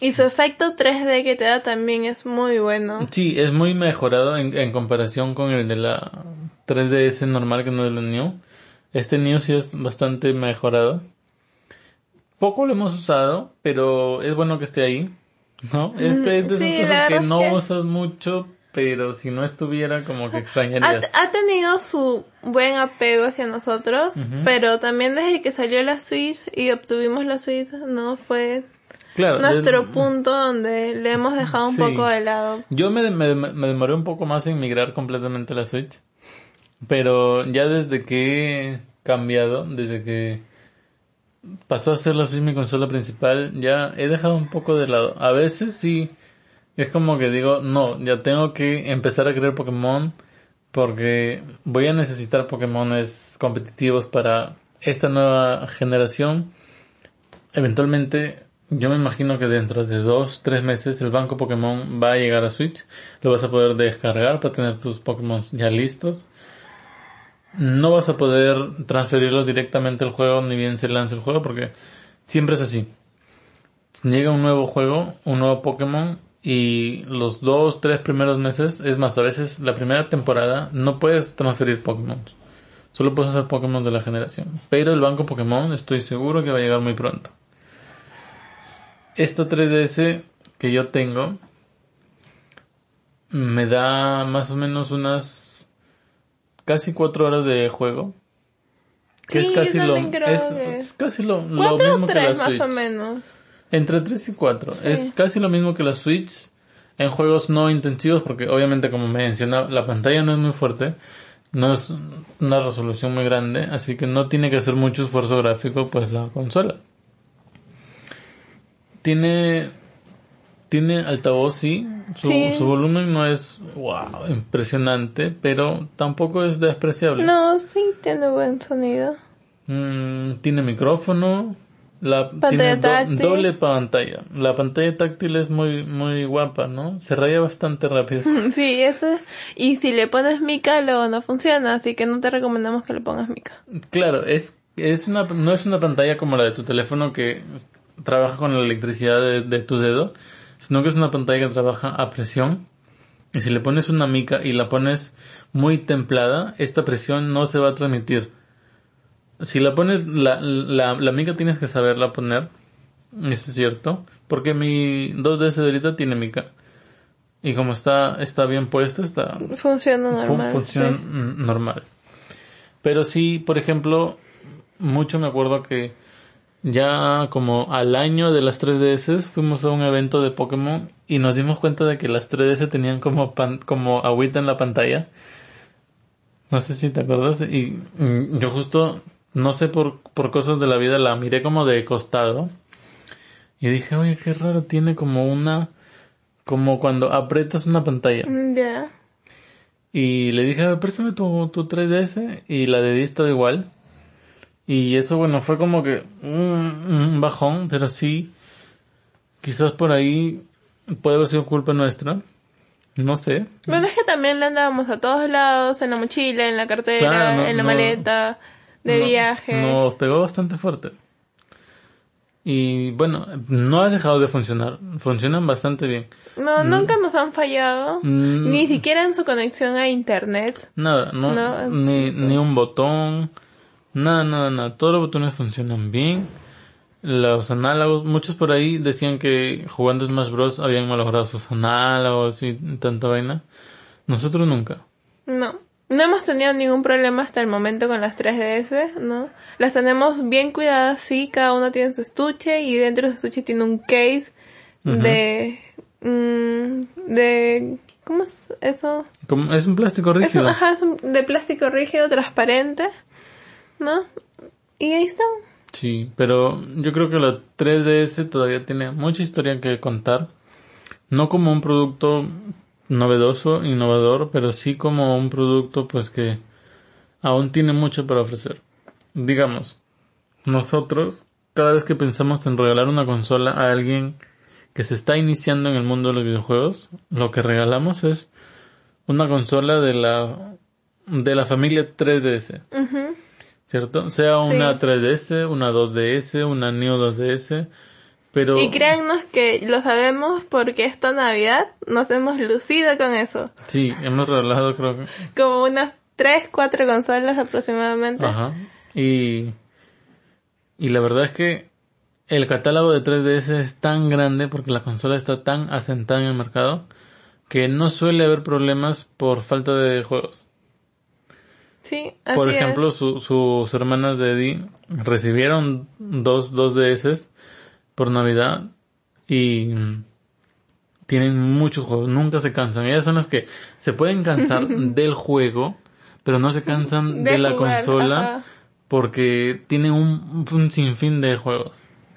Y 0.00 0.12
su 0.12 0.22
efecto 0.22 0.74
3D 0.76 1.22
que 1.24 1.36
te 1.36 1.44
da 1.44 1.62
también 1.62 2.04
es 2.04 2.26
muy 2.26 2.58
bueno. 2.58 3.06
Sí, 3.10 3.38
es 3.38 3.52
muy 3.52 3.74
mejorado 3.74 4.36
en, 4.36 4.56
en 4.56 4.72
comparación 4.72 5.34
con 5.34 5.50
el 5.52 5.66
de 5.68 5.76
la 5.76 6.24
3DS 6.66 7.26
normal 7.26 7.64
que 7.64 7.70
no 7.70 7.84
es 7.86 7.92
la 7.92 8.00
New. 8.02 8.34
Este 8.92 9.18
New 9.18 9.40
sí 9.40 9.54
es 9.54 9.80
bastante 9.80 10.32
mejorado. 10.34 11.00
Poco 12.38 12.66
lo 12.66 12.72
hemos 12.74 12.92
usado, 12.94 13.52
pero 13.62 14.20
es 14.22 14.34
bueno 14.34 14.58
que 14.58 14.64
esté 14.64 14.82
ahí. 14.82 15.14
¿No? 15.72 15.94
Es, 15.96 16.02
es 16.02 16.24
de 16.26 16.38
esas 16.40 16.58
sí, 16.58 16.72
la 16.72 16.82
cosas 16.82 17.08
que 17.08 17.20
no 17.20 17.38
que- 17.38 17.52
usas 17.52 17.84
mucho, 17.84 18.48
pero 18.74 19.14
si 19.14 19.30
no 19.30 19.44
estuviera 19.44 20.04
como 20.04 20.30
que 20.30 20.36
Ha, 20.36 20.40
extrañarías. 20.40 21.10
ha 21.14 21.30
tenido 21.30 21.78
su 21.78 22.24
buen 22.42 22.76
apego 22.76 23.24
hacia 23.24 23.46
nosotros, 23.46 24.16
Ujú. 24.16 24.42
pero 24.44 24.78
también 24.80 25.14
desde 25.14 25.40
que 25.40 25.52
salió 25.52 25.82
la 25.82 26.00
Switch 26.00 26.40
y 26.54 26.70
obtuvimos 26.72 27.24
la 27.24 27.38
Switch, 27.38 27.70
no 27.72 28.16
fue 28.16 28.64
Claro, 29.14 29.38
nuestro 29.38 29.82
es- 29.82 29.88
punto 29.88 30.30
donde 30.36 30.94
le 30.96 31.12
hemos 31.12 31.34
dejado 31.34 31.68
un 31.68 31.76
Sí. 31.76 31.80
poco 31.82 32.06
de 32.06 32.20
lado. 32.20 32.64
Yo 32.70 32.90
me, 32.90 33.08
me, 33.10 33.34
me 33.34 33.66
demoré 33.68 33.94
un 33.94 34.04
poco 34.04 34.26
más 34.26 34.46
en 34.48 34.58
migrar 34.60 34.92
completamente 34.92 35.52
a 35.52 35.56
la 35.56 35.64
Switch. 35.64 36.00
Pero 36.88 37.46
ya 37.46 37.66
desde 37.66 38.04
que 38.04 38.72
he 38.74 38.80
cambiado, 39.04 39.64
desde 39.64 40.02
que 40.02 40.42
pasó 41.68 41.92
a 41.92 41.96
ser 41.96 42.16
la 42.16 42.26
Switch 42.26 42.42
mi 42.42 42.54
consola 42.54 42.88
principal, 42.88 43.52
ya 43.60 43.92
he 43.96 44.08
dejado 44.08 44.34
un 44.36 44.48
poco 44.50 44.76
de 44.76 44.88
lado. 44.88 45.14
A 45.18 45.32
veces 45.32 45.74
sí, 45.74 46.10
es 46.76 46.88
como 46.88 47.18
que 47.18 47.30
digo, 47.30 47.60
no, 47.60 47.98
ya 48.00 48.22
tengo 48.22 48.52
que 48.52 48.90
empezar 48.90 49.28
a 49.28 49.34
crear 49.34 49.54
Pokémon 49.54 50.12
porque 50.72 51.42
voy 51.64 51.86
a 51.86 51.92
necesitar 51.92 52.48
Pokémones 52.48 53.36
competitivos 53.38 54.06
para 54.06 54.56
esta 54.80 55.08
nueva 55.08 55.68
generación. 55.68 56.50
Eventualmente, 57.52 58.42
yo 58.70 58.90
me 58.90 58.96
imagino 58.96 59.38
que 59.38 59.46
dentro 59.46 59.84
de 59.84 59.98
dos, 59.98 60.42
tres 60.42 60.64
meses 60.64 61.00
el 61.00 61.10
banco 61.10 61.36
Pokémon 61.36 62.00
va 62.02 62.12
a 62.12 62.16
llegar 62.16 62.42
a 62.42 62.50
Switch. 62.50 62.84
Lo 63.22 63.30
vas 63.30 63.44
a 63.44 63.50
poder 63.52 63.76
descargar 63.76 64.40
para 64.40 64.52
tener 64.52 64.78
tus 64.80 64.98
Pokémon 64.98 65.42
ya 65.52 65.70
listos. 65.70 66.28
No 67.56 67.92
vas 67.92 68.08
a 68.08 68.16
poder 68.16 68.56
transferirlos 68.86 69.46
directamente 69.46 70.04
al 70.04 70.10
juego 70.10 70.42
ni 70.42 70.56
bien 70.56 70.76
se 70.76 70.88
lance 70.88 71.14
el 71.14 71.20
juego 71.20 71.40
porque 71.40 71.70
siempre 72.24 72.56
es 72.56 72.62
así. 72.62 72.88
Llega 74.02 74.32
un 74.32 74.42
nuevo 74.42 74.66
juego, 74.66 75.14
un 75.24 75.38
nuevo 75.38 75.62
Pokémon 75.62 76.18
y 76.46 77.04
los 77.04 77.40
dos, 77.40 77.80
tres 77.80 78.00
primeros 78.00 78.38
meses, 78.38 78.80
es 78.80 78.98
más, 78.98 79.16
a 79.16 79.22
veces 79.22 79.60
la 79.60 79.74
primera 79.74 80.10
temporada 80.10 80.68
no 80.72 80.98
puedes 80.98 81.36
transferir 81.36 81.82
Pokémon. 81.82 82.20
Solo 82.92 83.14
puedes 83.14 83.30
hacer 83.30 83.48
Pokémon 83.48 83.82
de 83.82 83.90
la 83.90 84.02
generación. 84.02 84.60
Pero 84.68 84.92
el 84.92 85.00
banco 85.00 85.24
Pokémon 85.24 85.72
estoy 85.72 86.02
seguro 86.02 86.44
que 86.44 86.50
va 86.50 86.58
a 86.58 86.60
llegar 86.60 86.80
muy 86.80 86.92
pronto. 86.92 87.30
Esta 89.16 89.48
3DS 89.48 90.22
que 90.58 90.70
yo 90.70 90.88
tengo 90.88 91.38
me 93.30 93.64
da 93.64 94.26
más 94.26 94.50
o 94.50 94.56
menos 94.56 94.90
unas 94.90 95.66
casi 96.66 96.92
cuatro 96.92 97.26
horas 97.26 97.46
de 97.46 97.70
juego. 97.70 98.12
Que 99.26 99.40
Sí, 99.40 99.46
es 99.46 99.52
casi 99.54 99.78
lo, 99.78 99.96
es, 99.96 100.42
es 100.52 100.92
casi 100.92 101.22
lo, 101.22 101.40
lo 101.40 101.56
Cuatro 101.56 101.88
mismo 101.88 102.04
o 102.04 102.06
que 102.06 102.14
la 102.14 102.20
tres 102.20 102.36
más 102.36 102.60
o 102.60 102.68
menos. 102.68 103.22
Entre 103.74 104.00
3 104.00 104.28
y 104.28 104.32
4. 104.34 104.72
Sí. 104.72 104.88
Es 104.88 105.12
casi 105.14 105.40
lo 105.40 105.48
mismo 105.48 105.74
que 105.74 105.82
la 105.82 105.94
Switch 105.94 106.48
en 106.96 107.10
juegos 107.10 107.50
no 107.50 107.70
intensivos 107.70 108.22
porque 108.22 108.48
obviamente 108.48 108.90
como 108.90 109.08
mencionaba 109.08 109.68
la 109.68 109.84
pantalla 109.84 110.22
no 110.22 110.32
es 110.32 110.38
muy 110.38 110.52
fuerte, 110.52 110.94
no 111.50 111.72
es 111.72 111.92
una 112.40 112.60
resolución 112.60 113.14
muy 113.14 113.24
grande, 113.24 113.64
así 113.64 113.96
que 113.96 114.06
no 114.06 114.28
tiene 114.28 114.48
que 114.50 114.56
hacer 114.58 114.74
mucho 114.74 115.04
esfuerzo 115.04 115.36
gráfico 115.38 115.88
pues 115.88 116.12
la 116.12 116.28
consola. 116.28 116.76
Tiene 119.02 119.70
tiene 120.68 121.00
altavoz 121.00 121.56
sí, 121.56 121.86
su, 122.16 122.28
Sí. 122.28 122.54
su 122.58 122.64
volumen 122.64 123.12
no 123.12 123.26
es 123.26 123.60
wow, 123.76 124.26
impresionante, 124.28 125.30
pero 125.30 125.88
tampoco 125.96 126.44
es 126.44 126.58
despreciable. 126.58 127.24
No, 127.24 127.58
sí 127.58 127.80
tiene 128.02 128.28
buen 128.28 128.60
sonido. 128.60 129.14
Mm, 129.66 130.34
tiene 130.42 130.62
micrófono. 130.62 131.54
La, 132.00 132.28
Pantalla 132.30 132.78
tiene 132.80 133.16
do- 133.16 133.28
doble 133.28 133.52
pantalla. 133.54 134.22
La 134.36 134.54
pantalla 134.54 134.94
táctil 134.96 135.36
es 135.36 135.48
muy, 135.48 135.84
muy 135.84 136.24
guapa, 136.26 136.66
¿no? 136.66 136.98
Se 137.00 137.14
raya 137.14 137.40
bastante 137.40 137.88
rápido. 137.88 138.22
Sí, 138.50 138.82
eso. 138.82 139.18
Y 139.56 139.76
si 139.76 139.92
le 139.92 140.06
pones 140.06 140.40
mica, 140.42 140.80
luego 140.82 141.08
no 141.08 141.22
funciona, 141.22 141.74
así 141.74 141.94
que 141.94 142.04
no 142.06 142.20
te 142.20 142.30
recomendamos 142.30 142.82
que 142.82 142.92
le 142.92 143.00
pongas 143.00 143.28
mica. 143.30 143.52
claro, 143.90 144.24
es, 144.26 144.58
es 144.76 145.08
una, 145.08 145.24
no 145.24 145.54
es 145.54 145.64
una 145.66 145.80
pantalla 145.80 146.16
como 146.18 146.36
la 146.36 146.44
de 146.44 146.50
tu 146.50 146.62
teléfono 146.64 147.12
que 147.12 147.42
trabaja 148.02 148.36
con 148.36 148.52
la 148.52 148.60
electricidad 148.60 149.20
de, 149.20 149.40
de 149.42 149.58
tu 149.60 149.78
dedo, 149.78 150.12
sino 150.58 150.82
que 150.82 150.90
es 150.90 150.96
una 150.96 151.10
pantalla 151.10 151.46
que 151.48 151.52
trabaja 151.54 151.88
a 151.88 152.10
presión. 152.10 152.66
Y 153.32 153.40
si 153.40 153.50
le 153.50 153.60
pones 153.60 153.88
una 153.88 154.06
mica 154.06 154.40
y 154.44 154.52
la 154.52 154.68
pones 154.68 155.14
muy 155.52 155.78
templada, 155.78 156.54
esta 156.58 156.84
presión 156.84 157.32
no 157.32 157.46
se 157.46 157.58
va 157.58 157.70
a 157.70 157.74
transmitir. 157.74 158.30
Si 159.40 159.60
la 159.60 159.74
pones, 159.74 160.06
la, 160.06 160.40
la, 160.40 160.94
la 160.94 161.12
mica 161.12 161.36
tienes 161.36 161.58
que 161.58 161.66
saberla 161.66 162.12
poner. 162.12 162.48
Eso 163.16 163.32
es 163.50 163.54
cierto. 163.54 164.04
Porque 164.28 164.54
mi 164.54 165.12
2DS 165.12 165.54
de 165.56 165.64
ahorita 165.66 165.96
tiene 165.96 166.14
mica. 166.16 166.46
Y 167.42 167.54
como 167.54 167.72
está, 167.74 168.22
está 168.22 168.46
bien 168.46 168.68
puesta, 168.68 169.02
está, 169.04 169.38
Funciona 169.56 170.08
fun- 170.10 170.28
normal. 170.38 170.48
funciona 170.50 170.96
sí. 170.96 171.02
normal. 171.36 171.82
Pero 172.80 173.02
sí, 173.04 173.38
por 173.38 173.58
ejemplo, 173.58 174.18
mucho 174.78 175.18
me 175.18 175.26
acuerdo 175.26 175.62
que 175.62 175.92
ya 176.62 177.26
como 177.28 177.72
al 177.74 177.94
año 177.96 178.32
de 178.32 178.40
las 178.40 178.62
3DS 178.62 179.22
fuimos 179.24 179.62
a 179.64 179.68
un 179.70 179.82
evento 179.82 180.22
de 180.22 180.30
Pokémon 180.30 180.90
y 181.06 181.18
nos 181.18 181.34
dimos 181.34 181.58
cuenta 181.58 181.84
de 181.84 181.98
que 181.98 182.08
las 182.08 182.30
3DS 182.30 182.70
tenían 182.70 183.00
como 183.00 183.34
pan- 183.34 183.58
como 183.58 183.98
agüita 184.00 184.38
en 184.38 184.46
la 184.46 184.56
pantalla. 184.56 185.08
No 186.50 186.60
sé 186.62 186.76
si 186.76 186.88
te 186.90 187.00
acuerdas 187.00 187.42
y 187.42 187.78
yo 188.38 188.50
justo 188.50 189.02
no 189.34 189.52
sé 189.52 189.68
por 189.68 190.00
por 190.00 190.30
cosas 190.30 190.58
de 190.60 190.66
la 190.66 190.76
vida 190.76 190.98
la 190.98 191.14
miré 191.16 191.42
como 191.42 191.64
de 191.66 191.84
costado 191.84 192.48
y 193.60 193.68
dije, 193.68 193.96
"Oye, 193.96 194.16
qué 194.16 194.32
raro, 194.32 194.62
tiene 194.64 194.94
como 194.94 195.26
una 195.30 195.68
como 196.44 196.78
cuando 196.80 197.12
aprietas 197.12 197.66
una 197.66 197.84
pantalla." 197.84 198.24
Mm, 198.26 198.54
Ya. 198.56 198.88
Y 199.92 200.32
le 200.32 200.42
dije, 200.42 200.76
préstame 200.78 201.12
tu, 201.12 201.48
tu 201.52 201.68
3DS 201.68 202.42
y 202.48 202.66
la 202.66 202.80
de 202.80 202.94
Di 202.94 203.02
estaba 203.02 203.28
igual. 203.28 203.70
Y 204.66 204.96
eso, 204.96 205.18
bueno, 205.18 205.40
fue 205.40 205.56
como 205.56 205.84
que 205.84 206.02
un, 206.22 206.30
un 206.32 207.20
bajón, 207.20 207.68
pero 207.68 207.86
sí, 207.86 208.32
quizás 209.40 209.70
por 209.72 209.92
ahí 209.92 210.42
puede 211.00 211.14
haber 211.16 211.28
sido 211.28 211.46
culpa 211.46 211.72
nuestra. 211.74 212.20
No 212.96 213.14
sé. 213.16 213.46
Bueno, 213.68 213.86
es 213.86 213.94
que 213.94 214.02
también 214.04 214.40
le 214.40 214.46
andábamos 214.46 214.88
a 214.90 214.98
todos 215.00 215.28
lados, 215.30 215.80
en 215.80 215.90
la 215.90 215.96
mochila, 215.96 216.48
en 216.48 216.56
la 216.56 216.66
cartera, 216.66 217.10
Claro, 217.10 217.36
no- 217.42 217.46
en 217.46 217.56
la 217.56 217.62
no- 217.62 217.68
maleta, 217.68 218.38
de 218.84 218.98
No- 219.00 219.04
viaje. 219.06 219.62
Nos 219.62 219.94
pegó 219.94 220.20
bastante 220.20 220.56
fuerte. 220.58 220.92
Y 222.46 222.90
bueno, 222.90 223.26
no 223.48 223.80
ha 223.80 223.88
dejado 223.88 224.20
de 224.20 224.28
funcionar. 224.28 224.78
Funcionan 224.98 225.46
bastante 225.46 225.86
bien. 225.86 226.06
No, 226.36 226.62
nunca 226.62 226.98
nos 226.98 227.14
han 227.14 227.32
fallado, 227.32 228.00
Mm. 228.02 228.50
ni 228.50 228.66
siquiera 228.66 229.02
en 229.04 229.14
su 229.14 229.24
conexión 229.24 229.76
a 229.76 229.88
internet. 229.88 230.70
Nada, 230.76 231.10
no, 231.12 231.32
No, 231.32 231.68
ni, 231.70 232.10
ni 232.10 232.36
un 232.36 232.54
botón, 232.54 233.30
nada, 233.94 234.24
nada, 234.24 234.50
nada. 234.50 234.76
Todos 234.76 234.92
los 234.92 235.00
botones 235.02 235.32
funcionan 235.34 235.90
bien. 235.90 236.26
Los 237.00 237.50
análogos, 237.50 238.04
muchos 238.04 238.34
por 238.34 238.50
ahí 238.52 238.76
decían 238.78 239.18
que 239.18 239.66
jugando 239.70 240.06
Smash 240.06 240.30
Bros. 240.30 240.58
habían 240.60 240.86
malogrado 240.88 241.24
sus 241.24 241.50
análogos 241.50 242.42
y 242.42 242.54
tanta 242.78 243.08
vaina. 243.08 243.42
Nosotros 244.06 244.46
nunca. 244.46 244.82
No, 245.26 245.54
no 245.88 246.02
hemos 246.02 246.24
tenido 246.24 246.52
ningún 246.52 246.82
problema 246.82 247.22
hasta 247.22 247.40
el 247.40 247.46
momento 247.46 247.88
con 247.88 248.00
las 248.00 248.16
3DS, 248.16 248.94
¿no? 249.00 249.28
Las 249.58 249.72
tenemos 249.74 250.28
bien 250.28 250.50
cuidadas, 250.52 251.00
sí, 251.00 251.28
cada 251.32 251.52
uno 251.52 251.70
tiene 251.72 251.92
su 251.94 252.00
estuche 252.00 252.62
y 252.62 252.74
dentro 252.76 253.08
de 253.10 253.16
su 253.16 253.26
estuche 253.26 253.42
tiene 253.42 253.64
un 253.64 253.78
case 253.78 254.32
de... 254.84 255.58
mm, 256.00 256.80
de... 257.14 257.78
¿Cómo 258.04 258.24
es 258.24 258.52
eso? 258.60 259.06
Como, 259.28 259.54
es 259.54 259.66
un 259.66 259.76
plástico 259.76 260.10
Es 260.10 260.16
un- 260.16 260.22
rígido. 260.22 260.48
ajá, 260.48 260.72
es 260.72 260.82
un- 260.82 260.96
de 261.12 261.22
plástico 261.22 261.70
rígido, 261.70 262.08
transparente, 262.08 262.88
¿no? 263.78 264.04
Y 264.78 264.92
ahí 264.92 265.04
está. 265.04 265.24
Sí, 265.72 266.10
pero 266.16 266.60
yo 266.76 266.92
creo 266.92 267.08
que 267.08 267.16
la 267.18 267.40
3DS 267.56 268.28
todavía 268.28 268.64
tiene 268.66 268.90
mucha 268.90 269.22
historia 269.22 269.58
que 269.60 269.80
contar. 269.80 270.28
No 271.08 271.28
como 271.30 271.50
un 271.52 271.60
producto 271.62 272.26
novedoso, 272.88 273.64
innovador, 273.64 274.30
pero 274.32 274.52
sí 274.52 274.76
como 274.76 275.16
un 275.16 275.30
producto 275.30 275.88
pues 275.88 276.10
que 276.10 276.38
aún 277.22 277.50
tiene 277.52 277.72
mucho 277.72 278.06
para 278.06 278.20
ofrecer. 278.20 278.60
Digamos, 279.14 279.78
nosotros 280.44 281.26
cada 281.54 281.72
vez 281.72 281.84
que 281.84 281.94
pensamos 281.94 282.46
en 282.46 282.58
regalar 282.58 282.88
una 282.88 283.06
consola 283.06 283.52
a 283.52 283.70
alguien 283.70 284.16
que 284.72 284.82
se 284.84 284.94
está 284.94 285.16
iniciando 285.16 285.70
en 285.70 285.76
el 285.76 285.84
mundo 285.84 286.08
de 286.08 286.16
los 286.16 286.24
videojuegos, 286.24 286.90
lo 287.10 287.30
que 287.30 287.42
regalamos 287.42 288.02
es 288.04 288.28
una 289.06 289.28
consola 289.28 289.80
de 289.80 289.94
la 289.94 290.56
de 291.06 291.34
la 291.34 291.44
familia 291.44 291.94
3DS. 291.96 292.62
Ujú. 292.72 293.14
¿cierto? 293.66 294.08
Sea 294.10 294.38
Sí. 294.40 294.50
una 294.54 294.78
3DS, 294.78 295.46
una 295.48 295.70
2DS, 295.70 296.44
una 296.44 296.70
Neo 296.72 296.98
2DS, 296.98 297.68
pero 298.34 298.58
Y 298.60 298.70
créannos 298.70 299.22
que 299.32 299.64
lo 299.66 299.80
sabemos 299.82 300.42
porque 300.48 300.84
esta 300.84 301.12
Navidad 301.12 301.68
nos 301.86 302.10
hemos 302.10 302.38
lucido 302.38 302.98
con 302.98 303.14
eso. 303.14 303.50
sí, 303.66 303.94
hemos 304.02 304.28
regalado 304.28 304.76
creo 304.76 304.98
que 304.98 305.06
Como 305.40 305.62
unas 305.64 305.94
3, 306.16 306.48
4 306.50 306.86
consolas 306.86 307.38
aproximadamente. 307.38 308.26
ajá. 308.26 308.52
Y 308.94 309.52
y 310.76 310.88
la 310.88 311.00
verdad 311.00 311.24
es 311.24 311.30
que 311.30 311.70
el 312.28 312.46
catálogo 312.46 312.90
de 312.92 313.00
3DS 313.04 313.50
es 313.60 313.76
tan 313.76 314.08
grande 314.08 314.48
porque 314.48 314.70
la 314.72 314.80
consola 314.82 315.16
está 315.16 315.42
tan 315.44 315.72
asentada 315.72 316.20
en 316.20 316.26
el 316.26 316.34
mercado 316.34 316.86
que 317.48 317.68
no 317.68 317.90
suele 317.90 318.24
haber 318.24 318.42
problemas 318.42 319.04
por 319.16 319.42
falta 319.42 319.72
de 319.74 320.02
juegos. 320.02 320.46
Sí, 321.82 322.14
así 322.24 322.36
Por 322.36 322.48
es. 322.48 322.56
ejemplo, 322.56 322.90
su- 322.90 323.20
sus 323.20 323.72
hermanas 323.74 324.18
de 324.18 324.32
Eddie 324.32 324.66
recibieron 324.88 325.86
dos, 325.98 326.52
dos 326.52 326.74
DS 326.74 327.28
por 327.94 328.10
Navidad 328.10 328.64
y 329.28 329.74
tienen 331.06 331.38
muchos 331.52 331.86
juegos, 331.86 332.08
nunca 332.08 332.40
se 332.40 332.52
cansan. 332.52 332.86
Ellas 332.86 333.04
son 333.04 333.14
las 333.16 333.26
que 333.26 333.46
se 333.78 333.92
pueden 333.92 334.22
cansar 334.22 334.66
del 334.68 335.14
juego, 335.14 335.76
pero 336.22 336.38
no 336.38 336.52
se 336.52 336.62
cansan 336.62 337.24
de, 337.24 337.32
De 337.32 337.38
la 337.38 337.52
jugar, 337.52 337.76
consola 337.84 338.20
ajá. 338.20 338.44
porque 338.88 339.62
tienen 339.66 339.92
un, 339.92 340.44
un 340.50 340.70
sinfín 340.70 341.20
de 341.20 341.36
juegos. 341.36 341.72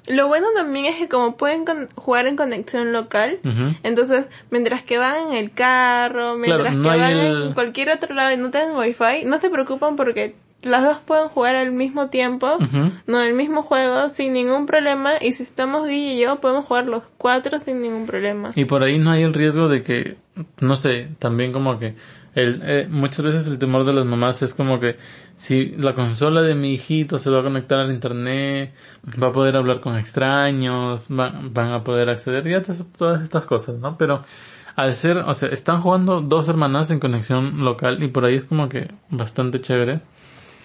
Lo 0.07 0.27
bueno 0.29 0.47
también 0.55 0.85
es 0.85 0.95
que 0.95 1.09
como 1.09 1.35
pueden 1.35 1.65
con- 1.65 1.89
jugar 1.95 2.27
en 2.27 2.37
conexión 2.37 2.93
local, 2.93 3.39
entonces 3.83 4.25
mientras 4.51 4.81
que 4.81 4.97
van 4.97 5.27
en 5.27 5.33
el 5.33 5.51
carro, 5.51 6.37
mientras 6.37 6.73
no 6.75 6.83
que 6.89 6.97
van 6.97 7.11
el- 7.19 7.43
en 7.47 7.53
cualquier 7.53 7.89
otro 7.89 8.15
lado 8.15 8.31
y 8.33 8.37
no 8.37 8.49
tengan 8.49 8.77
wifi, 8.77 9.25
no 9.25 9.37
se 9.41 9.49
preocupan 9.49 9.97
porque 9.97 10.33
las 10.63 10.83
dos 10.83 10.97
pueden 11.05 11.27
jugar 11.29 11.55
al 11.55 11.71
mismo 11.71 12.07
tiempo, 12.09 12.57
no 13.05 13.21
el 13.21 13.33
mismo 13.35 13.61
juego, 13.63 14.09
sin 14.09 14.33
ningún 14.33 14.65
problema, 14.65 15.11
y 15.21 15.31
si 15.33 15.43
estamos 15.43 15.87
Guille 15.87 16.15
y 16.15 16.21
yo, 16.21 16.37
podemos 16.37 16.65
jugar 16.65 16.85
los 16.87 17.03
cuatro 17.17 17.59
sin 17.59 17.81
ningún 17.81 18.05
problema. 18.07 18.51
Y 18.55 18.65
por 18.65 18.83
ahí 18.83 18.97
no 18.97 19.11
hay 19.11 19.23
el 19.23 19.33
riesgo 19.33 19.67
de 19.69 19.83
que, 19.83 20.17
no 20.59 20.75
sé, 20.75 21.09
también 21.19 21.51
como 21.53 21.77
que 21.79 21.95
el, 22.35 22.61
eh, 22.63 22.87
muchas 22.89 23.23
veces 23.25 23.47
el 23.47 23.57
temor 23.57 23.85
de 23.85 23.93
las 23.93 24.05
mamás 24.05 24.41
es 24.41 24.53
como 24.53 24.79
que 24.79 24.97
si 25.37 25.71
la 25.71 25.93
consola 25.93 26.41
de 26.41 26.53
mi 26.55 26.73
hijito 26.73 27.17
se 27.17 27.29
va 27.29 27.39
a 27.39 27.43
conectar 27.43 27.79
al 27.79 27.91
internet, 27.91 28.73
va 29.21 29.27
a 29.27 29.31
poder 29.31 29.55
hablar 29.55 29.79
con 29.79 29.95
extraños, 29.97 31.07
va- 31.09 31.33
van 31.51 31.71
a 31.71 31.83
poder 31.83 32.09
acceder 32.09 32.47
ya 32.47 32.61
todas 32.97 33.21
estas 33.23 33.45
cosas, 33.45 33.75
¿no? 33.79 33.97
Pero 33.97 34.23
al 34.75 34.93
ser, 34.93 35.17
o 35.17 35.33
sea, 35.33 35.49
están 35.49 35.81
jugando 35.81 36.21
dos 36.21 36.47
hermanas 36.47 36.91
en 36.91 36.99
conexión 36.99 37.63
local 37.65 38.01
y 38.03 38.07
por 38.09 38.25
ahí 38.25 38.35
es 38.35 38.43
como 38.45 38.69
que 38.69 38.87
bastante 39.09 39.59
chévere. 39.59 40.01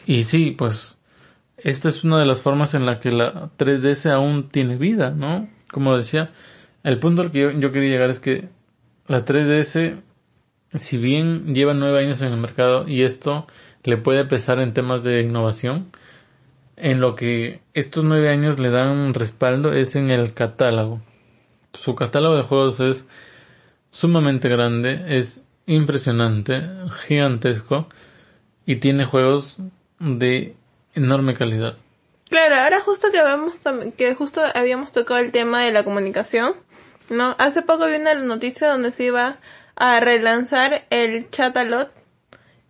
Y 0.06 0.24
sí, 0.24 0.52
pues 0.52 0.98
esta 1.56 1.88
es 1.88 2.02
una 2.02 2.18
de 2.18 2.26
las 2.26 2.42
formas 2.42 2.74
en 2.74 2.86
la 2.86 2.98
que 2.98 3.12
la 3.12 3.50
3DS 3.56 4.10
aún 4.10 4.48
tiene 4.48 4.76
vida, 4.76 5.10
¿no? 5.10 5.48
Como 5.70 5.96
decía, 5.96 6.32
el 6.82 6.98
punto 6.98 7.22
al 7.22 7.30
que 7.30 7.58
yo, 7.58 7.72
quería 7.72 7.90
llegar 7.90 8.10
es 8.10 8.18
que 8.18 8.48
la 9.06 9.24
3DS, 9.24 10.02
si 10.74 10.98
bien 10.98 11.54
lleva 11.54 11.74
nueve 11.74 12.00
años 12.00 12.20
en 12.20 12.32
el 12.32 12.40
mercado 12.40 12.88
y 12.88 13.02
esto 13.02 13.46
le 13.84 13.96
puede 13.96 14.24
pesar 14.24 14.58
en 14.58 14.74
temas 14.74 15.04
de 15.04 15.20
innovación, 15.20 15.92
en 16.76 17.00
lo 17.00 17.14
que 17.14 17.60
estos 17.74 18.04
nueve 18.04 18.30
años 18.30 18.58
le 18.58 18.70
dan 18.70 19.14
respaldo 19.14 19.72
es 19.72 19.94
en 19.94 20.10
el 20.10 20.34
catálogo. 20.34 21.00
Su 21.74 21.94
catálogo 21.94 22.36
de 22.36 22.42
juegos 22.42 22.80
es 22.80 23.06
sumamente 23.90 24.48
grande, 24.48 25.04
es 25.18 25.44
impresionante, 25.66 26.62
gigantesco 27.06 27.88
y 28.66 28.76
tiene 28.76 29.04
juegos 29.04 29.60
de 30.02 30.54
enorme 30.94 31.34
calidad. 31.34 31.76
Claro, 32.28 32.56
ahora 32.56 32.80
justo 32.80 33.08
que 33.10 33.18
habíamos 33.18 33.58
que 33.96 34.14
justo 34.14 34.40
habíamos 34.54 34.90
tocado 34.92 35.20
el 35.20 35.30
tema 35.32 35.62
de 35.62 35.70
la 35.72 35.84
comunicación, 35.84 36.54
¿no? 37.10 37.36
Hace 37.38 37.62
poco 37.62 37.86
vi 37.86 37.96
una 37.96 38.14
noticia 38.14 38.68
donde 38.68 38.90
se 38.90 39.04
iba 39.04 39.36
a 39.76 40.00
relanzar 40.00 40.84
el 40.90 41.30
Chatalot, 41.30 41.90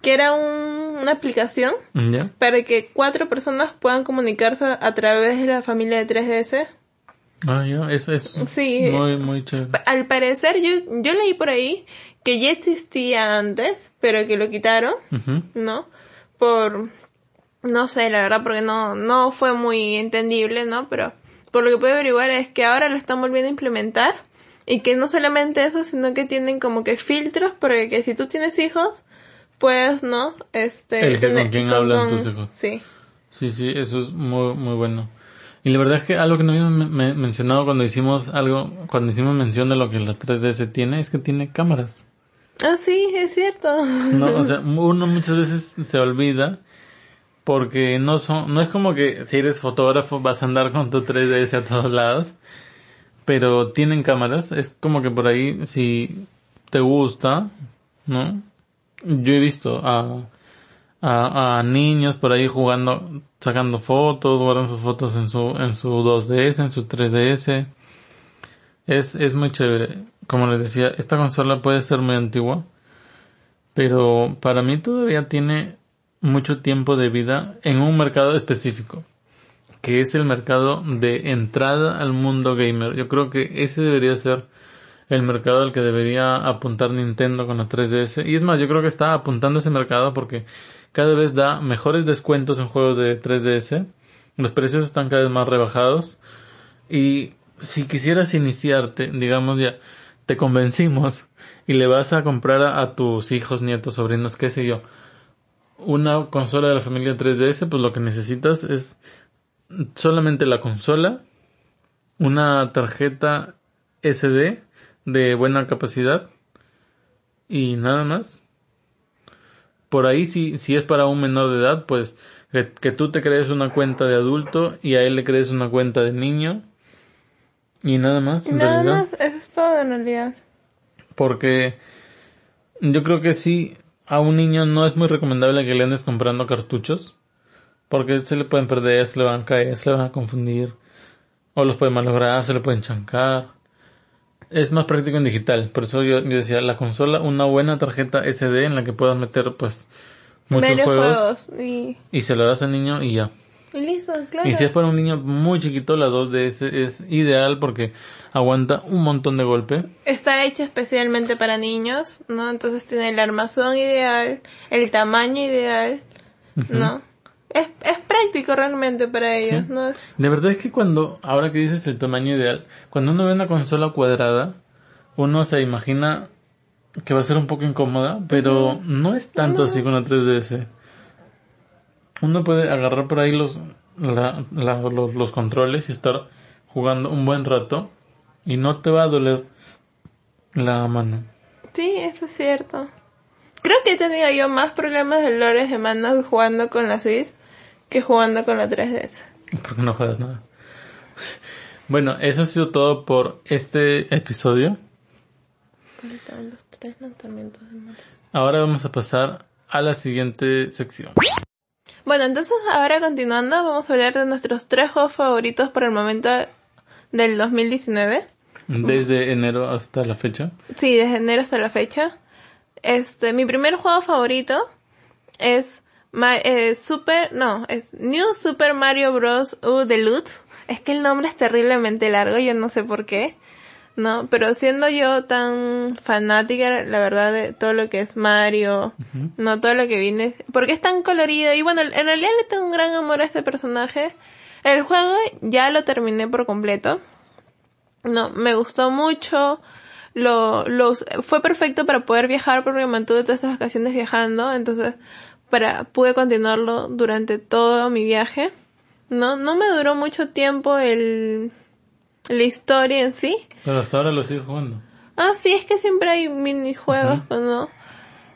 que 0.03 0.15
era 0.15 0.33
un- 0.33 0.99
una 1.01 1.13
aplicación 1.13 1.73
¿Ya? 1.95 2.31
para 2.39 2.63
que 2.65 2.91
cuatro 2.93 3.29
personas 3.29 3.73
puedan 3.79 4.05
comunicarse 4.05 4.65
a 4.65 4.95
través 4.95 5.39
de 5.39 5.47
la 5.47 5.63
familia 5.63 5.99
de 5.99 6.07
3DS. 6.07 6.67
Ah, 7.47 7.65
ya, 7.67 7.91
eso 7.91 8.13
es 8.13 8.35
Sí. 8.49 8.83
muy, 8.91 9.17
muy 9.17 9.45
chévere. 9.45 9.71
Al 9.87 10.07
parecer, 10.07 10.57
yo, 10.61 10.71
yo 11.03 11.15
leí 11.15 11.35
por 11.35 11.49
ahí 11.51 11.87
que 12.25 12.39
ya 12.41 12.51
existía 12.53 13.39
antes, 13.39 13.91
pero 14.01 14.27
que 14.29 14.37
lo 14.37 14.49
quitaron. 14.51 14.95
¿no? 15.55 15.87
Por, 16.39 16.89
no 17.63 17.89
sé, 17.89 18.11
la 18.11 18.21
verdad, 18.23 18.43
porque 18.43 18.63
no, 18.63 18.95
no 18.95 19.31
fue 19.33 19.53
muy 19.55 19.97
entendible, 19.97 20.65
¿no? 20.65 20.89
Pero 20.89 21.13
por 21.51 21.65
lo 21.65 21.71
que 21.71 21.79
puedo 21.79 21.95
averiguar 21.95 22.31
es 22.31 22.49
que 22.49 22.65
ahora 22.65 22.89
lo 22.89 22.97
están 22.97 23.21
volviendo 23.21 23.47
a 23.49 23.51
implementar 23.51 24.15
y 24.67 24.81
que 24.81 24.97
no 24.97 25.09
solamente 25.09 25.65
eso, 25.65 25.85
sino 25.85 26.15
que 26.15 26.25
tienen 26.25 26.61
como 26.61 26.85
que 26.85 26.97
filtros 26.97 27.53
para 27.59 27.89
que 27.89 28.03
si 28.03 28.15
tú 28.15 28.27
tienes 28.27 28.59
hijos, 28.59 29.03
puedes, 29.59 30.03
¿no? 30.03 30.35
Este, 30.53 31.07
Elegir 31.07 31.35
con 31.35 31.49
quién 31.51 31.71
hablan 31.71 32.09
tus 32.09 32.27
hijos. 32.27 32.49
Sí. 32.53 32.83
Sí, 33.29 33.51
sí, 33.51 33.71
eso 33.75 34.01
es 34.01 34.11
muy, 34.11 34.55
muy 34.55 34.75
bueno. 34.75 35.09
Y 35.65 35.71
la 35.71 35.79
verdad 35.79 35.99
es 35.99 36.05
que 36.05 36.17
algo 36.19 36.37
que 36.39 36.43
no 36.45 36.53
habíamos 36.53 36.73
me- 36.73 36.87
me- 36.87 37.15
mencionado 37.15 37.65
cuando 37.65 37.85
hicimos 37.85 38.29
algo, 38.29 38.71
cuando 38.89 39.13
hicimos 39.13 39.35
mención 39.35 39.69
de 39.69 39.77
lo 39.77 39.91
que 39.91 40.01
la 40.01 40.15
3DS 40.15 40.67
tiene, 40.73 40.99
es 41.01 41.09
que 41.11 41.19
tiene 41.19 41.53
cámaras. 41.53 42.05
Ah, 42.65 42.77
sí, 42.77 43.13
es 43.15 43.35
cierto. 43.35 43.85
No, 43.87 44.35
o 44.35 44.45
sea, 44.45 44.59
uno 44.65 45.07
muchas 45.07 45.37
veces 45.37 45.87
se 45.87 45.99
olvida 45.99 46.59
porque 47.45 47.99
no 47.99 48.19
son, 48.19 48.53
no 48.55 48.61
es 48.61 48.69
como 48.69 48.95
que 48.95 49.27
si 49.27 49.39
eres 49.39 49.61
fotógrafo 49.61 50.21
vas 50.21 50.43
a 50.43 50.47
andar 50.47 50.73
con 50.73 50.91
tu 50.91 51.03
3DS 51.03 51.55
a 51.55 51.65
todos 51.65 51.91
lados, 51.91 52.35
pero 53.25 53.73
tienen 53.73 54.03
cámaras, 54.03 54.53
es 54.53 54.75
como 54.81 55.03
que 55.03 55.11
por 55.11 55.27
ahí 55.27 55.65
si 55.67 56.27
te 56.71 56.81
gusta, 56.81 57.51
¿no? 58.07 58.43
Yo 59.05 59.33
he 59.33 59.41
visto 59.41 59.81
a, 59.85 60.27
a, 61.01 61.59
a 61.59 61.63
niños 61.63 62.17
por 62.17 62.33
ahí 62.33 62.47
jugando, 62.47 63.23
sacando 63.41 63.79
fotos, 63.79 64.41
guardan 64.41 64.69
sus 64.69 64.81
fotos 64.81 65.17
en 65.17 65.29
su, 65.29 65.51
en 65.59 65.75
su 65.75 65.89
2DS, 65.91 66.63
en 66.63 66.71
su 66.71 66.87
3DS. 66.87 67.67
Es, 68.87 69.15
es 69.15 69.35
muy 69.35 69.51
chévere. 69.51 70.05
Como 70.27 70.47
les 70.47 70.61
decía, 70.61 70.89
esta 70.97 71.17
consola 71.17 71.61
puede 71.63 71.83
ser 71.83 71.99
muy 71.99 72.15
antigua, 72.15 72.65
pero 73.75 74.37
para 74.41 74.63
mí 74.63 74.79
todavía 74.79 75.29
tiene 75.29 75.77
mucho 76.23 76.63
tiempo 76.63 76.97
de 76.97 77.11
vida 77.11 77.59
en 77.63 77.79
un 77.79 77.99
mercado 77.99 78.35
específico, 78.35 79.05
que 79.83 80.01
es 80.01 80.15
el 80.15 80.25
mercado 80.25 80.83
de 80.83 81.33
entrada 81.33 82.01
al 82.01 82.15
mundo 82.15 82.57
gamer. 82.57 82.95
Yo 82.95 83.09
creo 83.09 83.29
que 83.29 83.63
ese 83.63 83.83
debería 83.83 84.17
ser 84.17 84.47
el 85.11 85.23
mercado 85.23 85.63
al 85.63 85.73
que 85.73 85.81
debería 85.81 86.37
apuntar 86.37 86.91
Nintendo 86.91 87.47
con 87.47 87.59
la 87.59 87.69
3DS. 87.69 88.25
Y 88.25 88.37
es 88.37 88.43
más, 88.43 88.59
yo 88.59 88.69
creo 88.69 88.81
que 88.81 88.89
está 88.89 89.13
apuntando 89.13 89.59
ese 89.59 89.69
mercado 89.69 90.15
porque 90.15 90.47
cada 90.93 91.15
vez 91.15 91.35
da 91.35 91.61
mejores 91.61 92.07
descuentos 92.07 92.59
en 92.59 92.69
juegos 92.69 92.97
de 92.97 93.21
3DS. 93.21 93.87
Los 94.37 94.53
precios 94.53 94.85
están 94.85 95.11
cada 95.11 95.23
vez 95.23 95.31
más 95.31 95.47
rebajados. 95.47 96.19
Y 96.89 97.35
si 97.59 97.85
quisieras 97.85 98.33
iniciarte, 98.33 99.09
digamos 99.09 99.59
ya, 99.59 99.77
te 100.27 100.37
convencimos 100.37 101.27
y 101.67 101.75
le 101.75 101.87
vas 101.87 102.13
a 102.13 102.23
comprar 102.23 102.63
a, 102.63 102.95
tus 102.95 103.33
hijos, 103.33 103.63
nietos, 103.63 103.95
sobrinos, 103.95 104.37
qué 104.37 104.51
sé 104.51 104.65
yo, 104.65 104.83
una 105.85 106.27
consola 106.31 106.69
de 106.69 106.75
la 106.75 106.81
familia 106.81 107.17
3DS, 107.17 107.69
pues 107.69 107.83
lo 107.83 107.93
que 107.93 108.01
necesitas 108.01 108.65
es 108.65 108.97
solamente 109.95 110.47
la 110.47 110.61
consola, 110.61 111.23
una 112.19 112.73
tarjeta 112.73 113.55
SD 114.03 114.63
de 115.05 115.35
buena 115.35 115.67
capacidad 115.67 116.29
y 117.49 117.77
nada 117.77 118.05
más. 118.05 118.43
Por 119.89 120.07
ahí 120.07 120.25
si, 120.27 120.57
si 120.57 120.75
es 120.75 120.85
para 120.85 121.07
un 121.07 121.21
menor 121.21 121.51
de 121.51 121.59
edad, 121.59 121.87
pues 121.87 122.17
que, 122.53 122.93
tú 122.93 123.11
te 123.11 123.23
crees 123.23 123.49
una 123.49 123.73
cuenta 123.73 124.07
de 124.07 124.15
adulto 124.15 124.77
y 124.83 124.95
a 124.95 125.03
él 125.03 125.17
le 125.17 125.25
crees 125.25 125.51
una 125.51 125.69
cuenta 125.69 126.03
de 126.03 126.13
niño 126.13 126.63
y 127.83 127.99
nada 127.99 128.21
más. 128.21 128.51
nada 128.51 128.83
más, 128.83 129.13
eso 129.15 129.37
es 129.37 129.51
todo 129.51 129.81
en 129.81 129.89
realidad. 129.89 130.35
Porque 131.15 131.75
yo 132.81 133.03
creo 133.03 133.21
que 133.21 133.35
sí, 133.35 133.77
a 134.07 134.21
un 134.21 134.37
niño 134.37 134.67
no 134.67 134.87
es 134.87 134.97
muy 134.97 135.09
recomendable 135.09 135.65
que 135.65 135.75
le 135.75 135.85
andes 135.85 136.05
comprando 136.05 136.47
cartuchos. 136.47 137.17
Porque 137.89 138.21
se 138.21 138.37
le 138.37 138.45
pueden 138.45 138.67
perder, 138.67 139.07
se 139.07 139.19
le 139.19 139.27
van 139.27 139.43
a 139.43 139.45
caer, 139.45 139.77
se 139.77 139.91
le 139.91 139.97
van 139.97 140.07
a 140.07 140.13
confundir. 140.13 140.75
O 141.55 141.65
los 141.65 141.77
pueden 141.77 141.95
malograr, 141.95 142.43
se 142.45 142.55
le 142.55 142.61
pueden 142.61 142.81
chancar 142.81 143.49
es 144.53 144.71
más 144.73 144.85
práctico 144.85 145.17
en 145.17 145.25
digital. 145.25 145.71
Por 145.73 145.85
eso 145.85 146.03
yo, 146.03 146.21
decía, 146.21 146.61
la 146.61 146.77
consola, 146.77 147.21
una 147.21 147.45
buena 147.45 147.79
tarjeta 147.79 148.23
SD 148.25 148.65
en 148.65 148.75
la 148.75 148.85
que 148.85 148.93
puedas 148.93 149.17
meter 149.17 149.55
pues 149.57 149.87
muchos 150.49 150.81
juegos, 150.83 151.51
y... 151.59 152.23
se 152.23 152.37
lo 152.37 152.47
das 152.47 152.63
al 152.63 152.73
niño 152.73 153.03
y 153.03 153.15
ya. 153.15 153.31
Y 153.73 153.81
listo, 153.81 154.13
claro. 154.31 154.49
Y 154.49 154.55
si 154.55 154.65
es 154.65 154.71
para 154.71 154.87
un 154.87 154.97
niño 154.97 155.17
muy 155.17 155.61
chiquito, 155.61 155.97
la 155.97 156.09
2DS 156.09 156.73
es 156.73 157.03
ideal 157.09 157.59
porque 157.59 157.93
aguanta 158.33 158.83
un 158.87 159.03
montón 159.03 159.37
de 159.37 159.45
golpe. 159.45 159.85
Está 160.05 160.45
hecha 160.45 160.65
especialmente 160.65 161.37
para 161.37 161.59
niños, 161.59 162.21
¿no? 162.29 162.51
Entonces 162.51 162.85
tiene 162.85 163.11
el 163.11 163.19
armazón 163.19 163.77
ideal, 163.77 164.41
el 164.71 164.91
tamaño 164.91 165.43
ideal, 165.43 166.03
¿no? 166.69 167.01
es, 167.55 167.69
es 167.85 167.99
práctico 168.07 168.55
realmente 168.55 169.09
para 169.09 169.37
ellos, 169.37 169.69
¿no? 169.69 169.93
De 170.19 170.29
verdad 170.29 170.53
es 170.53 170.59
que 170.59 170.71
cuando, 170.71 171.19
ahora 171.23 171.53
que 171.53 171.59
dices 171.59 171.87
el 171.87 171.99
tamaño 171.99 172.37
ideal, 172.37 172.65
cuando 172.91 173.13
uno 173.13 173.25
ve 173.25 173.33
una 173.33 173.47
consola 173.47 173.91
cuadrada, 173.91 174.55
uno 175.17 175.45
se 175.45 175.61
imagina 175.61 176.29
que 177.05 177.15
va 177.15 177.21
a 177.21 177.25
ser 177.25 177.37
un 177.37 177.47
poco 177.47 177.65
incómoda, 177.65 178.21
pero 178.29 178.81
no 178.85 179.15
es 179.15 179.33
tanto 179.33 179.63
así 179.63 179.83
con 179.83 179.93
la 179.93 180.03
3DS. 180.03 180.67
Uno 182.23 182.45
puede 182.45 182.71
agarrar 182.71 183.09
por 183.09 183.21
ahí 183.21 183.33
los, 183.33 183.59
la, 183.99 184.45
los, 184.51 185.15
los 185.15 185.33
controles 185.33 185.89
y 185.89 185.93
estar 185.93 186.29
jugando 186.69 187.11
un 187.11 187.27
buen 187.27 187.45
rato 187.45 187.91
y 188.45 188.57
no 188.57 188.81
te 188.81 188.91
va 188.91 189.03
a 189.03 189.09
doler 189.09 189.45
la 190.55 190.87
mano. 190.87 191.25
Sí, 191.73 191.97
eso 191.99 192.27
es 192.27 192.33
cierto. 192.33 192.89
Creo 193.63 193.77
que 193.85 193.93
he 193.93 193.99
tenido 193.99 194.31
yo 194.31 194.49
más 194.49 194.73
problemas 194.73 195.23
de 195.23 195.33
dolores 195.33 195.71
de 195.71 195.79
mano 195.79 196.23
jugando 196.23 196.69
con 196.71 196.89
la 196.89 197.01
Switch 197.01 197.29
que 197.89 198.03
jugando 198.03 198.45
con 198.45 198.57
la 198.57 198.69
3DS. 198.69 199.23
Porque 199.63 199.83
no 199.83 199.93
juegas 199.93 200.19
nada. 200.19 200.43
Bueno, 201.89 202.17
eso 202.21 202.43
ha 202.43 202.47
sido 202.47 202.71
todo 202.71 203.05
por 203.05 203.43
este 203.45 204.15
episodio. 204.15 204.77
Ahora 208.33 208.61
vamos 208.61 208.85
a 208.85 208.93
pasar 208.93 209.47
a 209.69 209.83
la 209.83 209.95
siguiente 209.95 210.71
sección. 210.71 211.13
Bueno, 212.05 212.25
entonces 212.25 212.57
ahora 212.71 213.01
continuando 213.01 213.63
vamos 213.63 213.89
a 213.89 213.93
hablar 213.93 214.13
de 214.15 214.27
nuestros 214.27 214.67
tres 214.67 214.91
juegos 214.91 215.13
favoritos 215.13 215.71
por 215.71 215.85
el 215.85 215.93
momento 215.93 216.29
del 217.13 217.39
2019. 217.39 218.27
Desde 218.67 219.33
enero 219.33 219.69
hasta 219.69 220.05
la 220.05 220.15
fecha. 220.15 220.51
Sí, 220.77 220.97
desde 220.97 221.17
enero 221.17 221.43
hasta 221.43 221.59
la 221.59 221.71
fecha. 221.71 222.19
Este, 222.83 223.33
mi 223.33 223.45
primer 223.47 223.75
juego 223.77 224.01
favorito 224.03 224.69
es 225.39 225.83
eh, 226.45 226.75
Super, 226.75 227.33
no, 227.33 227.65
es 227.69 227.95
New 227.95 228.35
Super 228.35 228.75
Mario 228.75 229.13
Bros. 229.13 229.57
U 229.63 229.85
Deluxe. 229.85 230.45
Es 230.69 230.81
que 230.81 230.93
el 230.93 231.03
nombre 231.03 231.29
es 231.29 231.37
terriblemente 231.37 232.11
largo, 232.11 232.39
yo 232.39 232.55
no 232.55 232.69
sé 232.69 232.85
por 232.85 233.07
qué. 233.07 233.37
No, 233.95 234.27
pero 234.31 234.55
siendo 234.55 234.89
yo 234.89 235.25
tan 235.25 235.97
fanática, 236.03 236.83
la 236.83 236.99
verdad, 236.99 237.33
de 237.33 237.53
todo 237.53 237.75
lo 237.75 237.91
que 237.91 238.01
es 238.01 238.17
Mario, 238.17 238.95
no 239.37 239.61
todo 239.61 239.75
lo 239.75 239.87
que 239.87 239.99
viene, 239.99 240.35
porque 240.51 240.73
es 240.73 240.81
tan 240.81 241.03
colorido, 241.03 241.53
y 241.53 241.61
bueno, 241.61 241.83
en 241.83 241.91
realidad 241.91 242.31
le 242.39 242.45
tengo 242.49 242.65
un 242.65 242.73
gran 242.73 242.95
amor 242.95 243.21
a 243.21 243.25
este 243.25 243.43
personaje. 243.43 244.15
El 244.65 244.83
juego 244.83 245.13
ya 245.43 245.69
lo 245.71 245.85
terminé 245.85 246.27
por 246.27 246.47
completo. 246.47 247.01
No, 248.03 248.31
me 248.31 248.55
gustó 248.55 248.91
mucho. 248.91 249.61
Lo, 250.15 250.65
los, 250.67 251.05
fue 251.23 251.43
perfecto 251.43 251.85
para 251.85 252.05
poder 252.07 252.29
viajar 252.29 252.65
porque 252.65 252.87
mantuve 252.87 253.23
todas 253.23 253.37
estas 253.37 253.53
vacaciones 253.53 253.93
viajando, 253.93 254.53
entonces 254.53 254.95
para 255.51 255.85
pude 255.85 256.15
continuarlo 256.15 256.89
durante 256.89 257.39
todo 257.39 257.91
mi 257.91 258.05
viaje. 258.05 258.53
No, 259.11 259.37
no 259.37 259.55
me 259.55 259.69
duró 259.69 259.95
mucho 259.95 260.31
tiempo 260.31 260.79
el 260.79 261.53
la 262.29 262.43
historia 262.43 263.01
en 263.01 263.15
sí. 263.15 263.37
Pero 263.65 263.81
hasta 263.81 263.97
ahora 263.97 264.13
lo 264.13 264.23
sigo 264.23 264.45
jugando. 264.45 264.81
Ah, 265.17 265.33
sí, 265.35 265.53
es 265.53 265.65
que 265.65 265.79
siempre 265.79 266.11
hay 266.11 266.29
minijuegos, 266.29 267.29
¿no? 267.31 267.69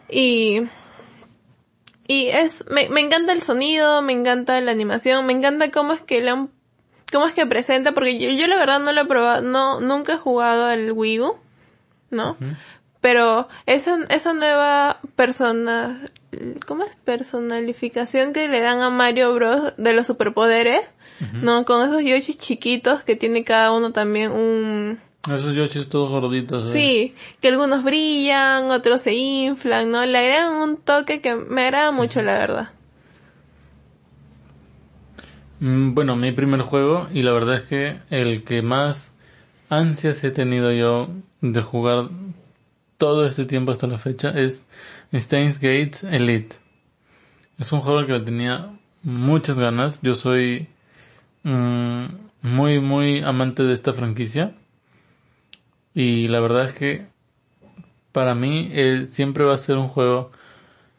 Y 0.09 0.63
y 2.09 2.29
es 2.29 2.65
me, 2.71 2.89
me 2.89 3.01
encanta 3.01 3.33
el 3.33 3.43
sonido, 3.43 4.03
me 4.03 4.13
encanta 4.13 4.61
la 4.61 4.71
animación, 4.71 5.27
me 5.27 5.33
encanta 5.33 5.71
cómo 5.71 5.93
es 5.93 6.03
que 6.03 6.21
le 6.21 6.33
cómo 7.13 7.27
es 7.27 7.35
que 7.35 7.47
presenta 7.47 7.93
porque 7.93 8.19
yo, 8.19 8.31
yo 8.31 8.47
la 8.47 8.57
verdad 8.57 8.81
no 8.81 8.93
lo 8.93 9.03
he 9.03 9.07
probado, 9.07 9.43
no 9.43 9.81
nunca 9.81 10.15
he 10.15 10.19
jugado 10.19 10.67
al 10.67 10.93
Wii 10.93 11.21
U, 11.21 11.37
¿no? 12.11 12.37
Pero 13.07 13.47
esa 13.67 13.99
esa 14.09 14.35
nueva 14.35 14.99
persona 15.15 16.01
¿cómo 16.67 16.83
es? 16.83 16.91
Personalificación 17.05 18.33
que 18.33 18.49
le 18.49 18.59
dan 18.59 18.81
a 18.81 18.91
Mario 18.91 19.33
Bros. 19.33 19.75
de 19.77 19.93
los 19.93 20.09
superpoderes, 20.09 20.81
¿no? 21.41 21.65
Con 21.65 21.87
esos 21.87 22.03
Yoshi 22.03 22.35
chiquitos 22.35 23.05
que 23.05 23.15
tiene 23.15 23.45
cada 23.45 23.71
uno 23.71 23.93
también 23.93 24.33
un... 24.33 24.99
Esos 25.33 25.55
Yoshis 25.55 25.89
todos 25.89 26.11
gorditos. 26.11 26.67
¿eh? 26.67 26.73
Sí, 26.73 27.15
que 27.41 27.47
algunos 27.47 27.85
brillan, 27.85 28.73
otros 28.73 29.03
se 29.03 29.15
inflan, 29.15 29.89
¿no? 29.93 30.05
Le 30.05 30.19
agregan 30.19 30.55
un 30.57 30.77
toque 30.77 31.21
que 31.21 31.37
me 31.37 31.63
agrada 31.63 31.93
mucho, 31.93 32.23
la 32.23 32.37
verdad. 32.37 32.71
Mm, 35.61 35.95
bueno, 35.95 36.17
mi 36.17 36.33
primer 36.33 36.63
juego, 36.63 37.07
y 37.15 37.23
la 37.23 37.31
verdad 37.31 37.59
es 37.59 37.63
que 37.69 38.01
el 38.11 38.43
que 38.43 38.63
más 38.63 39.17
ansias 39.69 40.25
he 40.25 40.33
tenido 40.33 40.73
yo 40.73 41.07
de 41.41 41.63
jugar 41.63 42.11
todo 42.99 43.27
este 43.27 43.45
tiempo 43.45 43.73
hasta 43.73 43.87
la 43.87 43.99
fecha 43.99 44.31
es 44.31 44.67
Steins 45.13 45.59
Gate 45.61 45.99
Elite. 46.11 46.57
Es 47.59 47.73
un 47.73 47.81
juego 47.81 48.07
que 48.07 48.21
tenía 48.21 48.71
muchas 49.03 49.59
ganas. 49.59 50.01
Yo 50.03 50.15
soy 50.15 50.69
mm, 51.43 52.07
muy, 52.43 52.81
muy 52.81 53.21
amante 53.23 53.63
de 53.63 53.73
esta 53.73 53.93
franquicia. 53.93 54.55
Y 55.95 56.29
la 56.29 56.41
verdad 56.41 56.67
es 56.67 56.75
que 56.75 57.07
para 58.13 58.35
mí 58.35 58.69
eh, 58.73 59.05
siempre 59.07 59.45
va 59.45 59.55
a 59.55 59.59
ser 59.59 59.77
un 59.77 59.89
juego. 59.89 60.31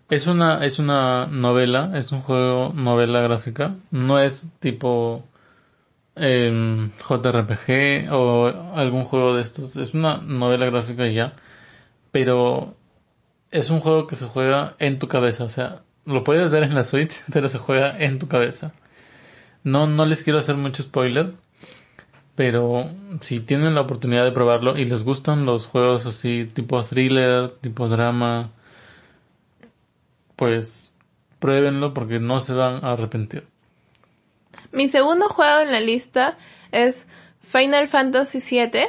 Es 0.09 0.27
una, 0.27 0.65
es 0.65 0.79
una 0.79 1.27
novela, 1.27 1.91
es 1.95 2.11
un 2.11 2.21
juego 2.21 2.73
novela 2.73 3.21
gráfica. 3.21 3.75
No 3.91 4.19
es 4.19 4.51
tipo 4.59 5.23
em, 6.15 6.89
JRPG 7.07 8.11
o 8.11 8.47
algún 8.75 9.03
juego 9.03 9.35
de 9.35 9.41
estos. 9.43 9.75
Es 9.77 9.93
una 9.93 10.17
novela 10.17 10.65
gráfica 10.67 11.07
ya. 11.07 11.35
Pero 12.17 12.73
es 13.51 13.69
un 13.69 13.79
juego 13.79 14.07
que 14.07 14.15
se 14.15 14.25
juega 14.25 14.75
en 14.79 14.97
tu 14.97 15.07
cabeza, 15.07 15.43
o 15.43 15.49
sea, 15.49 15.83
lo 16.03 16.23
puedes 16.23 16.49
ver 16.49 16.63
en 16.63 16.73
la 16.73 16.83
Switch, 16.83 17.13
pero 17.31 17.47
se 17.47 17.59
juega 17.59 17.95
en 17.95 18.17
tu 18.17 18.27
cabeza. 18.27 18.73
No, 19.63 19.85
no 19.85 20.03
les 20.03 20.23
quiero 20.23 20.39
hacer 20.39 20.55
mucho 20.57 20.81
spoiler, 20.81 21.35
pero 22.33 22.89
si 23.21 23.39
tienen 23.39 23.75
la 23.75 23.81
oportunidad 23.81 24.23
de 24.23 24.31
probarlo 24.31 24.79
y 24.79 24.85
les 24.85 25.03
gustan 25.03 25.45
los 25.45 25.67
juegos 25.67 26.07
así 26.07 26.49
tipo 26.51 26.81
thriller, 26.81 27.51
tipo 27.61 27.87
drama, 27.87 28.49
pues 30.35 30.95
pruébenlo 31.37 31.93
porque 31.93 32.17
no 32.17 32.39
se 32.39 32.53
van 32.53 32.83
a 32.83 32.93
arrepentir. 32.93 33.45
Mi 34.71 34.89
segundo 34.89 35.29
juego 35.29 35.59
en 35.59 35.71
la 35.71 35.81
lista 35.81 36.35
es 36.71 37.07
Final 37.41 37.87
Fantasy 37.87 38.39
VII. 38.39 38.87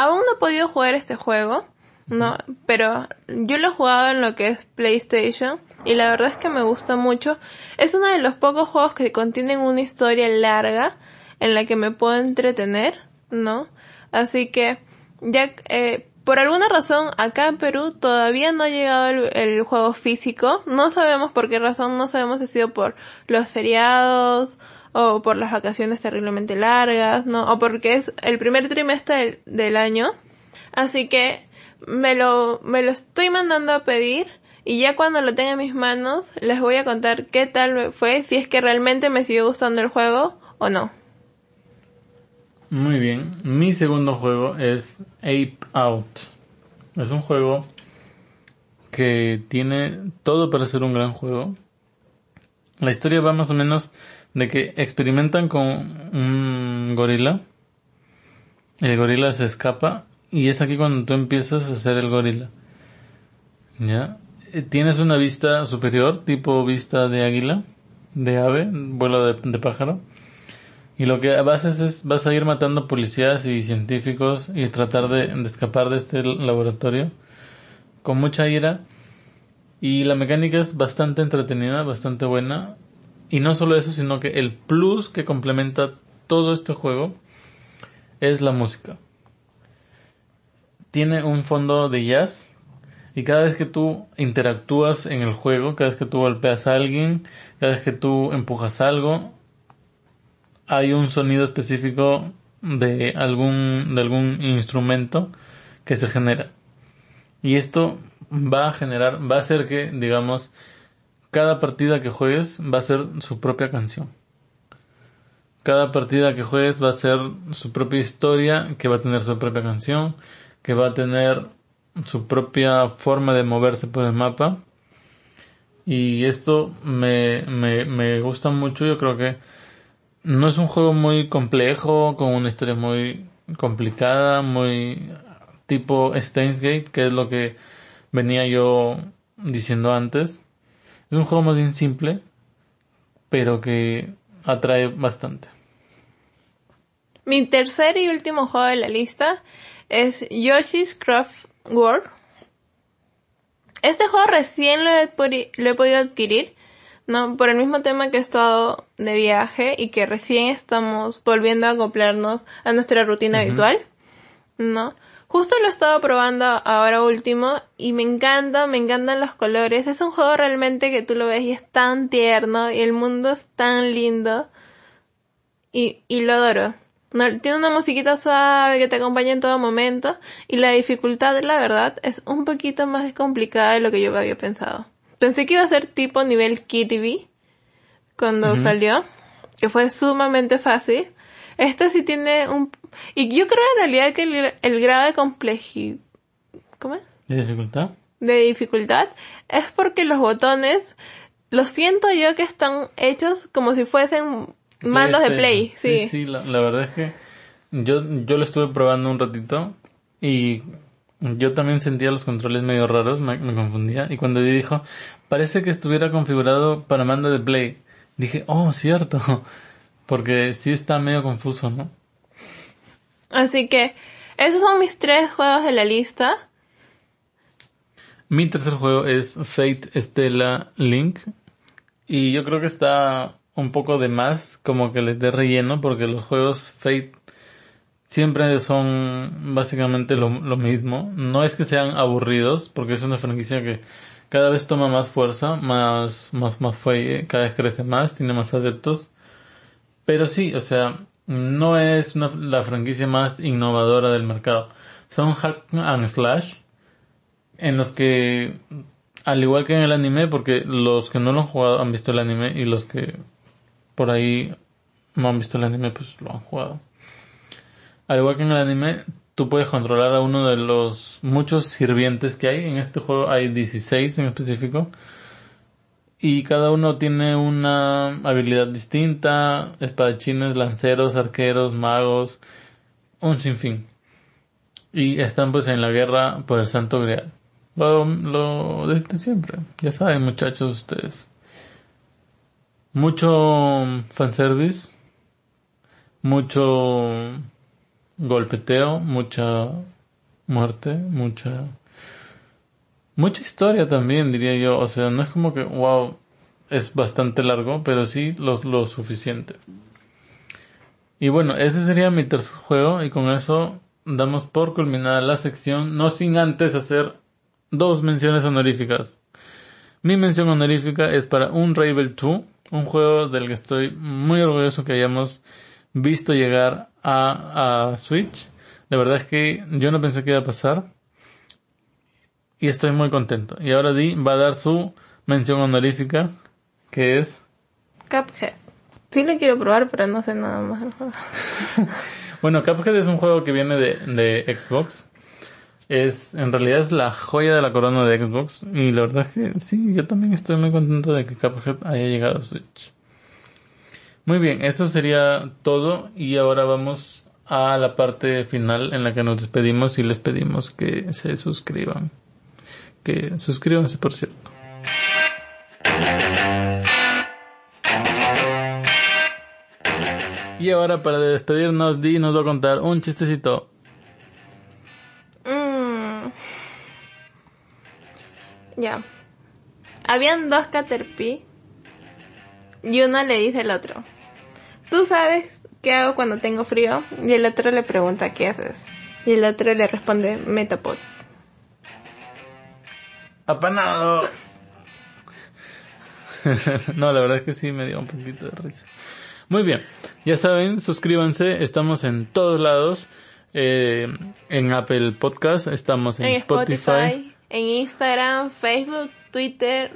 Aún 0.00 0.18
no 0.18 0.34
he 0.34 0.38
podido 0.38 0.68
jugar 0.68 0.94
este 0.94 1.16
juego, 1.16 1.64
¿no? 2.06 2.36
Pero 2.66 3.08
yo 3.26 3.58
lo 3.58 3.66
he 3.66 3.72
jugado 3.72 4.06
en 4.06 4.20
lo 4.20 4.36
que 4.36 4.46
es 4.46 4.64
PlayStation 4.76 5.60
y 5.84 5.96
la 5.96 6.08
verdad 6.08 6.28
es 6.28 6.36
que 6.36 6.48
me 6.48 6.62
gusta 6.62 6.94
mucho. 6.94 7.36
Es 7.78 7.94
uno 7.94 8.06
de 8.06 8.20
los 8.20 8.34
pocos 8.34 8.68
juegos 8.68 8.94
que 8.94 9.10
contienen 9.10 9.58
una 9.58 9.80
historia 9.80 10.28
larga 10.28 10.96
en 11.40 11.52
la 11.52 11.64
que 11.64 11.74
me 11.74 11.90
puedo 11.90 12.14
entretener, 12.14 12.94
¿no? 13.30 13.66
Así 14.12 14.52
que 14.52 14.78
ya 15.20 15.50
eh, 15.68 16.08
por 16.28 16.38
alguna 16.38 16.68
razón 16.68 17.08
acá 17.16 17.46
en 17.46 17.56
Perú 17.56 17.90
todavía 17.90 18.52
no 18.52 18.64
ha 18.64 18.68
llegado 18.68 19.08
el, 19.08 19.62
juego 19.62 19.94
físico. 19.94 20.62
No 20.66 20.90
sabemos 20.90 21.32
por 21.32 21.48
qué 21.48 21.58
razón, 21.58 21.96
no 21.96 22.06
sabemos 22.06 22.40
si 22.40 22.44
ha 22.44 22.48
sido 22.48 22.74
por 22.74 22.96
los 23.28 23.48
feriados 23.48 24.58
o 24.92 25.22
por 25.22 25.38
las 25.38 25.52
vacaciones 25.52 26.02
terriblemente 26.02 26.54
largas, 26.54 27.24
¿no? 27.24 27.50
O 27.50 27.58
porque 27.58 27.94
es 27.94 28.12
el 28.20 28.36
primer 28.36 28.68
trimestre 28.68 29.16
del, 29.16 29.38
del 29.46 29.76
año. 29.78 30.10
Así 30.72 31.08
que 31.08 31.48
me 31.86 32.14
lo, 32.14 32.60
me 32.62 32.82
lo 32.82 32.90
estoy 32.90 33.30
mandando 33.30 33.72
a 33.72 33.84
pedir 33.84 34.26
y 34.66 34.82
ya 34.82 34.96
cuando 34.96 35.22
lo 35.22 35.34
tenga 35.34 35.52
en 35.52 35.58
mis 35.58 35.74
manos 35.74 36.32
les 36.42 36.60
voy 36.60 36.76
a 36.76 36.84
contar 36.84 37.24
qué 37.28 37.46
tal 37.46 37.90
fue, 37.90 38.22
si 38.22 38.36
es 38.36 38.48
que 38.48 38.60
realmente 38.60 39.08
me 39.08 39.24
sigue 39.24 39.40
gustando 39.40 39.80
el 39.80 39.88
juego 39.88 40.38
o 40.58 40.68
no. 40.68 40.90
Muy 42.70 42.98
bien, 42.98 43.40
mi 43.44 43.72
segundo 43.72 44.14
juego 44.14 44.56
es 44.56 45.02
Ape 45.20 45.56
Out. 45.72 46.18
Es 46.96 47.10
un 47.10 47.20
juego 47.20 47.64
que 48.90 49.42
tiene 49.48 50.10
todo 50.22 50.50
para 50.50 50.66
ser 50.66 50.82
un 50.82 50.92
gran 50.92 51.12
juego. 51.12 51.56
La 52.78 52.90
historia 52.90 53.22
va 53.22 53.32
más 53.32 53.48
o 53.48 53.54
menos 53.54 53.90
de 54.34 54.48
que 54.48 54.74
experimentan 54.76 55.48
con 55.48 55.62
un 56.14 56.92
gorila. 56.94 57.40
El 58.80 58.96
gorila 58.98 59.32
se 59.32 59.46
escapa 59.46 60.04
y 60.30 60.48
es 60.48 60.60
aquí 60.60 60.76
cuando 60.76 61.06
tú 61.06 61.14
empiezas 61.14 61.70
a 61.70 61.76
ser 61.76 61.96
el 61.96 62.10
gorila. 62.10 62.50
¿Ya? 63.78 64.18
Eh, 64.52 64.62
tienes 64.62 64.98
una 64.98 65.16
vista 65.16 65.64
superior, 65.64 66.24
tipo 66.24 66.64
vista 66.64 67.08
de 67.08 67.24
águila, 67.24 67.64
de 68.14 68.38
ave, 68.38 68.68
vuelo 68.70 69.32
de, 69.32 69.58
pájaro. 69.58 70.00
Y 70.98 71.06
lo 71.06 71.20
que 71.20 71.40
vas 71.42 71.64
a 71.64 71.70
es, 71.86 72.04
vas 72.04 72.26
a 72.26 72.34
ir 72.34 72.44
matando 72.44 72.88
policías 72.88 73.46
y 73.46 73.62
científicos 73.62 74.50
y 74.54 74.68
tratar 74.68 75.08
de, 75.08 75.28
de 75.28 75.42
escapar 75.44 75.88
de 75.88 75.96
este 75.96 76.22
laboratorio 76.22 77.12
con 78.02 78.18
mucha 78.18 78.48
ira. 78.48 78.80
Y 79.80 80.04
la 80.04 80.16
mecánica 80.16 80.58
es 80.58 80.76
bastante 80.76 81.22
entretenida, 81.22 81.84
bastante 81.84 82.26
buena. 82.26 82.76
Y 83.30 83.40
no 83.40 83.54
solo 83.54 83.76
eso, 83.76 83.92
sino 83.92 84.18
que 84.18 84.40
el 84.40 84.54
plus 84.54 85.08
que 85.08 85.24
complementa 85.24 85.94
todo 86.26 86.52
este 86.52 86.74
juego 86.74 87.14
es 88.20 88.40
la 88.40 88.50
música 88.50 88.98
tiene 90.90 91.22
un 91.22 91.44
fondo 91.44 91.88
de 91.88 92.04
jazz 92.04 92.54
y 93.14 93.24
cada 93.24 93.44
vez 93.44 93.56
que 93.56 93.66
tú 93.66 94.06
interactúas 94.16 95.06
en 95.06 95.22
el 95.22 95.32
juego, 95.32 95.74
cada 95.74 95.90
vez 95.90 95.98
que 95.98 96.06
tú 96.06 96.18
golpeas 96.18 96.66
a 96.66 96.74
alguien, 96.74 97.24
cada 97.58 97.72
vez 97.72 97.82
que 97.82 97.92
tú 97.92 98.32
empujas 98.32 98.80
algo, 98.80 99.32
hay 100.68 100.92
un 100.92 101.10
sonido 101.10 101.44
específico 101.44 102.32
de 102.60 103.12
algún, 103.16 103.94
de 103.94 104.02
algún 104.02 104.38
instrumento 104.42 105.30
que 105.84 105.96
se 105.96 106.08
genera. 106.08 106.50
Y 107.42 107.56
esto 107.56 107.98
va 108.30 108.68
a 108.68 108.72
generar, 108.72 109.18
va 109.30 109.36
a 109.36 109.40
hacer 109.40 109.66
que, 109.66 109.90
digamos, 109.90 110.50
cada 111.30 111.60
partida 111.60 112.00
que 112.00 112.10
juegues 112.10 112.60
va 112.62 112.78
a 112.78 112.82
ser 112.82 113.06
su 113.20 113.40
propia 113.40 113.70
canción. 113.70 114.10
Cada 115.62 115.92
partida 115.92 116.34
que 116.34 116.42
juegues 116.42 116.82
va 116.82 116.90
a 116.90 116.92
ser 116.92 117.18
su 117.52 117.72
propia 117.72 118.00
historia, 118.00 118.76
que 118.78 118.88
va 118.88 118.96
a 118.96 119.00
tener 119.00 119.22
su 119.22 119.38
propia 119.38 119.62
canción, 119.62 120.16
que 120.62 120.74
va 120.74 120.88
a 120.88 120.94
tener 120.94 121.48
su 122.04 122.26
propia 122.26 122.88
forma 122.88 123.34
de 123.34 123.42
moverse 123.42 123.86
por 123.86 124.04
el 124.04 124.12
mapa. 124.12 124.58
Y 125.84 126.24
esto 126.24 126.74
me, 126.84 127.42
me, 127.42 127.84
me 127.84 128.20
gusta 128.20 128.50
mucho. 128.50 128.86
Yo 128.86 128.98
creo 128.98 129.16
que 129.16 129.36
no 130.22 130.48
es 130.48 130.58
un 130.58 130.66
juego 130.66 130.92
muy 130.92 131.28
complejo, 131.28 132.16
con 132.16 132.34
una 132.34 132.48
historia 132.48 132.74
muy 132.74 133.26
complicada, 133.56 134.42
muy 134.42 135.12
tipo 135.66 136.12
Stainsgate, 136.14 136.84
que 136.84 137.06
es 137.06 137.12
lo 137.12 137.28
que 137.28 137.56
venía 138.12 138.46
yo 138.46 138.98
diciendo 139.36 139.92
antes. 139.92 140.42
Es 141.10 141.16
un 141.16 141.24
juego 141.24 141.42
más 141.42 141.54
bien 141.54 141.74
simple, 141.74 142.20
pero 143.28 143.60
que 143.60 144.10
atrae 144.44 144.88
bastante. 144.88 145.48
Mi 147.24 147.46
tercer 147.46 147.96
y 147.96 148.08
último 148.08 148.46
juego 148.46 148.66
de 148.66 148.76
la 148.76 148.88
lista 148.88 149.42
es 149.88 150.26
Yoshi's 150.30 150.94
Craft 150.94 151.46
World. 151.66 152.10
Este 153.82 154.08
juego 154.08 154.26
recién 154.26 154.84
lo 154.84 154.90
he 154.90 155.08
podido 155.74 155.98
adquirir, 155.98 156.54
¿no? 157.08 157.36
Por 157.36 157.48
el 157.48 157.56
mismo 157.56 157.82
tema 157.82 158.10
que 158.10 158.18
he 158.18 158.20
estado 158.20 158.86
de 158.98 159.14
viaje 159.14 159.74
y 159.76 159.88
que 159.88 160.06
recién 160.06 160.48
estamos 160.48 161.20
volviendo 161.24 161.66
a 161.66 161.70
acoplarnos 161.70 162.42
a 162.64 162.72
nuestra 162.72 163.04
rutina 163.04 163.40
habitual, 163.40 163.84
¿no? 164.58 164.94
Justo 165.26 165.56
lo 165.60 165.66
he 165.66 165.70
estado 165.70 166.00
probando 166.00 166.44
ahora 166.44 167.02
último 167.02 167.60
y 167.76 167.92
me 167.92 168.02
encanta, 168.02 168.66
me 168.66 168.76
encantan 168.76 169.20
los 169.20 169.34
colores. 169.34 169.86
Es 169.86 170.00
un 170.00 170.10
juego 170.10 170.36
realmente 170.36 170.90
que 170.90 171.02
tú 171.02 171.14
lo 171.14 171.26
ves 171.26 171.42
y 171.42 171.52
es 171.52 171.66
tan 171.70 172.08
tierno 172.08 172.70
y 172.70 172.80
el 172.80 172.92
mundo 172.92 173.30
es 173.30 173.46
tan 173.56 173.92
lindo 173.92 174.48
y, 175.72 176.02
y 176.08 176.20
lo 176.20 176.34
adoro. 176.34 176.74
No, 177.12 177.40
tiene 177.40 177.56
una 177.56 177.70
musiquita 177.70 178.16
suave 178.16 178.78
que 178.78 178.88
te 178.88 178.96
acompaña 178.96 179.32
en 179.32 179.40
todo 179.40 179.58
momento 179.58 180.18
y 180.46 180.58
la 180.58 180.70
dificultad, 180.70 181.40
la 181.42 181.58
verdad, 181.58 181.96
es 182.02 182.22
un 182.26 182.44
poquito 182.44 182.86
más 182.86 183.12
complicada 183.14 183.72
de 183.72 183.80
lo 183.80 183.90
que 183.90 184.02
yo 184.02 184.16
había 184.16 184.36
pensado. 184.36 184.86
Pensé 185.18 185.46
que 185.46 185.54
iba 185.54 185.62
a 185.62 185.68
ser 185.68 185.86
tipo 185.86 186.22
nivel 186.24 186.62
Kirby 186.62 187.28
cuando 188.16 188.56
salió, 188.56 189.04
que 189.60 189.68
fue 189.68 189.90
sumamente 189.90 190.58
fácil. 190.58 191.08
Este 191.56 191.90
sí 191.90 192.02
tiene 192.02 192.48
un... 192.48 192.70
Y 193.14 193.28
yo 193.28 193.46
creo 193.46 193.64
en 193.76 193.90
realidad 193.90 194.12
que 194.12 194.22
el, 194.22 194.54
el 194.62 194.80
grado 194.80 195.06
de 195.06 195.12
complejidad... 195.12 195.98
¿Cómo 196.78 196.94
es? 196.94 197.02
¿De 197.26 197.36
dificultad? 197.36 197.90
De 198.20 198.40
dificultad 198.42 199.08
es 199.48 199.70
porque 199.72 200.04
los 200.04 200.18
botones 200.18 200.94
los 201.50 201.70
siento 201.70 202.08
yo 202.12 202.34
que 202.34 202.42
están 202.42 202.88
hechos 202.96 203.48
como 203.52 203.74
si 203.74 203.84
fuesen 203.84 204.54
Mandos 204.80 205.22
de 205.22 205.30
Play, 205.30 205.72
sí. 205.76 206.06
Sí, 206.08 206.24
la, 206.24 206.42
verdad 206.42 206.84
es 206.84 206.90
que 206.90 207.12
yo, 207.72 208.02
yo 208.24 208.36
lo 208.36 208.44
estuve 208.44 208.72
probando 208.72 209.10
un 209.10 209.18
ratito 209.18 209.74
y 210.20 210.62
yo 211.20 211.52
también 211.52 211.80
sentía 211.80 212.10
los 212.10 212.24
controles 212.24 212.62
medio 212.62 212.86
raros, 212.86 213.20
me, 213.20 213.38
confundía. 213.38 214.06
Y 214.10 214.16
cuando 214.16 214.40
dijo, 214.40 214.82
parece 215.28 215.62
que 215.62 215.70
estuviera 215.70 216.10
configurado 216.10 216.84
para 216.84 217.04
mando 217.04 217.30
de 217.30 217.40
Play, 217.40 217.78
dije, 218.16 218.44
oh, 218.46 218.72
cierto. 218.72 219.44
Porque 220.06 220.54
sí 220.54 220.72
está 220.72 220.98
medio 220.98 221.22
confuso, 221.22 221.70
¿no? 221.70 221.90
Así 223.30 223.68
que, 223.68 223.94
esos 224.38 224.60
son 224.60 224.78
mis 224.78 224.98
tres 224.98 225.30
juegos 225.32 225.64
de 225.64 225.72
la 225.72 225.84
lista. 225.84 226.48
Mi 228.28 228.48
tercer 228.48 228.74
juego 228.74 229.04
es 229.04 229.34
Fate 229.42 230.00
Stella 230.00 230.70
Link. 230.76 231.18
Y 232.06 232.32
yo 232.32 232.44
creo 232.44 232.60
que 232.60 232.66
está 232.66 233.38
un 233.54 233.72
poco 233.72 233.98
de 233.98 234.08
más, 234.08 234.56
como 234.58 234.92
que 234.92 235.02
les 235.02 235.18
dé 235.18 235.30
relleno, 235.30 235.80
porque 235.80 236.06
los 236.06 236.22
juegos 236.22 236.70
Fate 236.70 237.12
siempre 238.08 238.58
son 238.60 239.54
básicamente 239.54 240.16
lo, 240.16 240.30
mismo. 240.56 241.12
No 241.16 241.44
es 241.44 241.54
que 241.54 241.64
sean 241.64 241.96
aburridos, 241.96 242.68
porque 242.68 242.94
es 242.94 243.02
una 243.02 243.18
franquicia 243.18 243.62
que 243.62 243.80
cada 244.28 244.50
vez 244.50 244.66
toma 244.66 244.88
más 244.88 245.08
fuerza, 245.08 245.56
más, 245.56 246.30
más, 246.32 246.60
más 246.60 246.76
fuelle, 246.76 247.26
cada 247.26 247.44
vez 247.44 247.54
crece 247.54 247.84
más, 247.84 248.14
tiene 248.14 248.32
más 248.32 248.52
adeptos. 248.54 249.10
Pero 250.04 250.26
sí, 250.26 250.54
o 250.54 250.60
sea, 250.60 250.96
no 251.26 251.78
es 251.78 252.16
una, 252.16 252.30
la 252.34 252.62
franquicia 252.62 253.06
más 253.06 253.40
innovadora 253.40 254.10
del 254.10 254.24
mercado. 254.24 254.68
Son 255.08 255.34
hack 255.34 255.64
and 255.72 256.06
slash, 256.08 256.60
en 257.58 257.76
los 257.76 257.92
que, 257.92 258.58
al 259.24 259.42
igual 259.42 259.64
que 259.64 259.74
en 259.74 259.82
el 259.82 259.92
anime, 259.92 260.28
porque 260.28 260.62
los 260.64 261.10
que 261.10 261.20
no 261.20 261.32
lo 261.32 261.40
han 261.40 261.46
jugado 261.46 261.80
han 261.80 261.92
visto 261.92 262.12
el 262.12 262.18
anime 262.20 262.52
y 262.58 262.64
los 262.64 262.84
que 262.84 263.16
por 263.94 264.10
ahí 264.10 264.54
no 265.14 265.28
han 265.28 265.38
visto 265.38 265.58
el 265.58 265.64
anime, 265.64 265.90
pues 265.90 266.20
lo 266.20 266.32
han 266.32 266.40
jugado. 266.40 266.80
Al 268.08 268.18
igual 268.18 268.36
que 268.36 268.42
en 268.42 268.50
el 268.50 268.56
anime, 268.56 269.04
tú 269.34 269.50
puedes 269.50 269.68
controlar 269.68 270.14
a 270.14 270.20
uno 270.20 270.48
de 270.48 270.56
los 270.56 271.18
muchos 271.22 271.66
sirvientes 271.66 272.36
que 272.36 272.48
hay. 272.48 272.64
En 272.64 272.78
este 272.78 273.00
juego 273.00 273.30
hay 273.30 273.48
16 273.48 274.18
en 274.18 274.24
específico. 274.24 274.90
Y 276.18 276.42
cada 276.42 276.70
uno 276.70 276.96
tiene 276.96 277.36
una 277.36 278.08
habilidad 278.28 278.66
distinta. 278.68 279.74
Espadachines, 279.78 280.56
lanceros, 280.56 281.16
arqueros, 281.16 281.74
magos. 281.74 282.40
Un 283.20 283.38
sinfín. 283.38 283.86
Y 284.92 285.20
están 285.20 285.52
pues 285.52 285.68
en 285.68 285.82
la 285.82 285.90
guerra 285.90 286.44
por 286.46 286.60
el 286.60 286.66
Santo 286.66 287.00
Grial. 287.00 287.30
Lo, 287.76 288.06
lo 288.06 288.86
de 288.86 289.18
siempre. 289.18 289.58
Ya 289.82 289.92
saben 289.92 290.22
muchachos 290.22 290.78
ustedes. 290.78 291.28
Mucho 292.94 294.02
fanservice, 294.08 294.90
mucho 296.22 297.38
golpeteo, 298.18 299.00
mucha 299.00 299.68
muerte, 300.46 300.94
mucha 300.94 301.68
Mucha 303.18 303.42
historia 303.42 303.88
también, 303.88 304.30
diría 304.30 304.54
yo. 304.54 304.78
O 304.78 304.86
sea, 304.86 305.10
no 305.10 305.24
es 305.24 305.28
como 305.30 305.52
que, 305.52 305.64
wow, 305.64 306.16
es 306.70 306.94
bastante 306.94 307.42
largo, 307.42 307.82
pero 307.82 308.06
sí 308.06 308.32
lo, 308.38 308.62
lo 308.62 308.86
suficiente. 308.86 309.56
Y 311.18 311.28
bueno, 311.28 311.56
ese 311.56 311.84
sería 311.84 312.12
mi 312.12 312.22
tercer 312.22 312.54
juego 312.54 313.02
y 313.02 313.10
con 313.10 313.28
eso 313.30 313.80
damos 314.04 314.46
por 314.46 314.72
culminada 314.72 315.20
la 315.20 315.36
sección, 315.36 315.96
no 315.96 316.10
sin 316.10 316.36
antes 316.38 316.76
hacer 316.76 317.14
dos 317.72 318.04
menciones 318.04 318.44
honoríficas. 318.44 319.20
Mi 320.02 320.16
mención 320.16 320.48
honorífica 320.48 321.10
es 321.10 321.26
para 321.26 321.50
Unravel 321.50 322.14
2, 322.14 322.42
un 322.70 322.84
juego 322.84 323.26
del 323.26 323.48
que 323.48 323.54
estoy 323.54 323.90
muy 323.90 324.40
orgulloso 324.42 324.84
que 324.84 324.92
hayamos 324.92 325.42
visto 325.92 326.34
llegar 326.34 326.87
a, 327.02 327.90
a 327.92 327.96
Switch. 327.98 328.48
La 328.88 328.96
verdad 328.96 329.16
es 329.16 329.24
que 329.24 329.64
yo 329.70 329.90
no 329.90 330.00
pensé 330.00 330.24
que 330.24 330.30
iba 330.30 330.38
a 330.40 330.44
pasar. 330.44 330.84
Y 332.58 332.68
estoy 332.68 332.90
muy 332.90 333.10
contento. 333.10 333.56
Y 333.60 333.72
ahora 333.72 333.92
Di 333.92 334.14
va 334.14 334.32
a 334.32 334.36
dar 334.36 334.54
su 334.54 334.92
mención 335.26 335.60
honorífica, 335.60 336.30
que 336.90 337.18
es... 337.18 337.40
Cuphead. 338.10 338.54
Sí 339.10 339.24
lo 339.24 339.38
quiero 339.38 339.58
probar, 339.58 339.88
pero 339.88 340.06
no 340.06 340.22
sé 340.22 340.34
nada 340.34 340.60
más 340.60 340.82
bueno, 342.42 342.62
Cuphead 342.62 342.96
es 342.96 343.06
un 343.06 343.16
juego 343.16 343.44
que 343.44 343.52
viene 343.52 343.76
de, 343.76 343.94
de 344.06 344.54
Xbox. 344.54 345.08
Es, 345.88 346.34
en 346.34 346.52
realidad 346.52 346.80
es 346.80 346.92
la 346.92 347.10
joya 347.10 347.54
de 347.54 347.62
la 347.62 347.72
corona 347.72 348.04
de 348.04 348.18
Xbox. 348.18 348.64
Y 348.74 348.90
la 348.90 349.02
verdad 349.02 349.26
es 349.26 349.34
que 349.34 349.60
sí, 349.60 349.94
yo 349.94 350.06
también 350.06 350.32
estoy 350.32 350.56
muy 350.56 350.72
contento 350.72 351.12
de 351.12 351.26
que 351.26 351.36
Cuphead 351.36 351.86
haya 351.86 352.06
llegado 352.06 352.38
a 352.38 352.42
Switch. 352.42 352.92
Muy 354.28 354.40
bien, 354.40 354.62
eso 354.62 354.86
sería 354.86 355.52
todo. 355.62 356.10
Y 356.14 356.36
ahora 356.36 356.64
vamos 356.64 357.24
a 357.46 357.78
la 357.78 357.94
parte 357.94 358.44
final 358.44 358.92
en 358.92 359.02
la 359.02 359.14
que 359.14 359.22
nos 359.22 359.38
despedimos 359.38 359.98
y 359.98 360.02
les 360.02 360.18
pedimos 360.18 360.70
que 360.70 361.14
se 361.14 361.34
suscriban. 361.38 362.10
Que 363.02 363.38
suscríbanse, 363.38 363.96
por 363.96 364.12
cierto. 364.12 364.50
Y 370.60 370.72
ahora 370.72 371.02
para 371.02 371.20
despedirnos, 371.20 372.02
Di 372.02 372.18
nos 372.18 372.36
va 372.36 372.42
a 372.42 372.44
contar 372.44 372.80
un 372.80 373.00
chistecito. 373.00 373.70
Mm. 375.46 376.28
Ya. 378.76 379.02
Habían 380.06 380.50
dos 380.50 380.66
Caterpie 380.66 381.46
y 382.82 383.00
uno 383.00 383.22
le 383.24 383.38
dice 383.38 383.62
al 383.62 383.70
otro, 383.70 384.04
¿tú 384.90 385.06
sabes 385.06 385.62
qué 385.82 385.92
hago 385.94 386.14
cuando 386.14 386.38
tengo 386.38 386.64
frío? 386.64 387.02
Y 387.22 387.32
el 387.32 387.44
otro 387.46 387.70
le 387.70 387.82
pregunta, 387.82 388.32
¿qué 388.34 388.48
haces? 388.48 388.84
Y 389.26 389.32
el 389.32 389.44
otro 389.44 389.74
le 389.74 389.86
responde, 389.86 390.36
Metapod. 390.36 390.96
Apanado. 393.46 394.22
no, 396.96 397.12
la 397.12 397.20
verdad 397.20 397.38
es 397.38 397.42
que 397.44 397.54
sí 397.54 397.72
me 397.72 397.86
dio 397.86 397.98
un 397.98 398.06
poquito 398.06 398.46
de 398.46 398.50
risa. 398.52 398.86
Muy 399.48 399.62
bien, 399.62 399.82
ya 400.26 400.36
saben, 400.36 400.80
suscríbanse, 400.80 401.62
estamos 401.64 402.04
en 402.04 402.26
todos 402.26 402.60
lados. 402.60 403.08
Eh, 403.54 404.06
en 404.50 404.72
Apple 404.72 405.12
Podcast, 405.12 405.68
estamos 405.68 406.20
en, 406.20 406.26
Spotify, 406.34 407.34
en 407.48 407.64
Instagram, 407.64 408.50
Facebook, 408.50 409.10
Twitter, 409.30 409.90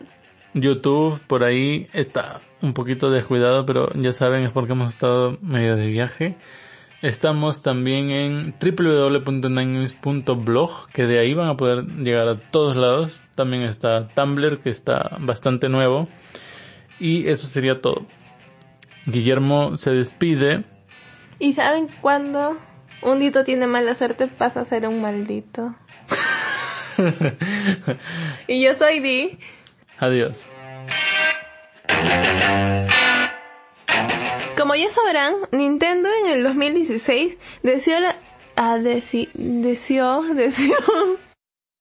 YouTube, 0.55 1.21
por 1.27 1.45
ahí 1.45 1.87
está 1.93 2.41
un 2.63 2.75
poquito 2.75 3.11
descuidado, 3.11 3.67
pero 3.67 3.93
ya 3.95 4.13
saben, 4.13 4.45
es 4.45 4.53
porque 4.53 4.73
hemos 4.73 4.95
estado 4.95 5.39
medio 5.41 5.75
de 5.77 5.89
viaje. 5.89 6.37
Estamos 7.03 7.63
también 7.63 8.11
en 8.11 8.55
www.ninenews.blog, 8.61 10.91
que 10.93 11.07
de 11.07 11.19
ahí 11.19 11.35
van 11.35 11.49
a 11.49 11.57
poder 11.57 11.87
llegar 11.87 12.29
a 12.29 12.39
todos 12.39 12.77
lados. 12.77 13.25
También 13.35 13.65
está 13.65 14.07
Tumblr, 14.09 14.61
que 14.61 14.71
está 14.71 15.17
bastante 15.19 15.69
nuevo. 15.69 16.07
Y 17.01 17.27
eso 17.27 17.49
sería 17.49 17.81
todo. 17.81 18.07
Guillermo 19.07 19.77
se 19.79 19.91
despide. 19.91 20.63
¿Y 21.41 21.55
saben 21.55 21.89
cuándo 22.01 22.57
un 23.03 23.19
dito 23.19 23.43
tiene 23.43 23.67
mala 23.67 23.95
suerte 23.95 24.29
pasa 24.29 24.61
a 24.61 24.65
ser 24.65 24.87
un 24.87 25.01
maldito? 25.01 25.75
y 28.47 28.63
yo 28.63 28.75
soy 28.75 29.01
Di. 29.01 29.41
Adiós. 29.99 30.52
Como 34.57 34.75
ya 34.75 34.89
sabrán, 34.89 35.35
Nintendo 35.51 36.09
en 36.25 36.33
el 36.33 36.43
2016 36.45 37.37
deseó 37.63 38.01
la... 38.01 38.17
Ah, 38.57 38.79
deseó, 38.79 40.23
deseó 40.35 40.77